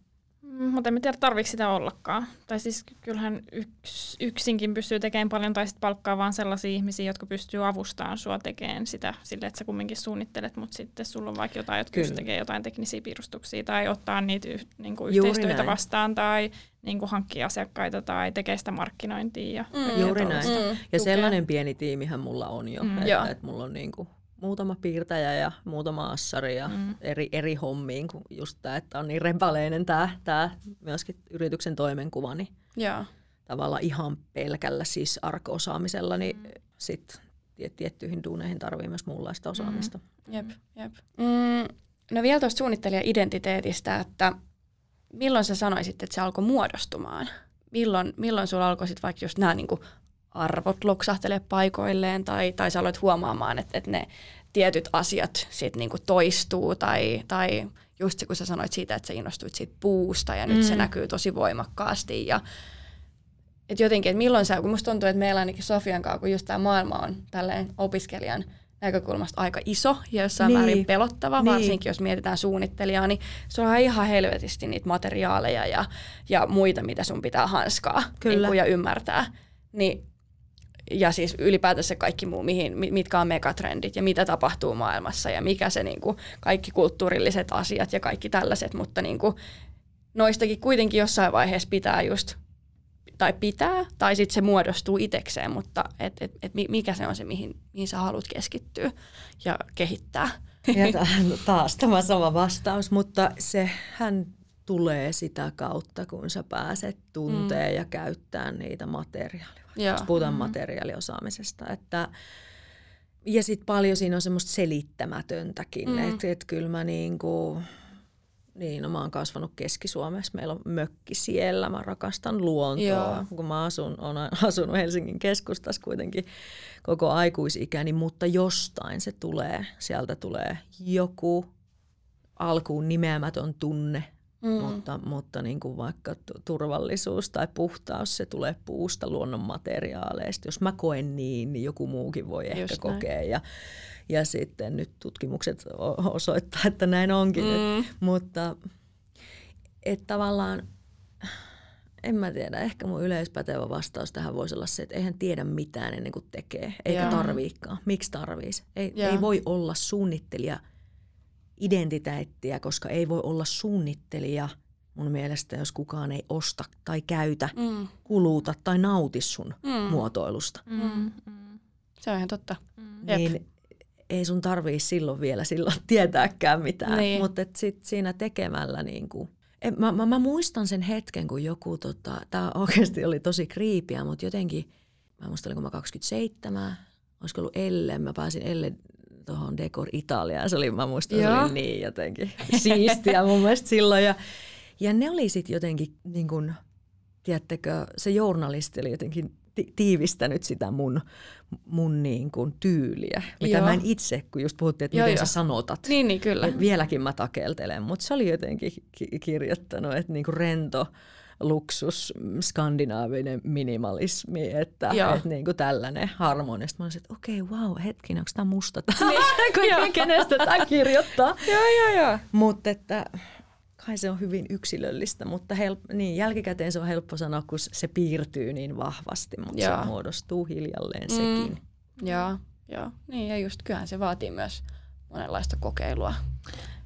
mutta 0.60 0.90
en 0.90 1.02
tiedä, 1.02 1.18
tarvitsi 1.20 1.52
sitä 1.52 1.70
ollakaan. 1.70 2.28
Tai 2.48 2.60
siis 2.60 2.84
kyllähän 3.02 3.42
yks, 3.52 4.18
yksinkin 4.20 4.74
pystyy 4.74 5.00
tekemään 5.00 5.30
paljon, 5.30 5.54
tai 5.54 5.68
sitten 5.68 5.82
palkkaa 5.82 6.18
vaan 6.18 6.34
sellaisia 6.34 6.72
ihmisiä, 6.72 7.06
jotka 7.06 7.26
pystyy 7.26 7.68
avustamaan 7.68 8.18
sua 8.18 8.40
tekemään 8.40 8.88
sitä 8.88 9.14
sille, 9.24 9.46
että 9.46 9.58
sä 9.58 9.66
kumminkin 9.66 9.98
suunnittelet, 9.98 10.56
mutta 10.56 10.78
sitten 10.78 11.06
sulla 11.06 11.30
on 11.30 11.38
vaikka 11.38 11.60
jotain, 11.60 11.78
jotka 11.78 12.02
tekemään 12.16 12.40
jotain 12.40 12.64
teknisiä 12.64 13.02
piirustuksia, 13.02 13.64
tai 13.64 13.88
ottaa 13.88 14.22
niitä 14.22 14.50
yh, 14.50 14.66
niin 14.78 14.96
kuin 14.96 15.16
yhteistyötä 15.16 15.54
näin. 15.54 15.68
vastaan, 15.68 16.16
tai 16.16 16.52
niin 16.82 17.00
kuin 17.00 17.10
hankkia 17.10 17.46
asiakkaita, 17.46 18.02
tai 18.02 18.32
tekee 18.32 18.58
sitä 18.58 18.72
markkinointia. 18.72 19.54
Ja 19.54 19.66
mm. 19.74 20.02
Juuri 20.02 20.26
näin. 20.26 20.48
Mm. 20.48 20.78
Ja 20.92 21.00
sellainen 21.00 21.48
pieni 21.48 21.74
tiimihän 21.74 22.20
mulla 22.20 22.48
on 22.48 22.70
jo, 22.70 22.84
mm. 22.84 22.98
että, 22.98 23.28
että 23.30 23.46
mulla 23.46 23.64
on 23.64 23.74
niin 23.74 23.92
kuin 23.92 24.08
muutama 24.42 24.76
piirtäjä 24.82 25.34
ja 25.34 25.52
muutama 25.66 26.12
assari 26.12 26.58
ja 26.58 26.68
mm. 26.68 26.96
eri, 27.02 27.30
eri 27.32 27.56
hommiin, 27.56 28.08
kun 28.08 28.22
just 28.30 28.58
tämä, 28.62 28.76
että 28.76 29.00
on 29.00 29.08
niin 29.08 29.22
repaleinen 29.22 29.86
tämä, 29.86 30.10
tämä 30.24 30.50
myöskin 30.80 31.16
yrityksen 31.30 31.76
toimenkuva, 31.76 32.36
niin 32.36 32.48
ja. 32.78 33.06
tavallaan 33.46 33.84
ihan 33.84 34.18
pelkällä 34.34 34.84
siis 34.84 35.20
arko-osaamisella, 35.22 36.18
niin 36.18 36.38
mm. 36.38 36.50
sitten 36.78 37.22
tiettyihin 37.76 38.24
duuneihin 38.24 38.60
tarvii 38.60 38.88
myös 38.88 39.06
muunlaista 39.06 39.50
osaamista. 39.50 39.98
Mm. 39.98 40.34
Jep, 40.34 40.50
jep. 40.76 40.94
Mm, 41.18 41.76
no 42.12 42.22
vielä 42.22 42.40
tuosta 42.40 42.58
suunnittelijä-identiteetistä, 42.58 44.00
että 44.00 44.34
milloin 45.14 45.46
sä 45.46 45.56
sanoisit, 45.56 46.04
että 46.04 46.16
se 46.16 46.22
alkoi 46.22 46.44
muodostumaan? 46.44 47.30
Milloin, 47.72 48.14
milloin 48.18 48.48
sulla 48.48 48.70
alkoi 48.70 48.88
sitten 48.88 49.04
vaikka 49.04 49.26
just 49.26 49.38
nämä 49.38 49.54
niinku 49.54 49.80
arvot 50.38 50.84
loksahtelee 50.84 51.40
paikoilleen 51.40 52.26
tai, 52.26 52.52
tai 52.52 52.72
sä 52.72 52.80
aloit 52.80 53.02
huomaamaan, 53.02 53.60
että, 53.60 53.78
että 53.78 53.92
ne 53.92 54.08
tietyt 54.54 54.90
asiat 54.94 55.48
sit 55.50 55.76
niinku 55.76 55.98
toistuu 56.06 56.76
tai, 56.76 57.22
tai 57.28 57.68
just 58.00 58.20
se, 58.20 58.26
kun 58.26 58.36
sä 58.36 58.46
sanoit 58.46 58.74
siitä, 58.74 58.96
että 58.96 59.08
sä 59.08 59.14
innostuit 59.14 59.56
siitä 59.56 59.74
puusta 59.80 60.36
ja 60.36 60.48
mm. 60.48 60.54
nyt 60.54 60.64
se 60.64 60.74
mm. 60.74 60.78
näkyy 60.78 61.08
tosi 61.08 61.36
voimakkaasti 61.36 62.28
ja 62.28 62.40
et 63.70 63.80
jotenkin, 63.80 64.10
että 64.10 64.18
milloin 64.18 64.46
sä, 64.46 64.62
kun 64.62 64.70
musta 64.70 64.92
tuntuu, 64.92 65.10
että 65.10 65.20
meillä 65.20 65.40
ainakin 65.40 65.64
Sofian 65.64 66.02
kanssa, 66.02 66.20
kun 66.20 66.32
just 66.32 66.46
tämä 66.46 66.60
maailma 66.60 66.96
on 66.96 67.16
tälleen 67.32 67.74
opiskelijan 67.78 68.44
näkökulmasta 68.82 69.42
aika 69.42 69.60
iso 69.66 69.98
ja 70.12 70.24
jossain 70.24 70.48
niin. 70.48 70.60
määrin 70.60 70.86
pelottava, 70.86 71.42
niin. 71.42 71.54
varsinkin 71.54 71.90
jos 71.90 72.00
mietitään 72.00 72.38
suunnittelijaa, 72.38 73.08
niin 73.08 73.20
se 73.48 73.62
on 73.62 73.78
ihan 73.78 74.08
helvetisti 74.08 74.68
niitä 74.68 74.88
materiaaleja 74.88 75.66
ja, 75.66 75.86
ja 76.30 76.48
muita, 76.48 76.84
mitä 76.84 77.04
sun 77.04 77.22
pitää 77.22 77.48
hanskaa 77.48 78.04
Kyllä. 78.20 78.48
Niin 78.48 78.58
ja 78.58 78.66
ymmärtää. 78.66 79.26
Niin 79.72 80.04
ja 80.92 81.12
siis 81.12 81.36
ylipäätänsä 81.40 81.96
kaikki 81.96 82.26
muu, 82.26 82.44
mihin, 82.44 82.78
mitkä 82.94 83.20
on 83.20 83.28
megatrendit 83.28 83.96
ja 83.96 84.04
mitä 84.04 84.26
tapahtuu 84.26 84.76
maailmassa 84.76 85.30
ja 85.30 85.42
mikä 85.42 85.70
se 85.70 85.84
niin 85.84 86.02
kuin, 86.02 86.18
kaikki 86.40 86.72
kulttuurilliset 86.72 87.48
asiat 87.52 87.94
ja 87.94 88.00
kaikki 88.00 88.30
tällaiset, 88.30 88.74
mutta 88.74 89.02
niin 89.02 89.20
kuin, 89.20 89.36
noistakin 90.14 90.60
kuitenkin 90.60 91.00
jossain 91.00 91.32
vaiheessa 91.32 91.70
pitää 91.70 92.02
just 92.02 92.36
tai 93.18 93.34
pitää, 93.34 93.86
tai 93.98 94.16
sitten 94.16 94.34
se 94.34 94.42
muodostuu 94.42 94.98
itsekseen, 94.98 95.52
mutta 95.52 95.84
et, 96.00 96.14
et, 96.22 96.32
et 96.42 96.52
mikä 96.54 96.94
se 96.94 97.08
on 97.08 97.16
se, 97.16 97.24
mihin, 97.24 97.60
mihin 97.74 97.88
sä 97.88 97.98
haluat 97.98 98.26
keskittyä 98.34 98.92
ja 99.46 99.60
kehittää. 99.76 100.30
Ja 100.68 101.04
taas 101.46 101.76
tämä 101.76 102.02
sama 102.02 102.34
vastaus, 102.34 102.92
mutta 102.92 103.32
sehän 103.40 104.26
tulee 104.68 105.14
sitä 105.14 105.52
kautta, 105.56 106.06
kun 106.06 106.30
sä 106.30 106.44
pääset 106.44 106.98
tuntee 107.14 107.70
mm. 107.70 107.76
ja 107.76 107.86
käyttää 107.86 108.52
niitä 108.52 108.86
materiaaleja. 108.86 109.68
Jos 109.76 110.02
puhutaan 110.02 110.34
mm. 110.34 110.38
materiaaliosaamisesta. 110.38 111.66
Että, 111.68 112.10
ja 113.26 113.44
sitten 113.44 113.66
paljon 113.66 113.98
siinä 113.98 114.16
on 114.16 114.22
semmoista 114.22 114.52
selittämätöntäkin, 114.52 115.90
mm. 115.90 115.98
että 115.98 116.32
et 116.32 116.44
kyllä 116.48 116.70
mä 116.70 116.84
niinku, 116.84 117.62
niin, 118.56 118.84
no 118.84 118.90
mä 118.90 119.02
oon 119.02 119.12
kasvanut 119.12 119.52
Keski-Suomessa, 119.56 120.32
meillä 120.36 120.54
on 120.54 120.62
mökki 120.66 121.16
siellä, 121.16 121.70
mä 121.70 121.82
rakastan 121.82 122.38
luontoa. 122.38 122.86
Joo. 122.86 123.26
Kun 123.36 123.46
mä 123.46 123.64
asun, 123.64 123.96
olen 124.00 124.30
asunut 124.48 124.76
Helsingin 124.76 125.20
keskustassa 125.20 125.82
kuitenkin 125.82 126.26
koko 126.84 127.10
aikuisikäni, 127.10 127.94
mutta 127.94 128.26
jostain 128.26 129.02
se 129.02 129.12
tulee, 129.12 129.66
sieltä 129.80 130.16
tulee 130.16 130.58
joku 130.80 131.46
alkuun 132.40 132.90
nimeämätön 132.90 133.54
tunne, 133.54 134.04
mm. 134.42 134.50
mutta, 134.50 135.00
mutta 135.06 135.42
niin 135.42 135.60
kuin 135.60 135.78
vaikka 135.78 136.16
turvallisuus 136.46 137.30
tai 137.30 137.48
puhtaus, 137.54 138.18
se 138.18 138.26
tulee 138.26 138.56
puusta, 138.66 139.10
luonnon 139.10 139.40
materiaaleista. 139.40 140.48
Jos 140.48 140.62
mä 140.62 140.72
koen 140.72 141.16
niin, 141.16 141.54
niin 141.54 141.64
joku 141.64 141.88
muukin 141.88 142.30
voi 142.30 142.48
ehkä 142.48 142.62
Just 142.62 142.78
kokea. 142.78 143.16
Näin. 143.16 143.30
Ja, 143.30 143.42
ja 144.10 144.26
sitten 144.26 144.78
nyt 144.78 144.92
tutkimukset 145.00 145.66
osoittaa, 146.14 146.62
että 146.66 146.88
näin 146.88 147.12
onkin. 147.12 147.44
Mm. 147.44 147.80
Et, 147.80 147.86
mutta 148.00 148.56
että 149.84 150.06
tavallaan, 150.08 150.68
en 152.04 152.16
mä 152.16 152.32
tiedä, 152.32 152.60
ehkä 152.60 152.88
mun 152.88 153.04
yleispätevä 153.04 153.70
vastaus 153.70 154.12
tähän 154.12 154.36
voisi 154.36 154.56
olla 154.56 154.68
se, 154.68 154.84
että 154.84 154.96
eihän 154.96 155.14
tiedä 155.14 155.44
mitään 155.44 155.94
ennen 155.94 156.12
kuin 156.12 156.26
tekee, 156.32 156.74
eikä 156.86 157.00
yeah. 157.00 157.14
tarviikaan. 157.14 157.78
Miksi 157.86 158.12
tarviis? 158.12 158.64
Ei, 158.76 158.94
yeah. 158.98 159.14
ei 159.14 159.22
voi 159.22 159.42
olla 159.46 159.74
suunnittelija 159.76 160.60
identiteettiä, 161.60 162.60
koska 162.60 162.90
ei 162.90 163.10
voi 163.10 163.22
olla 163.24 163.46
suunnittelija 163.46 164.50
mun 164.96 165.12
mielestä, 165.12 165.56
jos 165.56 165.72
kukaan 165.72 166.12
ei 166.12 166.26
osta 166.30 166.64
tai 166.86 167.02
käytä, 167.02 167.50
mm. 167.56 167.88
kuluta 168.04 168.54
tai 168.64 168.78
nauti 168.78 169.22
sun 169.22 169.54
mm. 169.64 169.72
muotoilusta. 169.72 170.62
Mm. 170.66 171.12
Mm. 171.26 171.60
Se 172.00 172.12
on 172.12 172.18
ihan 172.18 172.28
totta. 172.28 172.56
Mm. 172.78 173.06
Niin 173.06 173.48
ei 174.10 174.26
sun 174.26 174.42
tarvii 174.42 174.80
silloin 174.80 175.22
vielä 175.22 175.44
silloin 175.44 175.76
tietääkään 175.88 176.62
mitään, 176.62 176.98
niin. 176.98 177.22
mutta 177.22 177.42
sit 177.56 177.84
siinä 177.84 178.14
tekemällä 178.14 178.84
niin 178.84 179.10
kuin, 179.10 179.30
en, 179.62 179.76
mä, 179.78 179.92
mä, 179.92 180.06
mä, 180.06 180.20
muistan 180.20 180.68
sen 180.68 180.82
hetken, 180.82 181.28
kun 181.28 181.44
joku, 181.44 181.78
tota, 181.78 182.22
tämä 182.30 182.52
oikeasti 182.56 183.06
oli 183.06 183.20
tosi 183.20 183.48
kriipiä, 183.48 184.04
mutta 184.04 184.26
jotenkin, 184.26 184.70
mä 185.22 185.28
muistan, 185.28 185.54
kun 185.54 185.64
mä 185.64 185.70
27, 185.70 186.78
olisiko 187.22 187.42
ollut 187.42 187.58
Elle, 187.58 188.00
mä 188.00 188.14
pääsin 188.14 188.42
Elle 188.48 188.74
tuohon 189.28 189.58
Decor 189.58 189.88
Italiaan, 189.92 190.50
se 190.50 190.56
oli, 190.58 190.72
mä 190.72 190.86
muistan, 190.86 191.20
se 191.20 191.30
oli 191.30 191.54
niin 191.54 191.82
jotenkin 191.82 192.32
siistiä 192.64 193.24
mun 193.24 193.40
mielestä 193.40 193.70
silloin, 193.70 194.04
ja, 194.04 194.16
ja 194.80 194.94
ne 194.94 195.12
oli 195.12 195.30
sitten 195.30 195.54
jotenkin, 195.54 195.94
niin 196.04 196.28
kuin, 196.28 196.54
tiedättekö, 197.24 197.88
se 197.98 198.10
journalisti 198.10 198.80
oli 198.82 198.92
jotenkin 198.92 199.32
tiivistänyt 199.76 200.44
sitä 200.44 200.72
mun, 200.72 201.02
mun 201.66 202.04
niin 202.04 202.32
kuin 202.32 202.54
tyyliä, 202.60 203.22
mitä 203.42 203.58
Joo. 203.58 203.66
mä 203.66 203.74
en 203.74 203.82
itse, 203.84 204.24
kun 204.32 204.42
just 204.42 204.58
puhuttiin, 204.58 204.86
että 204.86 204.98
Joo, 204.98 205.08
miten 205.08 205.22
jo. 205.22 205.26
sä 205.26 205.34
sanotat. 205.34 205.80
Niin, 205.88 206.08
niin 206.08 206.22
kyllä. 206.22 206.54
Vieläkin 206.60 207.02
mä 207.02 207.14
takeltelen, 207.14 207.84
mutta 207.84 208.06
se 208.06 208.14
oli 208.14 208.30
jotenkin 208.30 208.72
ki- 208.92 209.20
kirjoittanut, 209.20 209.96
että 209.96 210.14
niin 210.14 210.26
kuin 210.26 210.38
rento 210.38 210.88
luksus, 211.40 212.14
skandinaavinen 212.40 213.42
minimalismi, 213.44 214.52
että, 214.52 214.90
että 214.90 215.30
niin 215.30 215.46
kuin 215.46 215.58
tällainen 215.58 216.12
harmonia. 216.16 216.68
Sitten 216.68 216.84
mä 216.84 216.86
olisin, 216.86 217.00
että 217.00 217.14
okei, 217.14 217.42
okay, 217.42 217.58
wow, 217.58 217.82
hetkin, 217.84 218.18
onko 218.18 218.30
tämä 218.34 218.46
musta? 218.46 218.84
Niin, 219.00 219.94
kenestä 219.94 220.38
tämä 220.38 220.66
kirjoittaa? 220.66 221.28
joo, 221.52 221.64
joo, 221.78 222.04
joo. 222.04 222.20
Mutta 222.32 222.70
että 222.70 223.06
kai 223.86 223.98
se 223.98 224.10
on 224.10 224.20
hyvin 224.20 224.46
yksilöllistä, 224.50 225.26
mutta 225.26 225.56
help, 225.56 225.80
niin, 225.94 226.16
jälkikäteen 226.16 226.72
se 226.72 226.80
on 226.80 226.88
helppo 226.88 227.18
sanoa, 227.18 227.44
kun 227.48 227.60
se 227.60 227.88
piirtyy 227.88 228.54
niin 228.54 228.78
vahvasti, 228.78 229.38
mutta 229.46 229.62
Joo. 229.62 229.80
se 229.80 229.86
muodostuu 229.86 230.46
hiljalleen 230.46 231.08
mm. 231.10 231.16
sekin. 231.16 231.62
Joo, 232.02 232.38
joo. 232.68 232.92
Niin 233.08 233.28
ja 233.28 233.38
just 233.38 233.64
kyllähän 233.64 233.88
se 233.88 234.00
vaatii 234.00 234.32
myös 234.32 234.64
monenlaista 235.10 235.58
kokeilua. 235.60 236.14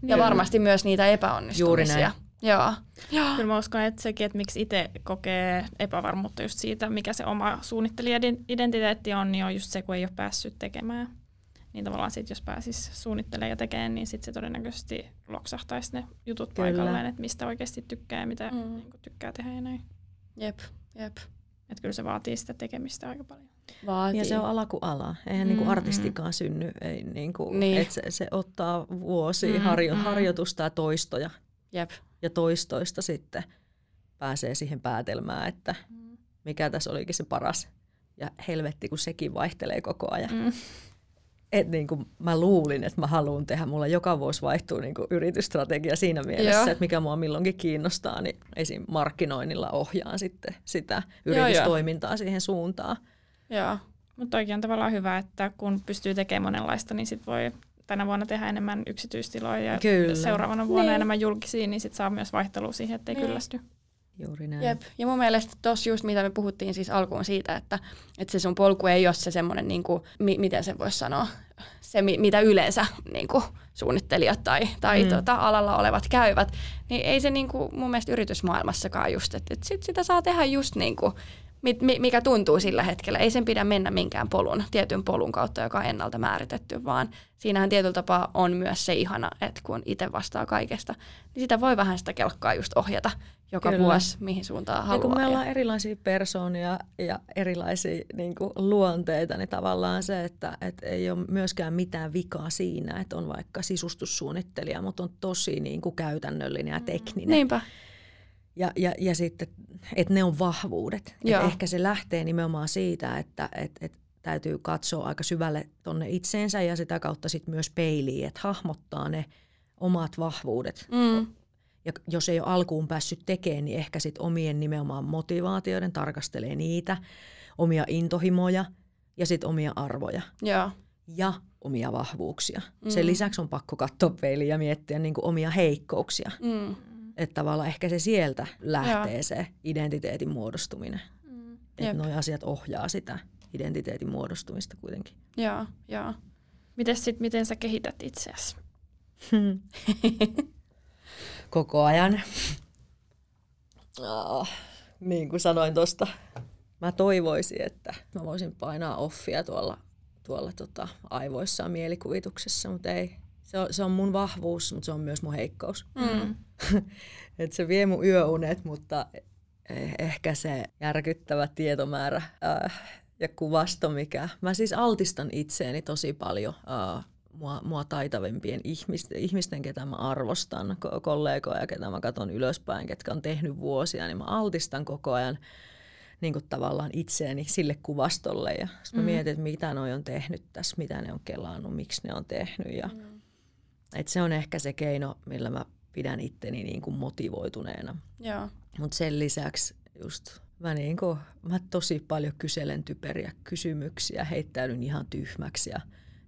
Ja 0.04 0.18
varmasti 0.18 0.60
myös 0.60 0.86
niitä 0.86 1.08
epäonnistumisia. 1.08 1.66
Juuri 1.66 1.86
näin. 1.86 2.12
Joo. 2.42 2.74
Joo. 3.12 3.36
Kyllä 3.36 3.48
mä 3.48 3.58
uskon, 3.58 3.82
että 3.82 4.02
sekin, 4.02 4.26
että 4.26 4.38
miksi 4.38 4.62
itse 4.62 4.92
kokee 5.04 5.66
epävarmuutta 5.80 6.42
just 6.42 6.60
siitä, 6.60 6.90
mikä 6.90 7.14
se 7.14 7.26
oma 7.26 7.60
suunnittelijaidentiteetti 7.62 9.14
on, 9.14 9.32
niin 9.32 9.46
on 9.46 9.54
just 9.54 9.72
se, 9.72 9.82
kun 9.82 9.96
ei 9.96 10.04
ole 10.04 10.12
päässyt 10.16 10.56
tekemään 10.60 11.22
niin 11.74 11.86
tavallaan 11.86 12.12
sit, 12.12 12.30
jos 12.30 12.42
pääsis 12.42 13.04
suunnittelemaan 13.04 13.50
ja 13.50 13.56
tekemään, 13.56 13.96
niin 13.96 14.08
sit 14.08 14.24
se 14.24 14.32
todennäköisesti 14.32 15.06
loksahtaisi 15.28 15.94
ne 15.94 16.08
jutut 16.26 16.54
Kyllä. 16.54 16.68
paikalleen, 16.68 17.06
että 17.06 17.22
mistä 17.22 17.48
oikeasti 17.48 17.86
tykkää 17.88 18.20
ja 18.20 18.28
mitä 18.28 18.50
mm. 18.52 18.58
niin 18.58 18.86
tykkää 19.02 19.32
tehdä 19.32 19.54
ja 19.54 19.62
näin. 19.62 19.82
Jep, 20.38 20.60
jep. 20.96 21.18
Että 21.70 21.82
kyllä 21.82 21.94
se 21.94 22.04
vaatii 22.04 22.38
sitä 22.38 22.54
tekemistä 22.54 23.10
aika 23.10 23.24
paljon. 23.24 23.50
Vaatii. 23.86 24.20
Ja 24.20 24.26
se 24.26 24.40
on 24.40 24.46
ala 24.46 24.66
kuin 24.66 24.84
ala. 24.84 25.16
Eihän 25.28 25.48
mm, 25.48 25.54
niinku 25.54 25.70
artistikaan 25.70 26.34
synny. 26.34 26.72
Ei, 26.82 27.04
niinku, 27.04 27.54
niin. 27.54 27.78
et 27.78 27.92
se, 27.92 28.02
se 28.10 28.28
ottaa 28.32 28.88
vuosia 28.90 29.60
mm, 29.60 29.66
harjo, 29.66 29.96
mm. 29.96 30.02
harjoitusta 30.02 30.64
ja 30.64 30.70
toistoja. 30.70 31.30
Jep. 31.72 31.92
Ja 32.22 32.30
toistoista 32.30 33.02
sitten 33.02 33.44
pääsee 34.18 34.56
siihen 34.56 34.82
päätelmään, 34.82 35.48
että 35.48 35.76
mikä 36.44 36.70
tässä 36.70 36.92
olikin 36.92 37.16
se 37.16 37.24
paras. 37.24 37.70
Ja 38.18 38.32
helvetti, 38.48 38.90
kun 38.90 38.98
sekin 38.98 39.34
vaihtelee 39.34 39.82
koko 39.82 40.08
ajan. 40.12 40.34
Mm 40.34 40.52
että 41.52 41.72
niin 41.72 41.88
kuin 41.88 42.06
mä 42.20 42.40
luulin, 42.40 42.84
että 42.84 43.02
mä 43.02 43.08
haluan 43.08 43.46
tehdä. 43.46 43.66
Mulla 43.66 43.88
joka 43.88 44.20
vuosi 44.20 44.42
vaihtuu 44.42 44.80
niin 44.80 44.94
kuin 44.94 45.08
yritysstrategia 45.10 45.96
siinä 45.96 46.24
mielessä, 46.24 46.60
Joo. 46.62 46.68
että 46.68 46.80
mikä 46.80 47.00
mua 47.00 47.16
milloinkin 47.16 47.56
kiinnostaa, 47.56 48.22
niin 48.22 48.40
esim. 48.56 48.86
markkinoinnilla 48.88 49.70
ohjaan 49.70 50.20
sitten 50.20 50.56
sitä 50.66 51.04
yritystoimintaa 51.26 52.10
Joo, 52.12 52.18
siihen 52.18 52.42
suuntaan. 52.42 52.98
Joo, 53.50 53.78
mutta 54.16 54.38
oikein 54.38 54.56
on 54.56 54.62
tavallaan 54.62 54.92
hyvä, 54.92 55.18
että 55.18 55.52
kun 55.58 55.82
pystyy 55.86 56.14
tekemään 56.14 56.44
monenlaista, 56.44 56.94
niin 56.94 57.08
sit 57.08 57.28
voi 57.28 57.52
tänä 57.92 58.06
vuonna 58.06 58.26
tehdä 58.26 58.50
enemmän 58.50 58.84
yksityistiloja 58.88 59.64
ja 59.64 59.80
Kyllä. 59.80 60.16
seuraavana 60.16 60.68
vuonna 60.68 60.84
niin. 60.84 60.96
enemmän 60.96 61.20
julkisia, 61.20 61.68
niin 61.68 61.82
sit 61.82 61.94
saa 61.94 62.10
myös 62.10 62.34
vaihtelua 62.34 62.72
siihen, 62.72 62.96
ettei 62.96 63.16
niin. 63.16 63.28
kyllästy. 63.28 63.60
Juuri 64.20 64.48
näin. 64.48 64.64
Jep. 64.64 64.82
Ja 64.98 65.08
mun 65.08 65.18
mielestä 65.18 65.54
tuossa 65.62 65.90
just 65.90 66.04
mitä 66.04 66.24
me 66.24 66.30
puhuttiin 66.30 66.74
siis 66.74 66.90
alkuun 66.90 67.26
siitä, 67.26 67.56
että, 67.56 67.80
että 68.18 68.32
se 68.32 68.40
sun 68.40 68.56
polku 68.56 68.88
ei 68.88 69.08
ole 69.08 69.14
se 69.14 69.32
semmoinen, 69.32 69.68
niin 69.68 69.84
kuin, 69.84 70.04
mi, 70.20 70.38
miten 70.38 70.64
se 70.64 70.78
voisi 70.78 70.98
sanoa, 70.98 71.28
se 71.82 72.02
mitä 72.02 72.40
yleensä 72.40 72.86
niin 73.14 73.28
kuin, 73.28 73.44
suunnittelijat 73.74 74.44
tai, 74.44 74.68
tai 74.82 75.04
mm. 75.04 75.10
tota, 75.10 75.36
alalla 75.36 75.78
olevat 75.78 76.08
käyvät, 76.10 76.52
niin 76.90 77.02
ei 77.02 77.22
se 77.22 77.30
niin 77.30 77.48
kuin, 77.48 77.76
mun 77.76 77.90
mielestä 77.90 78.12
yritysmaailmassakaan 78.12 79.14
just, 79.14 79.36
että, 79.36 79.54
että 79.54 79.68
sit 79.68 79.84
sitä 79.84 80.04
saa 80.04 80.22
tehdä 80.22 80.46
just 80.46 80.76
niin 80.76 80.96
kuin, 80.96 81.14
mikä 82.00 82.22
tuntuu 82.22 82.60
sillä 82.60 82.84
hetkellä. 82.84 83.20
Ei 83.20 83.32
sen 83.32 83.46
pidä 83.46 83.64
mennä 83.64 83.92
minkään 83.92 84.30
polun, 84.30 84.64
tietyn 84.72 85.04
polun 85.04 85.32
kautta, 85.32 85.62
joka 85.62 85.78
on 85.78 85.86
ennalta 85.86 86.18
määritetty, 86.18 86.84
vaan 86.84 87.10
siinähän 87.38 87.70
tietyllä 87.70 87.94
tapaa 87.94 88.32
on 88.34 88.54
myös 88.54 88.86
se 88.86 88.94
ihana, 88.94 89.30
että 89.42 89.62
kun 89.64 89.82
itse 89.86 90.12
vastaa 90.12 90.46
kaikesta, 90.46 90.96
niin 91.36 91.42
sitä 91.42 91.60
voi 91.60 91.78
vähän 91.78 91.98
sitä 91.98 92.14
kelkkaa 92.14 92.54
just 92.54 92.78
ohjata 92.78 93.12
joka 93.52 93.72
Kyllä. 93.72 93.84
vuosi, 93.84 94.18
mihin 94.20 94.46
suuntaan 94.46 94.86
haluaa. 94.86 94.96
Ja 94.96 95.02
kun 95.02 95.18
meillä 95.18 95.40
on 95.40 95.48
erilaisia 95.48 95.96
persoonia 95.96 96.80
ja 96.98 97.20
erilaisia 97.36 98.04
niin 98.14 98.36
kuin, 98.36 98.52
luonteita, 98.56 99.38
niin 99.38 99.50
tavallaan 99.50 100.04
se, 100.04 100.24
että, 100.24 100.58
että 100.62 100.86
ei 100.86 101.12
ole 101.12 101.26
myöskään 101.28 101.74
mitään 101.74 102.14
vikaa 102.14 102.50
siinä, 102.50 103.00
että 103.00 103.18
on 103.18 103.28
vaikka 103.28 103.62
sisustussuunnittelija, 103.62 104.82
mutta 104.82 105.04
on 105.04 105.10
tosi 105.20 105.60
niin 105.60 105.82
kuin, 105.82 105.96
käytännöllinen 105.96 106.72
ja 106.72 106.80
mm. 106.80 106.86
tekninen. 106.86 107.30
Niinpä. 107.30 107.62
Ja, 108.56 108.72
ja, 108.76 108.94
ja 109.00 109.16
sitten, 109.16 109.48
että 109.96 110.14
ne 110.14 110.24
on 110.24 110.40
vahvuudet. 110.40 111.16
Et 111.26 111.44
ehkä 111.44 111.68
se 111.68 111.84
lähtee 111.84 112.24
nimenomaan 112.24 112.68
siitä, 112.68 113.18
että 113.18 113.50
et, 113.56 113.72
et 113.82 113.92
täytyy 114.22 114.58
katsoa 114.58 115.06
aika 115.06 115.24
syvälle 115.24 115.70
tonne 115.84 116.10
itseensä 116.10 116.62
ja 116.62 116.76
sitä 116.76 117.00
kautta 117.00 117.30
sitten 117.30 117.54
myös 117.54 117.70
peiliin, 117.70 118.28
että 118.28 118.40
hahmottaa 118.44 119.10
ne 119.10 119.26
omat 119.80 120.18
vahvuudet. 120.18 120.88
Mm. 120.92 121.28
Ja 121.86 121.92
jos 122.08 122.30
ei 122.30 122.40
ole 122.40 122.48
alkuun 122.48 122.88
päässyt 122.88 123.20
tekemään, 123.26 123.66
niin 123.66 123.78
ehkä 123.78 124.00
sitten 124.00 124.22
omien 124.22 124.60
nimenomaan 124.60 125.06
motivaatioiden 125.06 125.92
tarkastelee 125.92 126.56
niitä, 126.56 126.98
omia 127.58 127.86
intohimoja 127.88 128.66
ja 129.18 129.26
sitten 129.26 129.50
omia 129.50 129.74
arvoja. 129.76 130.22
Ja. 130.42 130.72
Ja 131.08 131.34
omia 131.62 131.92
vahvuuksia. 131.92 132.62
Mm. 132.86 132.90
Sen 132.92 133.06
lisäksi 133.06 133.42
on 133.42 133.50
pakko 133.50 133.76
katsoa 133.76 134.10
peiliin 134.22 134.50
ja 134.50 134.58
miettiä 134.58 135.00
niin 135.00 135.14
omia 135.22 135.50
heikkouksia. 135.50 136.32
Mm. 136.40 136.76
Että 137.18 137.34
tavallaan 137.34 137.68
ehkä 137.68 137.90
se 137.90 138.00
sieltä 138.00 138.48
lähtee 138.60 139.14
Joo. 139.14 139.24
se 139.24 139.48
identiteetin 139.64 140.30
muodostuminen. 140.30 141.02
Mm. 141.24 141.58
Että 141.78 141.94
nuo 141.94 142.18
asiat 142.18 142.44
ohjaa 142.44 142.88
sitä 142.88 143.20
identiteetin 143.54 144.10
muodostumista 144.10 144.78
kuitenkin. 144.82 145.16
Joo, 145.38 145.66
joo. 145.88 146.14
Mites 146.76 147.04
sit, 147.04 147.20
miten 147.20 147.46
sä 147.46 147.56
kehität 147.56 147.96
itseäsi? 148.04 148.56
Koko 151.50 151.84
ajan. 151.84 152.22
Oh, 154.00 154.48
niin 155.00 155.30
kuin 155.30 155.40
sanoin 155.40 155.74
tuosta, 155.74 156.08
mä 156.82 156.92
toivoisin, 156.92 157.62
että 157.62 157.94
mä 158.16 158.26
voisin 158.26 158.56
painaa 158.56 158.98
offia 158.98 159.44
tuolla, 159.44 159.78
tuolla 160.24 160.52
tota, 160.52 160.88
aivoissaan 161.10 161.72
mielikuvituksessa, 161.72 162.70
mutta 162.70 162.90
ei. 162.90 163.16
Se 163.52 163.60
on, 163.60 163.74
se 163.74 163.84
on 163.84 163.92
mun 163.92 164.14
vahvuus, 164.14 164.74
mutta 164.74 164.86
se 164.86 164.92
on 164.92 165.02
myös 165.02 165.22
mun 165.22 165.34
heikkous. 165.34 165.86
Mm. 165.96 166.36
Et 167.40 167.54
se 167.54 167.68
vie 167.68 167.86
mun 167.86 168.06
yöunet, 168.06 168.66
mutta 168.66 169.06
eh, 169.70 169.96
ehkä 170.00 170.34
se 170.34 170.64
järkyttävä 170.82 171.48
tietomäärä 171.48 172.22
äh, 172.44 172.82
ja 173.20 173.28
kuvasto, 173.28 173.90
mikä... 173.90 174.30
Mä 174.42 174.54
siis 174.54 174.74
altistan 174.74 175.30
itseeni 175.32 175.82
tosi 175.82 176.14
paljon 176.14 176.54
äh, 176.98 177.06
mua, 177.34 177.62
mua 177.64 177.84
taitavimpien 177.84 178.62
ihmisten, 178.64 179.18
ihmisten, 179.18 179.62
ketä 179.62 179.86
mä 179.86 179.96
arvostan, 179.96 180.78
kollegoja, 181.02 181.68
ketä 181.68 181.90
mä 181.90 182.02
katson 182.02 182.30
ylöspäin, 182.30 182.88
ketkä 182.88 183.12
on 183.12 183.22
tehnyt 183.22 183.58
vuosia, 183.58 184.08
niin 184.08 184.18
mä 184.18 184.24
altistan 184.24 184.86
koko 184.86 185.14
ajan 185.14 185.40
niin 186.22 186.34
kuin 186.34 186.46
tavallaan 186.50 186.90
itseäni 186.94 187.46
sille 187.48 187.78
kuvastolle. 187.84 188.52
Ja 188.52 188.68
sitten 188.84 189.00
mä 189.00 189.02
mm. 189.02 189.14
mietin, 189.14 189.32
että 189.32 189.44
mitä 189.44 189.74
ne 189.74 189.94
on 189.94 190.04
tehnyt 190.04 190.44
tässä, 190.54 190.76
mitä 190.78 191.02
ne 191.02 191.14
on 191.14 191.20
kelannut, 191.26 191.76
miksi 191.76 192.02
ne 192.08 192.14
on 192.14 192.26
tehnyt. 192.26 192.74
Ja, 192.78 192.88
mm. 192.94 193.11
Et 193.96 194.08
se 194.08 194.22
on 194.22 194.32
ehkä 194.32 194.60
se 194.60 194.74
keino, 194.74 195.18
millä 195.26 195.50
mä 195.50 195.66
pidän 195.94 196.20
itteni 196.20 196.64
niin 196.64 196.82
kuin 196.82 196.96
motivoituneena. 196.96 197.98
Mutta 198.80 198.98
sen 198.98 199.20
lisäksi 199.20 199.76
just 200.02 200.40
mä, 200.60 200.74
niin 200.74 200.98
kuin, 200.98 201.18
mä 201.42 201.60
tosi 201.70 202.06
paljon 202.08 202.34
kyselen 202.38 202.84
typeriä 202.84 203.32
kysymyksiä, 203.44 204.24
heittäydyn 204.24 204.84
ihan 204.84 205.06
tyhmäksi 205.06 205.70
ja, 205.70 205.82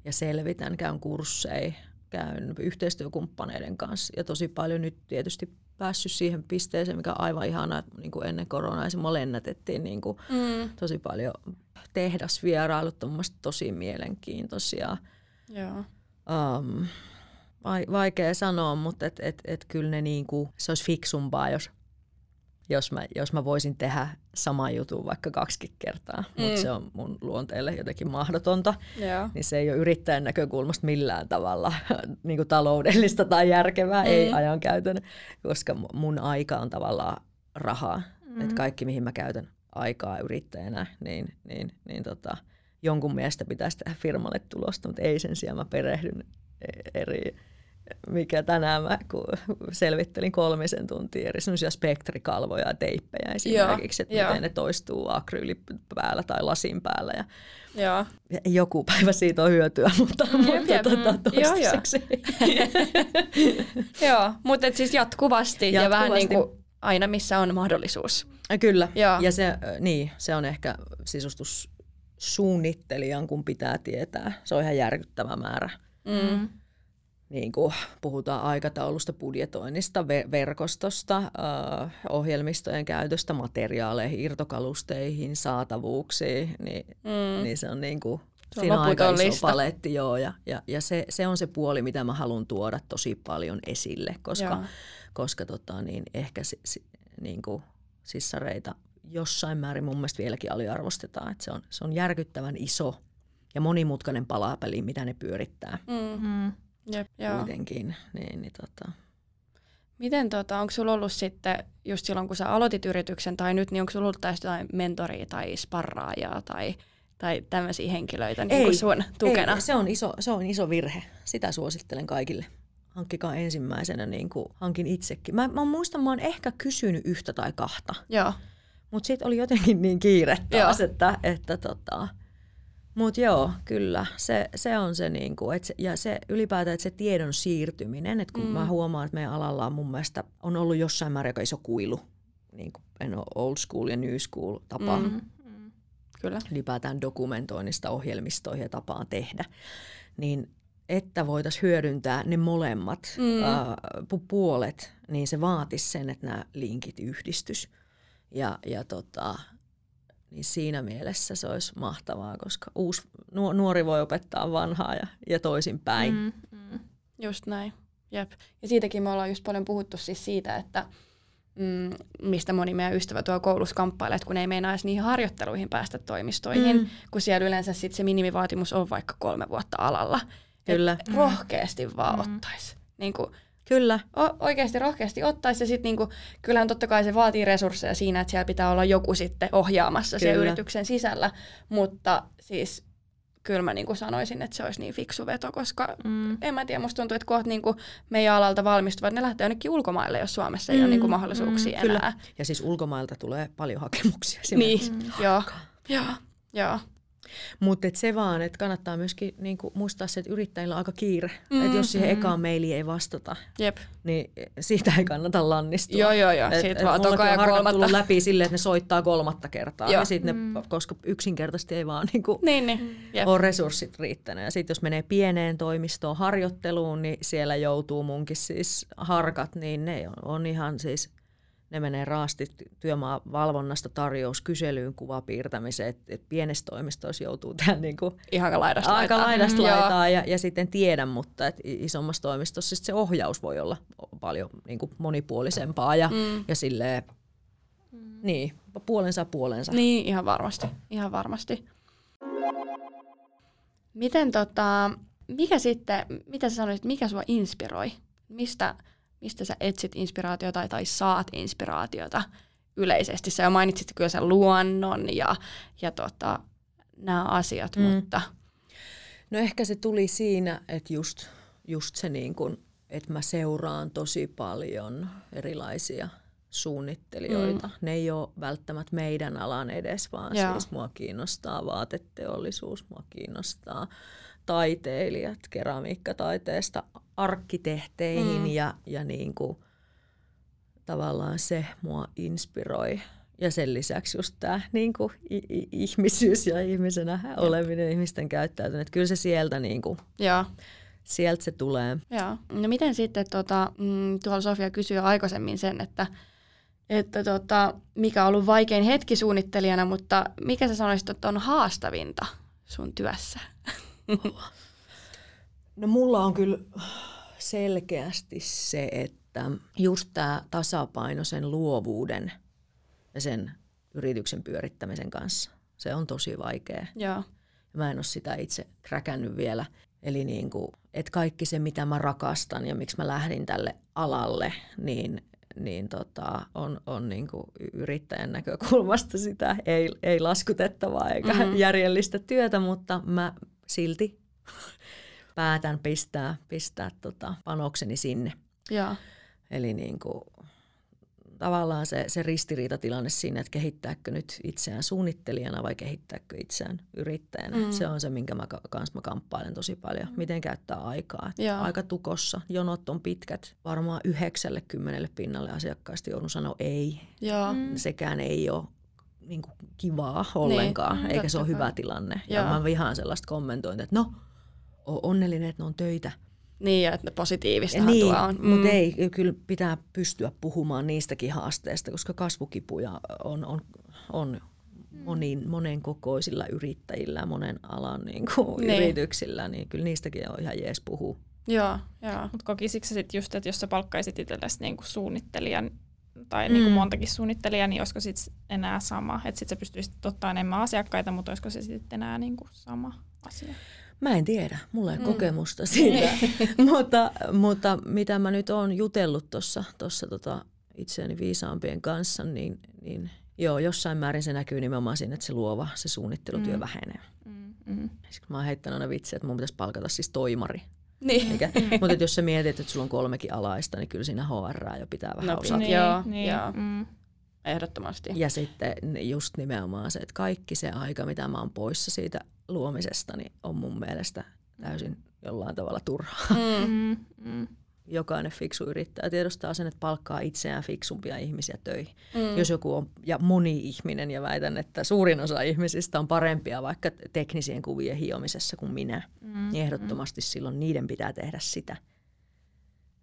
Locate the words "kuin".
8.11-8.27, 10.01-10.17, 32.37-32.47, 66.29-66.49, 77.51-77.73, 87.99-88.21, 97.41-97.63, 124.29-124.45, 142.73-142.83, 183.13-183.31, 237.97-238.15, 244.79-244.91, 272.35-272.63, 289.33-289.57, 294.93-295.11, 299.81-299.97, 330.49-330.67, 337.27-337.43, 349.99-350.23, 369.41-369.53, 388.35-388.67, 394.77-394.87, 396.63-396.73, 402.35-402.49, 448.57-448.71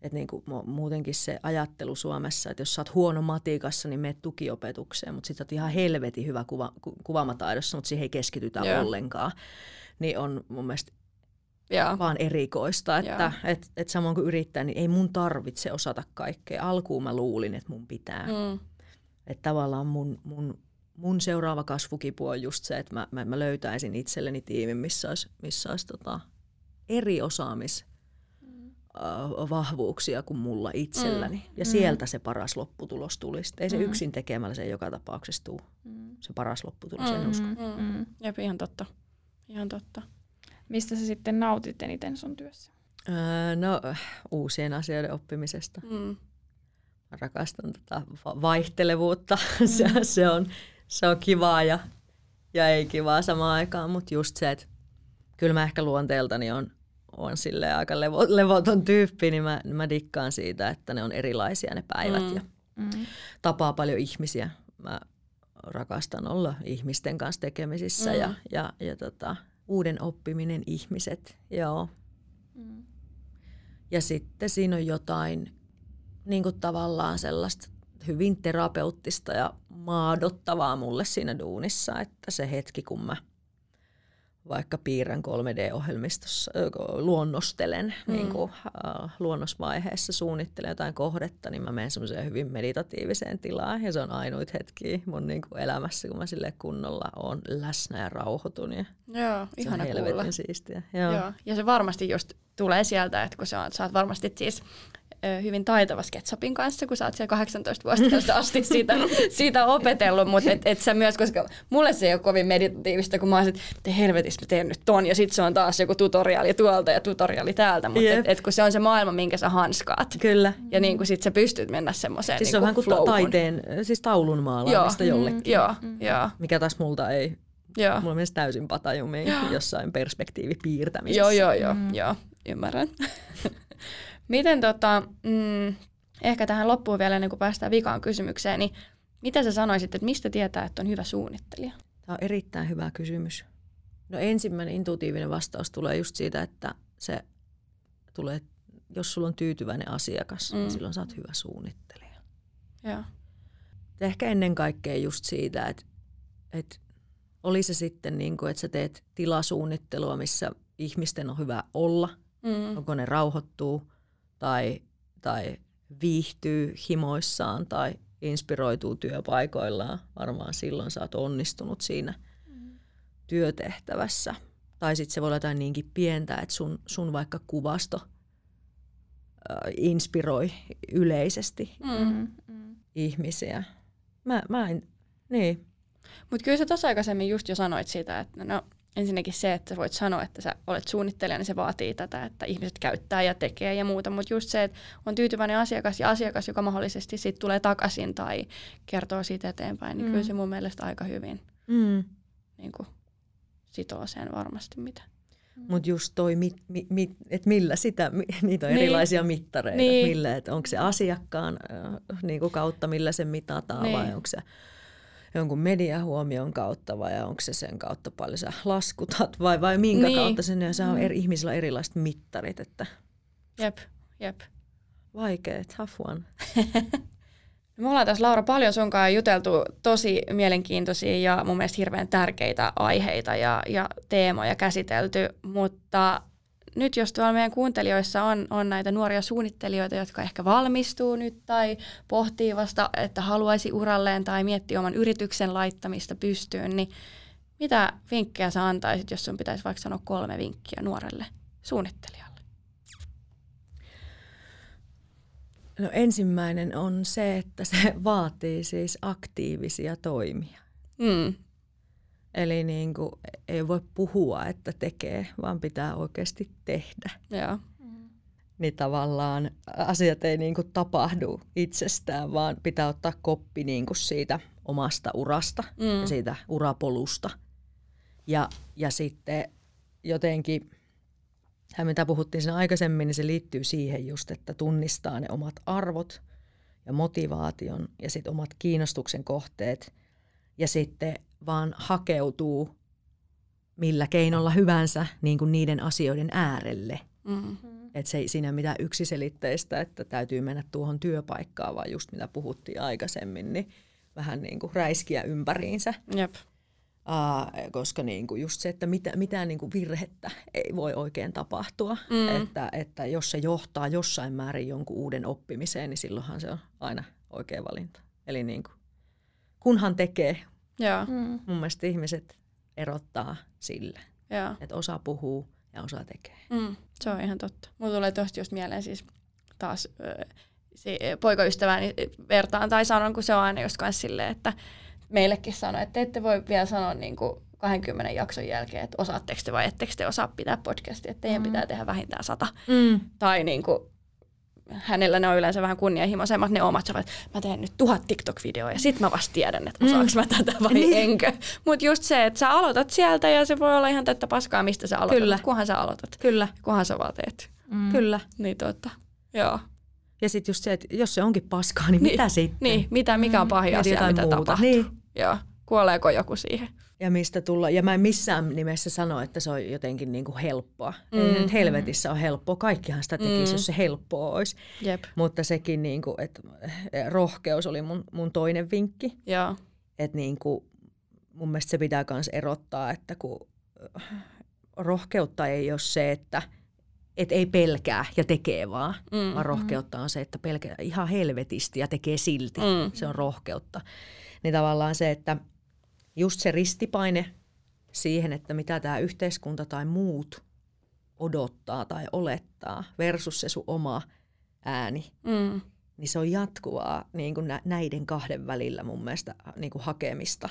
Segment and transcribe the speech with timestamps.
[0.03, 4.23] Et niin kuin muutenkin se ajattelu Suomessa, että jos sä oot huono matikassa, niin menet
[4.23, 8.81] tukiopetukseen, mutta sitten oot ihan helvetin hyvä kuva, ku, kuvaamataidossa, mutta siihen ei keskitytä Joo.
[8.81, 9.33] ollenkaan.
[9.99, 10.93] Niin on mun mielestä
[11.71, 11.99] Joo.
[11.99, 16.69] vaan erikoista, että et, et samoin kuin yrittää, niin ei mun tarvitse osata kaikkea.
[16.69, 18.27] Alkuun mä luulin, että mun pitää.
[18.27, 18.59] Mm.
[19.27, 20.59] Että tavallaan mun, mun,
[20.97, 25.29] mun seuraava kasvukipu on just se, että mä, mä, mä löytäisin itselleni tiimin, missä olisi,
[25.43, 26.21] missä olisi tota
[26.89, 27.90] eri osaamis
[29.51, 31.37] vahvuuksia kuin mulla itselläni.
[31.37, 31.55] Mm.
[31.57, 31.71] Ja mm.
[31.71, 33.55] sieltä se paras lopputulos tulisi.
[33.61, 33.83] Ei se mm.
[33.83, 35.63] yksin tekemällä se joka tapauksessa tule.
[35.85, 36.17] Mm.
[36.21, 37.17] Se paras lopputulos, mm.
[37.17, 37.47] en usko.
[37.47, 37.83] Mm.
[37.83, 38.07] Mm.
[38.21, 38.87] Jep, ihan totta.
[39.49, 40.03] Ihan totta.
[40.69, 42.73] Mistä sä sitten nautit eniten sun työssä?
[43.09, 43.81] Öö, no,
[44.31, 45.81] uusien asioiden oppimisesta.
[45.91, 46.17] Mm.
[47.11, 49.39] Mä rakastan tätä vaihtelevuutta.
[49.61, 49.67] Mm.
[49.67, 50.47] se, se, on,
[50.89, 51.79] se on kivaa ja,
[52.55, 54.67] ja ei kivaa samaan aikaan, mutta just se, että
[55.37, 56.71] kyllä mä ehkä luonteeltani on
[57.17, 61.75] on sille aika levo, levoton tyyppi, niin mä, mä dikkaan siitä, että ne on erilaisia
[61.75, 62.35] ne päivät mm.
[62.35, 62.41] ja
[62.77, 63.07] mm.
[63.43, 64.51] tapaa paljon ihmisiä.
[64.83, 65.01] Mä
[65.63, 68.19] rakastan olla ihmisten kanssa tekemisissä mm.
[68.19, 69.37] ja, ja, ja tota,
[69.69, 71.89] uuden oppiminen ihmiset, joo.
[72.55, 72.83] Mm.
[73.91, 75.53] Ja sitten siinä on jotain
[76.25, 77.69] niin kuin tavallaan sellaista
[78.07, 83.17] hyvin terapeuttista ja maadottavaa mulle siinä duunissa, että se hetki kun mä
[84.49, 86.53] vaikka piirrän 3D-ohjelmistossa,
[86.93, 88.13] luonnostelen mm.
[88.13, 93.83] niin kuin, äh, luonnosvaiheessa, suunnittelen jotain kohdetta, niin mä menen semmoiseen hyvin meditatiiviseen tilaan.
[93.83, 97.99] Ja se on ainoit hetki mun niin kuin elämässä, kun mä sille kunnolla on läsnä
[97.99, 98.73] ja rauhoitun.
[98.73, 100.33] Ja Joo, ihana kuulla.
[100.33, 100.83] siistiä.
[100.93, 101.13] Joo.
[101.13, 101.33] Joo.
[101.47, 104.63] Ja se varmasti just tulee sieltä, että kun sä, oot, sä oot varmasti siis
[105.43, 108.95] hyvin taitava SketchUpin kanssa, kun sä oot siellä 18 vuotta asti siitä,
[109.31, 113.29] siitä opetellut, mutta et, et sä myös, koska mulle se ei ole kovin meditatiivista, kun
[113.29, 116.55] mä oon että helvetissä mä teen nyt ton, ja sitten se on taas joku tutoriaali
[116.55, 118.19] tuolta ja tutoriaali täältä, mutta yep.
[118.19, 120.17] et, et, kun se on se maailma, minkä sä hanskaat.
[120.21, 120.53] Kyllä.
[120.71, 123.05] Ja niin kuin sit sä pystyt mennä semmoiseen Siis niin se on vähän kuin ta-
[123.05, 125.17] taiteen, siis taulun maalaamista joo.
[125.17, 125.53] jollekin.
[125.53, 126.03] Joo, mm.
[126.03, 126.29] joo.
[126.39, 127.37] Mikä taas multa ei
[127.77, 128.01] Joo.
[128.01, 131.21] Mulla on täysin patajumiin jossain perspektiivipiirtämisessä.
[131.21, 131.95] Joo, joo, joo, mm.
[131.95, 132.15] joo.
[132.49, 132.89] Ymmärrän.
[134.29, 135.75] Miten tota, mm,
[136.23, 138.73] ehkä tähän loppuun vielä ennen kuin päästään vikaan kysymykseen, niin
[139.23, 141.73] mitä sä sanoisit, että mistä tietää, että on hyvä suunnittelija?
[142.07, 143.45] Tämä on erittäin hyvä kysymys.
[144.09, 147.25] No ensimmäinen intuitiivinen vastaus tulee just siitä, että se
[148.15, 148.41] tulee,
[148.97, 150.63] jos sulla on tyytyväinen asiakas, niin mm.
[150.63, 152.21] niin silloin sä oot hyvä suunnittelija.
[152.83, 153.05] Ja
[154.07, 155.83] ehkä ennen kaikkea just siitä, että,
[156.53, 156.77] että
[157.43, 162.09] oli se sitten niin kuin, että sä teet tilasuunnittelua, missä ihmisten on hyvä olla,
[162.43, 162.77] mm.
[162.77, 163.83] onko ne rauhoittuu–
[164.41, 164.83] tai,
[165.21, 165.57] tai
[166.01, 172.15] viihtyy himoissaan tai inspiroituu työpaikoillaan, varmaan silloin sä oot onnistunut siinä
[172.47, 172.79] mm.
[173.27, 174.35] työtehtävässä.
[174.79, 180.53] Tai sitten se voi olla jotain niinkin pientä, että sun, sun vaikka kuvasto äh, inspiroi
[180.93, 182.29] yleisesti mm.
[182.47, 182.77] Mm.
[182.95, 183.65] ihmisiä.
[184.25, 184.83] Mä, mä en,
[185.29, 185.67] niin.
[186.31, 188.63] Mutta kyllä sä tuossa aikaisemmin just jo sanoit siitä, että no
[188.97, 192.79] ensinnäkin se, että voit sanoa, että sä olet suunnittelija, niin se vaatii tätä, että ihmiset
[192.79, 194.11] käyttää ja tekee ja muuta.
[194.11, 198.47] Mutta just se, että on tyytyväinen asiakas ja asiakas, joka mahdollisesti sit tulee takaisin tai
[198.87, 200.13] kertoo siitä eteenpäin, niin mm.
[200.13, 202.05] kyllä se mun mielestä aika hyvin mm.
[202.59, 202.87] niin kuin,
[203.71, 205.03] sitoo sen varmasti mitä.
[205.69, 208.11] Mutta just toi, mit, mit, mit, että millä sitä,
[208.43, 208.83] niitä on niin.
[208.83, 210.09] erilaisia mittareita, niin.
[210.09, 213.99] millä, että onko se asiakkaan äh, niin kuin kautta, millä se mitataan niin.
[213.99, 214.39] vai onko se
[215.35, 220.19] jonkun mediahuomion kautta vai onko se sen kautta paljon sä laskutat vai, vai minkä niin.
[220.19, 221.03] kautta sen, ja se on mm.
[221.03, 222.61] eri, ihmisillä erilaiset mittarit.
[222.61, 222.87] Että
[223.59, 223.79] jep,
[224.21, 224.41] jep.
[225.15, 226.21] Vaikea, tough one.
[227.77, 229.51] Me ollaan tässä Laura paljon sunkaan juteltu
[229.83, 236.23] tosi mielenkiintoisia ja mun mielestä hirveän tärkeitä aiheita ja, ja teemoja käsitelty, mutta
[236.77, 241.77] nyt jos tuolla meidän kuuntelijoissa on, on näitä nuoria suunnittelijoita, jotka ehkä valmistuu nyt tai
[242.09, 246.89] pohtii vasta, että haluaisi uralleen tai miettii oman yrityksen laittamista pystyyn, niin
[247.61, 251.27] mitä vinkkejä sä antaisit, jos sun pitäisi vaikka sanoa kolme vinkkiä nuorelle
[251.63, 252.41] suunnittelijalle?
[255.79, 260.61] No ensimmäinen on se, että se vaatii siis aktiivisia toimia.
[260.99, 261.35] Mm.
[262.35, 263.11] Eli niin kuin,
[263.49, 267.11] ei voi puhua, että tekee, vaan pitää oikeasti tehdä.
[267.31, 267.59] Joo.
[268.59, 274.41] Niin tavallaan asiat ei niin kuin tapahdu itsestään, vaan pitää ottaa koppi niin kuin siitä
[274.65, 276.01] omasta urasta mm.
[276.01, 277.31] ja siitä urapolusta.
[278.27, 279.51] Ja, ja sitten
[280.05, 280.71] jotenkin,
[281.85, 286.23] mitä puhuttiin siinä aikaisemmin, niin se liittyy siihen just, että tunnistaa ne omat arvot
[286.87, 289.93] ja motivaation ja sitten omat kiinnostuksen kohteet.
[290.61, 291.15] Ja sitten
[291.47, 292.77] vaan hakeutuu
[293.77, 297.01] millä keinolla hyvänsä niin kuin niiden asioiden äärelle.
[297.25, 297.91] Mm-hmm.
[297.95, 302.81] Että se ei siinä mitään yksiselitteistä, että täytyy mennä tuohon työpaikkaan, vaan just mitä puhuttiin
[302.81, 303.69] aikaisemmin, niin
[304.17, 305.95] vähän niin kuin räiskiä ympäriinsä.
[306.17, 306.35] Jep.
[307.09, 311.33] Uh, koska niin kuin just se, että mitä, mitään niin kuin virhettä ei voi oikein
[311.33, 311.97] tapahtua.
[312.11, 312.43] Mm.
[312.43, 317.05] Että, että jos se johtaa jossain määrin jonkun uuden oppimiseen, niin silloinhan se on aina
[317.31, 318.01] oikea valinta.
[318.27, 318.80] Eli niin kuin,
[319.61, 320.37] kunhan tekee,
[320.79, 321.05] Joo.
[321.07, 321.39] Mm.
[321.47, 322.39] Mun mielestä ihmiset
[322.77, 324.01] erottaa sillä,
[324.31, 324.55] Joo.
[324.61, 326.37] että osa puhuu ja osa tekee.
[326.51, 326.77] Mm.
[327.01, 327.69] Se on ihan totta.
[327.79, 329.05] Mulla tulee tosta just mieleen siis
[329.59, 329.89] taas
[330.75, 331.95] se poikaystäväni
[332.29, 334.53] vertaan tai sanon, kun se on aina just kanssa silleen, että
[335.09, 339.41] meillekin sanoo, että te ette voi vielä sanoa niin kuin 20 jakson jälkeen, että osaatteko
[339.45, 341.47] te vai ettekö te osaa pitää podcastia, että teidän mm.
[341.49, 342.47] pitää tehdä vähintään sata.
[342.67, 343.01] Mm.
[343.19, 343.79] Tai niin kuin,
[344.73, 348.79] hänellä ne on yleensä vähän kunnianhimoisemmat ne omat, että mä teen nyt tuhat TikTok-videoa ja
[348.79, 350.97] sit mä vasta tiedän, että osaanko mä tätä vai niin.
[350.97, 351.33] enkö.
[351.67, 354.87] Mutta just se, että sä aloitat sieltä ja se voi olla ihan täyttä paskaa, mistä
[354.87, 355.39] sä aloitat, Kyllä.
[355.43, 356.17] kunhan sä aloitat.
[356.19, 356.49] Kyllä.
[356.63, 357.51] Kunhan sä vaan teet.
[357.71, 357.93] Mm.
[357.93, 358.21] Kyllä.
[358.39, 358.91] Niin totta,
[359.35, 359.59] joo.
[360.23, 362.59] Ja sitten just se, että jos se onkin paskaa, niin, niin mitä sitten?
[362.61, 363.49] Niin, mitä, mikä on mm.
[363.49, 363.81] pahin mm.
[363.81, 364.37] asia, mitä muuta.
[364.37, 364.65] tapahtuu.
[364.65, 364.87] Niin.
[365.17, 366.69] Joo, kuoleeko joku siihen?
[367.01, 367.71] Ja mistä tulla.
[367.71, 370.95] Ja mä en missään nimessä sano, että se on jotenkin niin kuin helppoa.
[371.13, 372.57] Mm, Ei nyt helvetissä on helppoa.
[372.57, 373.53] Kaikkihan sitä tekisi, mm.
[373.53, 374.57] jos se helppoa olisi.
[374.83, 375.05] Jep.
[375.15, 376.43] Mutta sekin, niin kuin, että
[376.93, 379.13] eh, rohkeus oli mun, mun toinen vinkki.
[379.27, 379.57] Joo.
[379.99, 380.65] Että niin kuin,
[381.33, 383.49] mun mielestä se pitää myös erottaa, että kun
[384.77, 386.43] rohkeutta ei ole se, että
[387.17, 389.35] et ei pelkää ja tekee vaan, Mm.
[389.35, 392.61] vaan rohkeutta on se, että pelkää ihan helvetisti ja tekee silti.
[392.61, 392.91] Mm.
[392.95, 393.81] Se on rohkeutta.
[394.43, 395.37] Niin tavallaan se, että
[396.21, 397.35] just se ristipaine
[397.93, 400.43] siihen, että mitä tämä yhteiskunta tai muut
[401.19, 404.03] odottaa tai olettaa versus se sun oma
[404.65, 405.61] ääni, Mm.
[405.97, 410.49] niin se on jatkuvaa niin kuin nä- näiden kahden välillä mun mielestä niin kuin hakemista.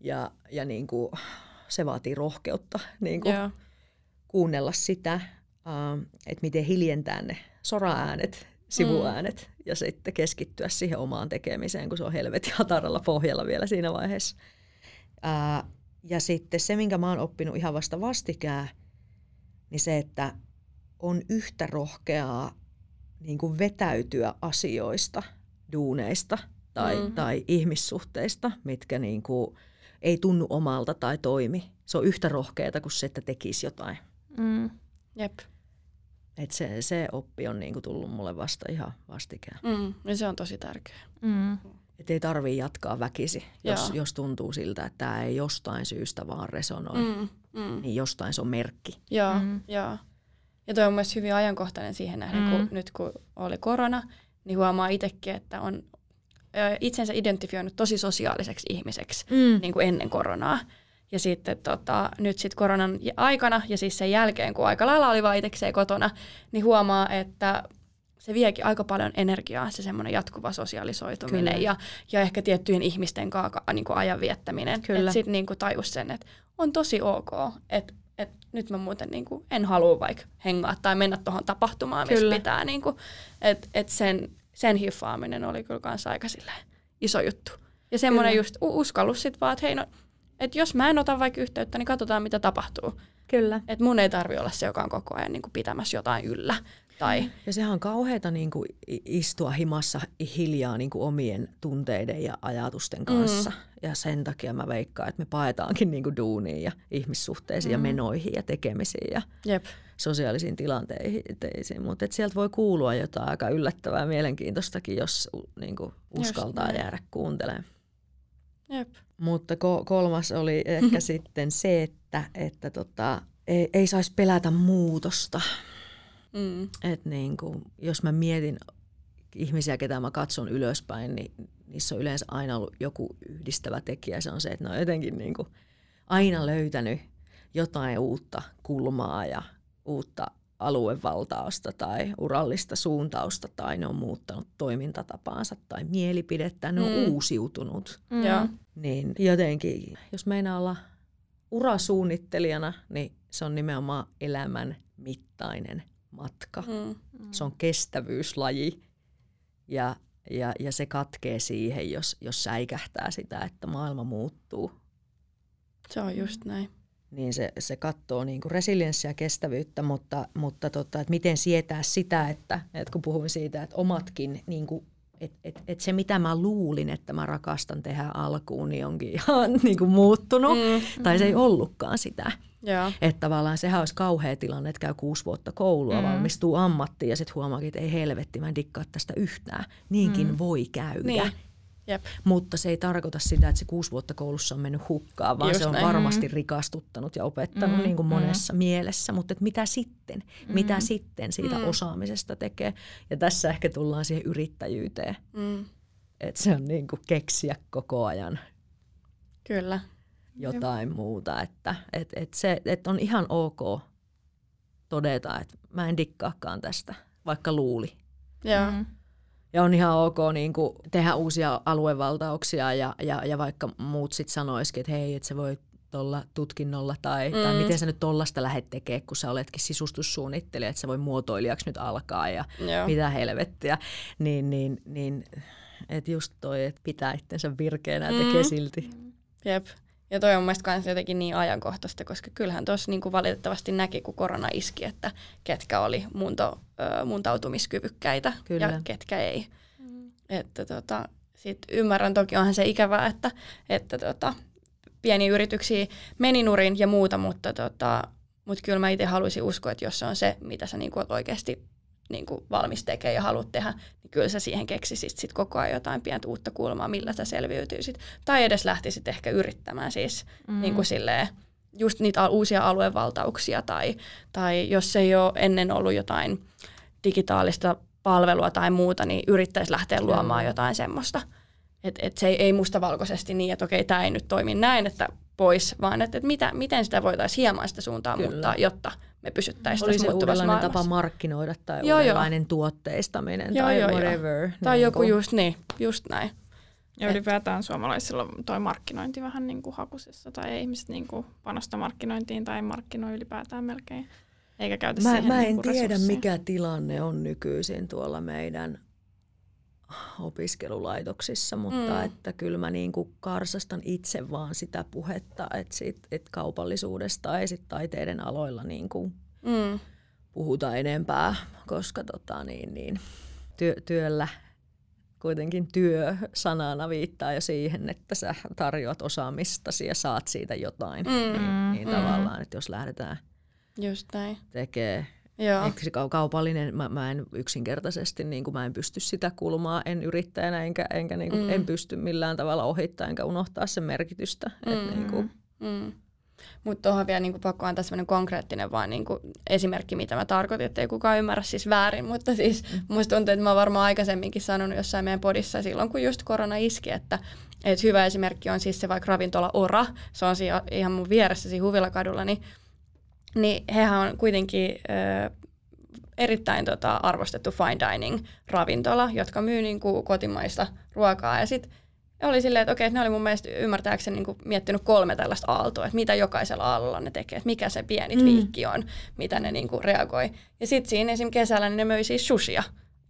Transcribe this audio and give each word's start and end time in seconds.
Ja, 0.00 0.30
ja 0.52 0.64
niin 0.64 0.86
kuin, 0.86 1.12
se 1.68 1.86
vaatii 1.86 2.14
rohkeutta 2.14 2.78
niin 3.00 3.20
kuin 3.20 3.34
Joo. 3.34 3.50
kuunnella 4.28 4.72
sitä, 4.72 5.12
ähm, 5.12 6.00
että 6.26 6.42
miten 6.42 6.64
hiljentää 6.64 7.22
ne 7.22 7.36
soraäänet, 7.62 8.46
sivuäänet 8.68 9.50
ja 9.66 9.76
sitten 9.76 10.14
keskittyä 10.14 10.68
siihen 10.68 10.98
omaan 10.98 11.28
tekemiseen, 11.28 11.88
kun 11.88 11.98
se 11.98 12.04
on 12.04 12.12
helvetin 12.12 12.52
hataralla 12.56 13.00
pohjalla 13.00 13.46
vielä 13.46 13.66
siinä 13.66 13.92
vaiheessa. 13.92 14.36
Ää, 15.22 15.64
ja 16.04 16.20
sitten 16.20 16.60
se, 16.60 16.76
minkä 16.76 16.98
mä 16.98 17.08
oon 17.08 17.18
oppinut 17.18 17.56
ihan 17.56 17.74
vasta 17.74 18.00
vastikään, 18.00 18.68
niin 19.70 19.80
se, 19.80 19.98
että 19.98 20.34
on 20.98 21.22
yhtä 21.28 21.66
rohkeaa 21.66 22.52
niin 23.20 23.38
kuin 23.38 23.58
vetäytyä 23.58 24.34
asioista, 24.42 25.22
duuneista 25.72 26.38
tai, 26.74 26.94
Mhm. 26.94 27.02
mm-hmm. 27.02 27.14
tai 27.14 27.44
ihmissuhteista, 27.48 28.50
mitkä 28.64 28.98
niin 28.98 29.22
kuin 29.22 29.56
ei 30.02 30.18
tunnu 30.18 30.46
omalta 30.50 30.94
tai 30.94 31.18
toimi. 31.18 31.70
Se 31.86 31.98
on 31.98 32.04
yhtä 32.04 32.28
rohkeata 32.28 32.80
kuin 32.80 32.92
se, 32.92 33.06
että 33.06 33.20
tekisi 33.20 33.66
jotain. 33.66 33.98
Mm. 34.38 34.70
Jep. 35.16 35.38
Et 36.36 36.50
se, 36.50 36.82
se 36.82 37.08
oppi 37.12 37.48
on 37.48 37.60
niinku 37.60 37.80
tullut 37.80 38.10
mulle 38.10 38.36
vasta 38.36 38.66
ihan 38.72 38.92
vastikään. 39.08 39.60
Mm. 39.62 39.94
Ja 40.04 40.16
se 40.16 40.26
on 40.28 40.36
tosi 40.36 40.58
tärkeä. 40.58 40.96
Mm. 41.20 41.58
Et 42.00 42.10
ei 42.10 42.20
tarvii 42.20 42.56
jatkaa 42.56 42.98
väkisi, 42.98 43.44
jos, 43.64 43.88
Joo. 43.88 43.96
jos 43.96 44.14
tuntuu 44.14 44.52
siltä, 44.52 44.84
että 44.84 44.98
tämä 44.98 45.22
ei 45.22 45.36
jostain 45.36 45.86
syystä 45.86 46.26
vaan 46.26 46.48
resonoi. 46.48 46.98
Mm. 46.98 47.28
Mm. 47.52 47.82
Niin 47.82 47.94
jostain 47.94 48.32
se 48.34 48.40
on 48.40 48.46
merkki. 48.48 48.98
Joo, 49.10 49.34
Mm. 49.38 49.60
joo. 49.68 49.96
Ja 50.66 50.74
toi 50.74 50.84
on 50.84 50.92
myös 50.94 51.16
hyvin 51.16 51.34
ajankohtainen 51.34 51.94
siihen 51.94 52.18
nähden, 52.18 52.42
mm. 52.42 52.50
kun 52.50 52.68
nyt 52.70 52.90
kun 52.90 53.12
oli 53.36 53.58
korona, 53.58 54.02
niin 54.44 54.58
huomaa 54.58 54.88
itsekin, 54.88 55.34
että 55.34 55.60
on 55.60 55.82
ö, 56.56 56.76
itsensä 56.80 57.12
identifioinut 57.12 57.76
tosi 57.76 57.98
sosiaaliseksi 57.98 58.66
ihmiseksi 58.70 59.26
Mm. 59.30 59.60
niin 59.60 59.72
kuin 59.72 59.88
ennen 59.88 60.10
koronaa. 60.10 60.58
Ja 61.12 61.18
sitten 61.18 61.58
tota, 61.58 62.10
nyt 62.18 62.38
sitten 62.38 62.56
koronan 62.56 62.98
aikana 63.16 63.62
ja 63.68 63.78
siis 63.78 63.98
sen 63.98 64.10
jälkeen, 64.10 64.54
kun 64.54 64.66
aika 64.66 64.86
lailla 64.86 65.08
oli 65.10 65.22
vaan 65.22 65.36
itsekseen 65.36 65.72
kotona, 65.72 66.10
niin 66.52 66.64
huomaa, 66.64 67.08
että 67.08 67.62
se 68.20 68.34
viekin 68.34 68.66
aika 68.66 68.84
paljon 68.84 69.12
energiaa, 69.14 69.70
se 69.70 69.82
semmoinen 69.82 70.12
jatkuva 70.12 70.52
sosiaalisoituminen 70.52 71.54
Kyllä. 71.54 71.64
ja, 71.64 71.76
ja 72.12 72.20
ehkä 72.20 72.42
tiettyjen 72.42 72.82
ihmisten 72.82 73.30
kanssa 73.30 73.62
niin 73.72 73.84
kuin 73.84 73.96
ajan 73.96 74.20
viettäminen. 74.20 74.82
Kyllä. 74.82 75.12
Sitten 75.12 75.32
niin 75.32 75.46
tajus 75.58 75.92
sen, 75.92 76.10
että 76.10 76.26
on 76.58 76.72
tosi 76.72 77.00
ok, 77.02 77.30
että 77.70 77.94
et 78.18 78.30
nyt 78.52 78.70
mä 78.70 78.76
muuten 78.76 79.08
niin 79.08 79.24
kuin 79.24 79.44
en 79.50 79.64
halua 79.64 80.00
vaikka 80.00 80.24
hengaa 80.44 80.76
tai 80.82 80.94
mennä 80.94 81.16
tuohon 81.16 81.44
tapahtumaan, 81.44 82.08
missä 82.08 82.20
Kyllä. 82.20 82.34
pitää. 82.34 82.64
Niin 82.64 82.82
kuin, 82.82 82.96
että 83.40 83.68
et 83.74 83.88
sen, 83.88 84.30
sen 84.52 84.76
hiffaaminen 84.76 85.44
oli 85.44 85.64
kyllä 85.64 85.80
kanssa 85.80 86.10
aika 86.10 86.28
silleen 86.28 86.66
iso 87.00 87.20
juttu. 87.20 87.52
Ja 87.90 87.98
semmoinen 87.98 88.36
just 88.36 88.56
uskallus 88.60 89.22
sit 89.22 89.40
vaan, 89.40 89.52
että 89.52 89.66
hei 89.66 89.74
no, 89.74 89.86
että 90.40 90.58
jos 90.58 90.74
mä 90.74 90.90
en 90.90 90.98
ota 90.98 91.18
vaikka 91.18 91.40
yhteyttä, 91.40 91.78
niin 91.78 91.86
katsotaan 91.86 92.22
mitä 92.22 92.38
tapahtuu. 92.38 93.00
Kyllä. 93.28 93.60
Että 93.68 93.84
mun 93.84 93.98
ei 93.98 94.10
tarvi 94.10 94.36
olla 94.36 94.50
se, 94.50 94.66
joka 94.66 94.82
on 94.82 94.88
koko 94.88 95.14
ajan 95.14 95.32
niin 95.32 95.42
kuin 95.42 95.52
pitämässä 95.52 95.96
jotain 95.96 96.24
yllä. 96.24 96.54
Tai, 97.00 97.30
Ja 97.46 97.52
sehän 97.52 97.72
on 97.72 97.80
kauheata 97.80 98.30
niinku 98.30 98.64
i- 98.90 99.02
istua 99.04 99.50
himassa 99.50 100.00
hiljaa 100.36 100.78
niinku 100.78 101.02
omien 101.04 101.48
tunteiden 101.60 102.22
ja 102.22 102.38
ajatusten 102.42 103.04
kanssa. 103.04 103.50
Mm. 103.50 103.56
Ja 103.82 103.94
sen 103.94 104.24
takia 104.24 104.52
mä 104.52 104.66
veikkaan, 104.68 105.08
että 105.08 105.20
me 105.22 105.26
paetaankin 105.30 105.90
niinku 105.90 106.16
duuniin 106.16 106.62
ja 106.62 106.72
ihmissuhteisiin 106.90 107.70
mm. 107.70 107.72
ja 107.72 107.78
menoihin 107.78 108.32
ja 108.36 108.42
tekemisiin 108.42 109.12
ja 109.14 109.22
jep. 109.46 109.64
sosiaalisiin 109.96 110.56
tilanteisiin. 110.56 111.82
Mutta 111.82 112.06
sieltä 112.10 112.34
voi 112.34 112.48
kuulua 112.48 112.94
jotain 112.94 113.28
aika 113.28 113.48
yllättävää 113.48 114.06
mielenkiintoistakin, 114.06 114.96
jos 114.96 115.28
u- 115.36 115.50
niinku 115.60 115.92
uskaltaa 116.18 116.64
näin. 116.66 116.76
jäädä 116.78 116.98
kuuntelemaan. 117.10 117.64
Jep. 118.68 118.88
Mutta 119.18 119.54
ko- 119.54 119.84
kolmas 119.84 120.32
oli 120.32 120.62
ehkä 120.64 121.00
sitten 121.10 121.50
se, 121.50 121.82
että, 121.82 122.24
että 122.34 122.70
tota, 122.70 123.22
ei, 123.46 123.68
ei 123.72 123.86
saisi 123.86 124.12
pelätä 124.16 124.50
muutosta. 124.50 125.40
Mm. 126.32 126.68
Et 126.92 127.04
niin 127.04 127.36
kuin, 127.36 127.62
jos 127.78 128.02
mä 128.02 128.12
mietin 128.12 128.58
ihmisiä, 129.34 129.76
ketä 129.76 130.00
mä 130.00 130.10
katson 130.10 130.48
ylöspäin, 130.48 131.14
niin 131.14 131.32
niissä 131.66 131.94
on 131.94 132.00
yleensä 132.00 132.24
aina 132.28 132.56
ollut 132.56 132.76
joku 132.80 133.16
yhdistävä 133.28 133.80
tekijä. 133.80 134.20
Se 134.20 134.30
on 134.30 134.40
se, 134.40 134.48
että 134.48 134.64
ne 134.64 134.70
on 134.70 134.78
jotenkin 134.80 135.18
niin 135.18 135.34
kuin 135.34 135.48
aina 136.06 136.46
löytänyt 136.46 137.00
jotain 137.54 137.98
uutta 137.98 138.42
kulmaa 138.62 139.26
ja 139.26 139.42
uutta 139.84 140.26
aluevaltausta 140.58 141.72
tai 141.72 142.14
urallista 142.18 142.76
suuntausta 142.76 143.48
tai 143.56 143.78
ne 143.78 143.86
on 143.86 143.94
muuttanut 143.96 144.48
toimintatapaansa 144.58 145.56
tai 145.68 145.84
mielipidettä, 145.84 146.72
ne 146.72 146.80
on 146.80 146.92
Mm. 147.06 147.12
uusiutunut. 147.12 148.00
Mm. 148.10 148.22
Joo. 148.26 148.46
Niin 148.74 149.14
jotenkin, 149.18 149.98
jos 150.12 150.26
meinaa 150.26 150.58
olla 150.58 150.76
urasuunnittelijana, 151.50 152.72
niin 152.88 153.12
se 153.30 153.44
on 153.44 153.54
nimenomaan 153.54 154.06
elämän 154.20 154.76
mittainen 154.96 155.82
matka. 156.10 156.62
Mm. 156.62 156.94
Se 157.30 157.44
on 157.44 157.52
kestävyyslaji 157.58 158.82
ja, 159.68 159.96
ja, 160.30 160.52
ja 160.60 160.72
se 160.72 160.86
katkee 160.86 161.38
siihen, 161.38 161.90
jos, 161.90 162.16
jos 162.20 162.44
säikähtää 162.44 163.10
sitä, 163.10 163.40
että 163.40 163.66
maailma 163.66 164.04
muuttuu. 164.04 164.70
Se 165.90 166.00
on 166.00 166.16
just 166.16 166.44
näin. 166.44 166.70
Niin 167.10 167.34
se, 167.34 167.52
se 167.58 167.76
katsoo 167.76 168.24
niin 168.24 168.40
kuin 168.40 168.52
resilienssiä 168.52 169.10
ja 169.10 169.14
kestävyyttä, 169.14 169.82
mutta, 169.82 170.28
mutta 170.34 170.70
tota, 170.70 171.00
että 171.00 171.10
miten 171.10 171.36
sietää 171.36 171.82
sitä, 171.82 172.28
että, 172.28 172.60
että 172.74 172.92
kun 172.92 173.02
puhuin 173.02 173.30
siitä, 173.30 173.62
että 173.62 173.76
omatkin, 173.76 174.40
niin 174.46 174.66
kuin, 174.66 174.86
että 175.20 175.38
et, 175.44 175.62
et 175.68 175.80
se 175.80 175.92
mitä 175.92 176.18
mä 176.18 176.36
luulin, 176.36 176.88
että 176.88 177.12
mä 177.12 177.26
rakastan 177.26 177.82
tehdä 177.82 178.10
alkuun, 178.14 178.68
niin 178.68 178.86
onkin 178.86 179.08
ihan 179.08 179.52
niin 179.62 179.78
kuin 179.78 179.90
muuttunut. 179.90 180.58
Mm. 180.58 181.02
Tai 181.02 181.18
se 181.18 181.24
ei 181.24 181.34
ollutkaan 181.34 181.98
sitä. 181.98 182.32
Joo. 182.62 182.92
Että 183.00 183.20
tavallaan 183.20 183.58
sehän 183.58 183.80
olisi 183.80 183.94
kauhea 183.94 184.36
tilanne, 184.36 184.70
että 184.70 184.80
käy 184.80 184.94
kuusi 184.94 185.24
vuotta 185.24 185.52
koulua, 185.52 186.00
mm. 186.00 186.06
valmistuu 186.08 186.54
ammattiin 186.54 187.10
ja 187.10 187.16
sitten 187.16 187.34
huomaakin, 187.34 187.66
että 187.68 187.78
ei 187.78 187.92
helvetti, 187.92 188.40
mä 188.40 188.48
en 188.48 188.54
dikkaa 188.54 188.84
tästä 188.92 189.12
yhtään. 189.16 189.64
Niinkin 189.88 190.26
mm. 190.26 190.38
voi 190.38 190.66
käydä. 190.72 191.02
Niin. 191.02 191.32
Jep. 191.86 192.04
Mutta 192.24 192.56
se 192.56 192.68
ei 192.68 192.76
tarkoita 192.76 193.18
sitä, 193.18 193.48
että 193.48 193.58
se 193.58 193.64
kuusi 193.64 193.90
vuotta 193.90 194.14
koulussa 194.14 194.54
on 194.54 194.60
mennyt 194.60 194.88
hukkaan, 194.88 195.38
vaan 195.38 195.50
Just 195.50 195.60
se 195.60 195.66
on 195.66 195.72
näin. 195.72 195.86
varmasti 195.86 196.28
rikastuttanut 196.28 197.16
ja 197.16 197.24
opettanut 197.24 197.76
Mm, 197.76 197.82
niin 197.82 197.96
kuin 197.96 198.06
mm. 198.06 198.14
monessa 198.14 198.52
mielessä. 198.52 199.12
Mutta 199.12 199.32
että 199.32 199.44
mitä 199.44 199.66
sitten? 199.66 200.22
Mitä 200.48 200.80
sitten 200.80 201.32
siitä 201.32 201.58
Mm. 201.58 201.68
osaamisesta 201.68 202.36
tekee? 202.36 202.74
Ja 203.10 203.16
tässä 203.16 203.50
ehkä 203.50 203.68
tullaan 203.70 204.04
siihen 204.04 204.24
yrittäjyyteen. 204.26 205.16
Mm. 205.32 205.64
Että 206.20 206.42
se 206.42 206.54
on 206.54 206.64
niin 206.64 206.88
kuin 206.88 207.00
keksiä 207.06 207.56
koko 207.70 208.04
ajan 208.06 208.38
Kyllä. 209.46 209.80
Jotain 210.36 210.96
muuta. 210.96 211.40
Että 211.42 211.74
et, 211.92 212.08
et 212.16 212.34
se, 212.34 212.62
et 212.64 212.86
on 212.86 212.98
ihan 212.98 213.26
ok 213.28 213.80
todeta, 214.88 215.40
että 215.40 215.54
mä 215.70 215.88
en 215.88 215.96
dikkaakaan 215.96 216.60
tästä, 216.60 216.94
vaikka 217.26 217.52
luuli. 217.52 217.92
Joo. 218.44 218.70
Mm. 218.70 218.86
Ja 219.52 219.62
on 219.62 219.74
ihan 219.74 219.96
ok 219.96 220.16
niin 220.32 220.52
kuin 220.52 220.76
tehdä 220.90 221.14
uusia 221.14 221.60
aluevaltauksia 221.64 222.74
ja, 222.74 222.94
ja, 223.02 223.24
ja 223.24 223.38
vaikka 223.38 223.68
muut 223.78 224.12
sitten 224.12 224.32
sanoisikin, 224.32 224.80
että 224.80 224.92
hei, 224.92 225.14
että 225.14 225.28
se 225.28 225.36
voi 225.36 225.58
tuolla 225.90 226.24
tutkinnolla 226.34 226.94
tai, 227.02 227.28
mm. 227.28 227.34
tai 227.42 227.54
Mm. 227.54 227.62
miten 227.62 227.78
sä 227.78 227.86
nyt 227.86 228.00
tollasta 228.00 228.42
lähdet 228.42 228.70
tekemään, 228.70 229.02
kun 229.06 229.16
sä 229.16 229.30
oletkin 229.30 229.60
sisustussuunnittelija, 229.60 230.68
että 230.70 230.80
sä 230.80 230.88
voi 230.88 230.98
muotoilijaksi 230.98 231.66
nyt 231.66 231.76
alkaa 231.76 232.28
ja 232.28 232.44
Joo. 232.58 232.86
mitä 232.86 233.10
helvettiä. 233.10 233.78
Niin, 234.18 234.50
niin, 234.50 234.82
niin 234.84 235.24
että 235.88 236.10
just 236.10 236.32
toi, 236.40 236.64
että 236.64 236.80
pitää 236.84 237.12
itsensä 237.14 237.52
virkeänä 237.58 238.10
ja 238.10 238.18
tekee 238.24 238.42
Mm. 238.42 238.48
silti. 238.48 238.90
Jep. 239.44 239.66
Ja 240.10 240.20
toi 240.20 240.34
on 240.34 240.42
mielestäni 240.42 240.64
kans 240.74 240.86
jotenkin 240.86 241.18
niin 241.18 241.36
ajankohtaista, 241.36 242.04
koska 242.04 242.30
kyllähän 242.34 242.64
tuossa 242.64 242.90
niinku 242.90 243.12
valitettavasti 243.12 243.72
näki, 243.72 244.00
kun 244.00 244.14
korona 244.14 244.48
iski, 244.52 244.84
että 244.84 245.10
ketkä 245.44 245.80
oli 245.80 246.04
muunto, 246.14 246.60
ö, 246.80 247.04
muuntautumiskyvykkäitä 247.04 248.32
Kyllä. 248.44 248.66
ja 248.66 248.80
ketkä 248.84 249.18
ei. 249.18 249.46
Että 250.28 250.66
tota, 250.66 251.08
sit 251.36 251.58
ymmärrän 251.72 252.14
toki 252.14 252.36
onhan 252.36 252.54
se 252.54 252.64
ikävää, 252.64 253.06
että, 253.06 253.30
että 253.68 253.98
tota, 253.98 254.34
pieniä 255.02 255.32
yrityksiä 255.32 255.86
meni 256.18 256.42
nurin 256.42 256.78
ja 256.78 256.86
muuta, 256.86 257.18
mutta 257.18 257.52
tota, 257.52 258.02
mut 258.44 258.58
kyllä 258.62 258.78
mä 258.78 258.90
itse 258.90 259.04
haluaisin 259.04 259.42
uskoa, 259.42 259.72
että 259.72 259.84
jos 259.84 259.98
se 259.98 260.06
on 260.06 260.16
se, 260.16 260.36
mitä 260.40 260.66
sä 260.66 260.76
niinku 260.76 260.98
oot 260.98 261.10
oikeasti 261.10 261.69
niinku 262.10 262.44
valmis 262.50 262.84
tekemään 262.84 263.14
ja 263.14 263.22
haluat 263.22 263.52
tehdä, 263.52 263.72
niin 264.02 264.10
kyllä 264.10 264.28
sä 264.28 264.40
siihen 264.40 264.66
keksisit 264.66 265.18
sit 265.18 265.32
koko 265.32 265.58
ajan 265.58 265.74
jotain 265.74 266.00
pientä 266.00 266.28
uutta 266.28 266.50
kulmaa, 266.50 266.88
millä 266.88 267.12
sä 267.12 267.24
selviytyisit. 267.24 267.98
Tai 268.24 268.44
edes 268.44 268.64
lähtisit 268.64 269.08
ehkä 269.08 269.30
yrittämään 269.30 269.92
siis 269.92 270.26
mm. 270.48 270.60
niin 270.60 270.74
kuin 270.74 270.84
silleen, 270.84 271.28
just 271.72 272.00
niitä 272.00 272.28
uusia 272.28 272.68
aluevaltauksia 272.68 273.62
tai, 273.62 273.96
tai 274.32 274.70
jos 274.70 274.96
ei 274.96 275.14
ole 275.14 275.32
ennen 275.36 275.72
ollut 275.72 275.92
jotain 275.92 276.42
digitaalista 277.04 277.76
palvelua 278.02 278.50
tai 278.50 278.70
muuta, 278.70 279.06
niin 279.06 279.22
yrittäisi 279.26 279.72
lähteä 279.72 280.00
luomaan 280.00 280.44
jotain 280.44 280.74
semmoista. 280.74 281.22
Että 281.84 282.06
et 282.06 282.18
se 282.18 282.28
ei, 282.28 282.42
ei 282.42 282.52
mustavalkoisesti 282.52 283.34
niin, 283.34 283.52
että 283.52 283.64
okei, 283.64 283.84
tämä 283.84 284.04
ei 284.04 284.10
nyt 284.10 284.28
toimi 284.28 284.54
näin, 284.54 284.86
että 284.86 285.08
pois, 285.36 285.74
vaan 285.80 286.02
että, 286.02 286.20
mitä, 286.22 286.50
miten 286.54 286.84
sitä 286.84 287.02
voitaisiin 287.02 287.42
hieman 287.42 287.68
sitä 287.68 287.80
suuntaan 287.80 288.18
Kyllä. 288.18 288.30
muuttaa, 288.30 288.54
jotta 288.58 288.92
me 289.22 289.30
pysyttäisiin 289.30 289.90
Oli 289.90 289.98
se 289.98 290.08
uudenlainen 290.08 290.46
maailmassa. 290.46 290.68
tapa 290.68 290.88
markkinoida 290.88 291.54
tai 291.66 291.80
joo, 291.88 291.98
uudenlainen 291.98 292.42
joo. 292.42 292.48
tuotteistaminen 292.48 293.54
joo, 293.54 293.66
tai 293.66 293.80
joo, 293.80 293.90
whatever. 293.90 294.42
Joo. 294.42 294.50
Tai 294.64 294.76
niin 294.76 294.84
joku 294.84 294.98
kun... 294.98 295.08
just 295.08 295.32
niin, 295.32 295.56
just 295.78 296.04
näin. 296.10 296.30
Ja 297.00 297.10
ylipäätään 297.10 297.62
suomalaisilla 297.62 298.28
toi 298.46 298.60
markkinointi 298.60 299.22
vähän 299.22 299.46
niin 299.46 299.62
kuin 299.62 299.76
hakusessa, 299.76 300.30
tai 300.32 300.50
ei 300.50 300.60
ihmiset 300.60 300.88
niin 300.88 301.06
kuin 301.06 301.26
panosta 301.42 301.76
markkinointiin 301.76 302.44
tai 302.44 302.62
markkinoi 302.62 303.14
ylipäätään 303.14 303.64
melkein, 303.64 304.08
eikä 304.58 304.76
käytä 304.76 305.02
mä, 305.02 305.10
siihen 305.10 305.28
Mä 305.28 305.38
niin 305.38 305.50
en 305.50 305.62
tiedä, 305.62 305.88
resursseja. 305.88 306.16
mikä 306.16 306.38
tilanne 306.44 307.02
on 307.02 307.22
nykyisin 307.22 307.88
tuolla 307.88 308.20
meidän 308.20 308.78
opiskelulaitoksissa, 310.20 311.56
mutta 311.56 311.90
mm. 311.90 312.04
että 312.04 312.32
kyllä 312.32 312.58
mä 312.58 312.70
niin 312.70 312.92
kuin 312.92 313.14
karsastan 313.20 313.80
itse 313.84 314.30
vaan 314.30 314.54
sitä 314.54 314.84
puhetta, 314.90 315.48
että, 315.54 315.76
sit, 315.76 315.98
että 316.10 316.30
kaupallisuudesta 316.32 317.38
ei 317.38 317.48
sit 317.48 317.68
taiteiden 317.68 318.26
aloilla 318.26 318.62
niin 318.62 318.88
kuin 318.88 319.12
mm. 319.42 319.80
puhuta 320.32 320.76
enempää, 320.76 321.34
koska 321.66 322.04
tota 322.04 322.44
niin, 322.44 322.74
niin, 322.74 323.00
työ, 323.56 323.74
työllä 323.84 324.28
kuitenkin 325.20 325.68
työ 325.72 326.16
sanana 326.34 326.88
viittaa 326.88 327.32
jo 327.32 327.40
siihen, 327.40 327.88
että 327.88 328.14
sä 328.14 328.34
tarjoat 328.56 329.02
osaamistasi 329.02 329.86
ja 329.86 329.94
saat 329.94 330.28
siitä 330.28 330.54
jotain. 330.54 331.06
Mm. 331.06 331.12
Niin, 331.12 331.72
niin 331.72 331.88
mm. 331.88 331.94
tavallaan, 331.94 332.42
että 332.42 332.56
jos 332.56 332.68
lähdetään 332.68 333.16
Just 333.78 334.06
näin. 334.14 334.36
tekee 334.50 335.06
Joo. 335.40 335.64
Eikö 335.64 335.80
se 335.82 335.90
kaupallinen, 336.10 336.76
mä, 336.76 336.88
mä 336.88 337.10
en 337.10 337.26
yksinkertaisesti, 337.32 338.24
niin 338.24 338.44
kuin 338.44 338.54
mä 338.54 338.66
en 338.66 338.72
pysty 338.72 339.00
sitä 339.00 339.30
kulmaa, 339.36 339.82
en 339.84 340.02
yrittäjänä, 340.02 340.64
enkä, 340.64 340.86
enkä 340.90 341.16
niin 341.16 341.30
kuin, 341.30 341.42
mm. 341.42 341.50
en 341.50 341.66
pysty 341.66 341.96
millään 341.96 342.36
tavalla 342.36 342.64
ohittaa, 342.64 343.08
enkä 343.08 343.24
unohtaa 343.24 343.66
sen 343.66 343.84
merkitystä. 343.84 344.50
Mm. 344.66 344.72
Et 344.72 344.96
niin 344.96 345.10
kuin. 345.10 345.30
Mm. 345.58 345.92
Mutta 346.64 346.88
tuohon 346.88 347.06
vielä 347.06 347.20
niin 347.20 347.32
kuin, 347.32 347.40
pakko 347.40 347.66
antaa 347.66 347.82
sellainen 347.82 348.06
konkreettinen 348.06 348.70
vaan 348.70 348.90
niin 348.90 349.04
kuin, 349.04 349.18
esimerkki, 349.50 349.96
mitä 349.96 350.16
mä 350.16 350.24
tarkoitin, 350.24 350.66
ettei 350.66 350.88
kukaan 350.88 351.18
ymmärrä 351.18 351.42
siis 351.42 351.68
väärin, 351.68 352.04
mutta 352.04 352.34
siis 352.34 352.62
mm. 352.62 352.80
musta 352.88 353.16
tuntuu, 353.16 353.32
että 353.32 353.44
mä 353.44 353.54
varmaan 353.54 353.84
aikaisemminkin 353.84 354.42
sanonut 354.42 354.76
jossain 354.76 355.04
meidän 355.04 355.20
podissa 355.20 355.62
silloin, 355.62 355.88
kun 355.88 356.02
just 356.02 356.22
korona 356.22 356.56
iski, 356.56 356.90
että, 356.90 357.18
että 357.64 357.86
hyvä 357.86 358.06
esimerkki 358.06 358.50
on 358.50 358.60
siis 358.60 358.80
se 358.80 358.88
vaikka 358.88 359.12
ravintola 359.12 359.50
Ora, 359.52 359.86
se 360.12 360.24
on 360.24 360.36
siinä 360.36 360.62
ihan 360.70 360.92
mun 360.92 361.08
vieressä 361.08 361.48
siinä 361.48 361.64
Huvilakadulla, 361.64 362.24
niin 362.24 362.42
niin 363.34 363.64
hehän 363.74 363.98
on 363.98 364.16
kuitenkin 364.16 364.70
ö, 364.70 365.30
erittäin 366.18 366.64
tota, 366.64 366.96
arvostettu 366.96 367.50
fine 367.50 367.92
dining 367.92 368.18
ravintola, 368.50 369.10
jotka 369.12 369.42
myy 369.42 369.62
niin 369.62 369.80
kuin, 369.80 370.04
kotimaista 370.04 370.66
ruokaa. 370.94 371.40
Ja 371.40 371.46
sitten 371.46 371.72
oli 372.22 372.42
silleen, 372.42 372.62
että 372.62 372.72
okei, 372.72 372.90
ne 372.90 373.00
oli 373.00 373.08
mun 373.08 373.22
mielestä 373.22 373.48
ymmärtääkseni 373.48 374.14
niin 374.14 374.24
kuin, 374.24 374.38
miettinyt 374.44 374.82
kolme 374.84 375.16
tällaista 375.16 375.52
aaltoa, 375.52 375.84
että 375.84 375.94
mitä 375.94 376.14
jokaisella 376.14 376.64
aallolla 376.64 377.00
ne 377.00 377.10
tekee, 377.10 377.36
että 377.36 377.46
mikä 377.46 377.68
se 377.68 377.82
pieni 377.82 378.16
mm. 378.16 378.24
viikki 378.24 378.66
on, 378.66 378.84
mitä 379.16 379.40
ne 379.40 379.52
niin 379.52 379.68
kuin, 379.68 379.84
reagoi. 379.84 380.30
Ja 380.60 380.66
sitten 380.66 380.90
siinä 380.90 381.12
esim. 381.12 381.30
kesällä 381.30 381.68
niin 381.68 381.76
ne 381.76 381.84
möi 381.84 382.04
siis 382.04 382.28
sushia. 382.28 382.62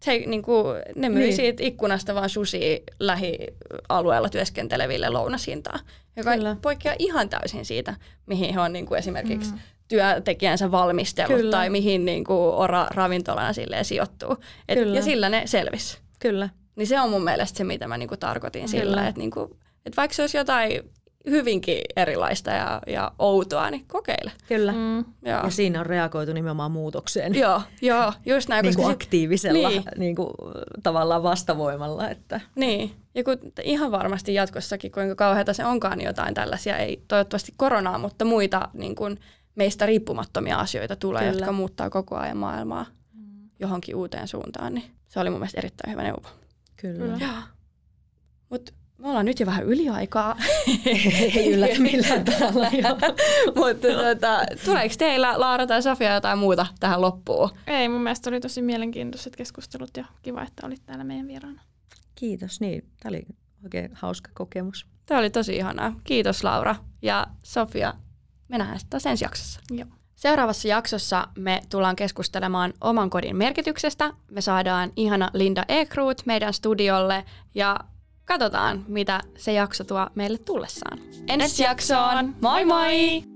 Se, 0.02 0.18
niin 0.26 0.42
kuin, 0.42 0.66
ne 0.96 1.08
myi 1.08 1.22
niin. 1.22 1.36
siitä 1.36 1.62
ikkunasta 1.62 2.14
vaan 2.14 2.28
sushi 2.28 2.82
lähialueella 2.98 4.28
työskenteleville 4.28 5.08
lounashintaa, 5.08 5.78
joka 6.16 6.34
Kyllä. 6.34 6.56
poikkeaa 6.62 6.94
ihan 6.98 7.28
täysin 7.28 7.64
siitä, 7.64 7.94
mihin 8.26 8.54
he 8.54 8.60
on 8.60 8.72
niin 8.72 8.86
kuin 8.86 8.98
esimerkiksi 8.98 9.52
mm 9.52 9.58
työntekijänsä 9.90 10.70
valmistellut 10.70 11.36
Kyllä. 11.36 11.50
tai 11.50 11.70
mihin 11.70 12.04
niin 12.04 12.24
kuin 12.24 12.54
ora 12.54 12.86
ravintolana 12.94 13.52
silleen 13.52 13.84
sijoittuu. 13.84 14.36
Et, 14.68 14.78
Kyllä. 14.78 14.96
Ja 14.96 15.02
sillä 15.02 15.28
ne 15.28 15.42
selvisi. 15.44 15.98
Kyllä. 16.18 16.48
Niin 16.76 16.86
se 16.86 17.00
on 17.00 17.10
mun 17.10 17.24
mielestä 17.24 17.58
se, 17.58 17.64
mitä 17.64 17.88
mä 17.88 17.98
niin 17.98 18.08
kuin 18.08 18.20
tarkoitin 18.20 18.70
Kyllä. 18.70 18.84
sillä, 18.84 19.08
että 19.08 19.18
niin 19.18 19.30
kuin, 19.30 19.50
että 19.86 19.96
vaikka 19.96 20.14
se 20.14 20.22
olisi 20.22 20.36
jotain 20.36 20.82
hyvinkin 21.30 21.80
erilaista 21.96 22.50
ja, 22.50 22.82
ja 22.86 23.12
outoa, 23.18 23.70
niin 23.70 23.84
kokeile. 23.86 24.32
Kyllä. 24.48 24.72
Mm. 24.72 25.04
Ja 25.24 25.44
siinä 25.48 25.80
on 25.80 25.86
reagoitu 25.86 26.32
nimenomaan 26.32 26.72
muutokseen. 26.72 27.34
Joo, 27.34 27.62
joo 27.82 28.12
just 28.26 28.48
näin. 28.48 28.62
niin 28.64 28.76
kuin 28.76 28.92
aktiivisella 28.92 29.68
niin. 29.68 29.84
Niin 29.96 30.16
kuin, 30.16 30.30
tavallaan 30.82 31.22
vastavoimalla. 31.22 32.08
Että. 32.08 32.40
Niin, 32.54 32.90
ja 33.14 33.24
kun 33.24 33.38
ihan 33.62 33.90
varmasti 33.90 34.34
jatkossakin, 34.34 34.92
kuinka 34.92 35.14
kauheata 35.14 35.52
se 35.52 35.64
onkaan, 35.64 35.98
niin 35.98 36.06
jotain 36.06 36.34
tällaisia, 36.34 36.76
ei 36.76 37.02
toivottavasti 37.08 37.52
koronaa, 37.56 37.98
mutta 37.98 38.24
muita 38.24 38.68
niin 38.74 38.94
kuin, 38.94 39.18
meistä 39.54 39.86
riippumattomia 39.86 40.58
asioita 40.58 40.96
tulee, 40.96 41.22
Kyllä. 41.22 41.32
jotka 41.32 41.52
muuttaa 41.52 41.90
koko 41.90 42.16
ajan 42.16 42.36
maailmaa 42.36 42.86
johonkin 43.60 43.96
uuteen 43.96 44.28
suuntaan, 44.28 44.74
niin 44.74 44.84
se 45.08 45.20
oli 45.20 45.30
mun 45.30 45.38
mielestä 45.38 45.58
erittäin 45.58 45.92
hyvä 45.92 46.02
neuvo. 46.02 46.28
Kyllä. 46.76 47.18
Kyllä. 47.18 47.42
Mutta 48.50 48.72
me 48.98 49.08
ollaan 49.08 49.24
nyt 49.24 49.40
jo 49.40 49.46
vähän 49.46 49.64
yliaikaa. 49.64 50.36
Ei 51.36 51.52
yllätä 51.52 51.80
millään 51.80 52.24
tavalla. 52.24 52.70
Mutta 53.56 53.88
tota, 53.88 54.46
tuleeko 54.64 54.94
teillä, 54.98 55.40
Laara 55.40 55.66
tai 55.66 55.82
Sofia, 55.82 56.14
jotain 56.14 56.38
muuta 56.38 56.66
tähän 56.80 57.00
loppuun? 57.00 57.50
Ei, 57.66 57.88
mun 57.88 58.00
mielestä 58.00 58.30
oli 58.30 58.40
tosi 58.40 58.62
mielenkiintoiset 58.62 59.36
keskustelut 59.36 59.96
ja 59.96 60.04
kiva, 60.22 60.42
että 60.42 60.66
olit 60.66 60.82
täällä 60.86 61.04
meidän 61.04 61.28
vieraana. 61.28 61.62
Kiitos, 62.14 62.60
niin. 62.60 62.84
Tämä 63.02 63.10
oli 63.10 63.26
oikein 63.64 63.90
hauska 63.94 64.30
kokemus. 64.34 64.86
Tämä 65.06 65.20
oli 65.20 65.30
tosi 65.30 65.56
ihanaa. 65.56 66.00
Kiitos 66.04 66.44
Laura 66.44 66.76
ja 67.02 67.26
Sofia 67.42 67.94
me 68.50 68.58
nähdään 68.58 68.80
taas 68.90 69.06
ensi 69.06 69.24
jaksossa. 69.24 69.60
Joo. 69.70 69.88
Seuraavassa 70.14 70.68
jaksossa 70.68 71.28
me 71.38 71.62
tullaan 71.68 71.96
keskustelemaan 71.96 72.72
oman 72.80 73.10
kodin 73.10 73.36
merkityksestä. 73.36 74.12
Me 74.30 74.40
saadaan 74.40 74.92
ihana 74.96 75.30
Linda 75.34 75.64
Ekruut 75.68 76.22
meidän 76.26 76.54
studiolle 76.54 77.24
ja 77.54 77.76
katsotaan, 78.24 78.84
mitä 78.88 79.20
se 79.36 79.52
jakso 79.52 79.84
tuo 79.84 80.06
meille 80.14 80.38
tullessaan. 80.38 80.98
Ensi 81.28 81.62
jaksoon! 81.62 82.34
Moi 82.40 82.64
moi! 82.64 83.29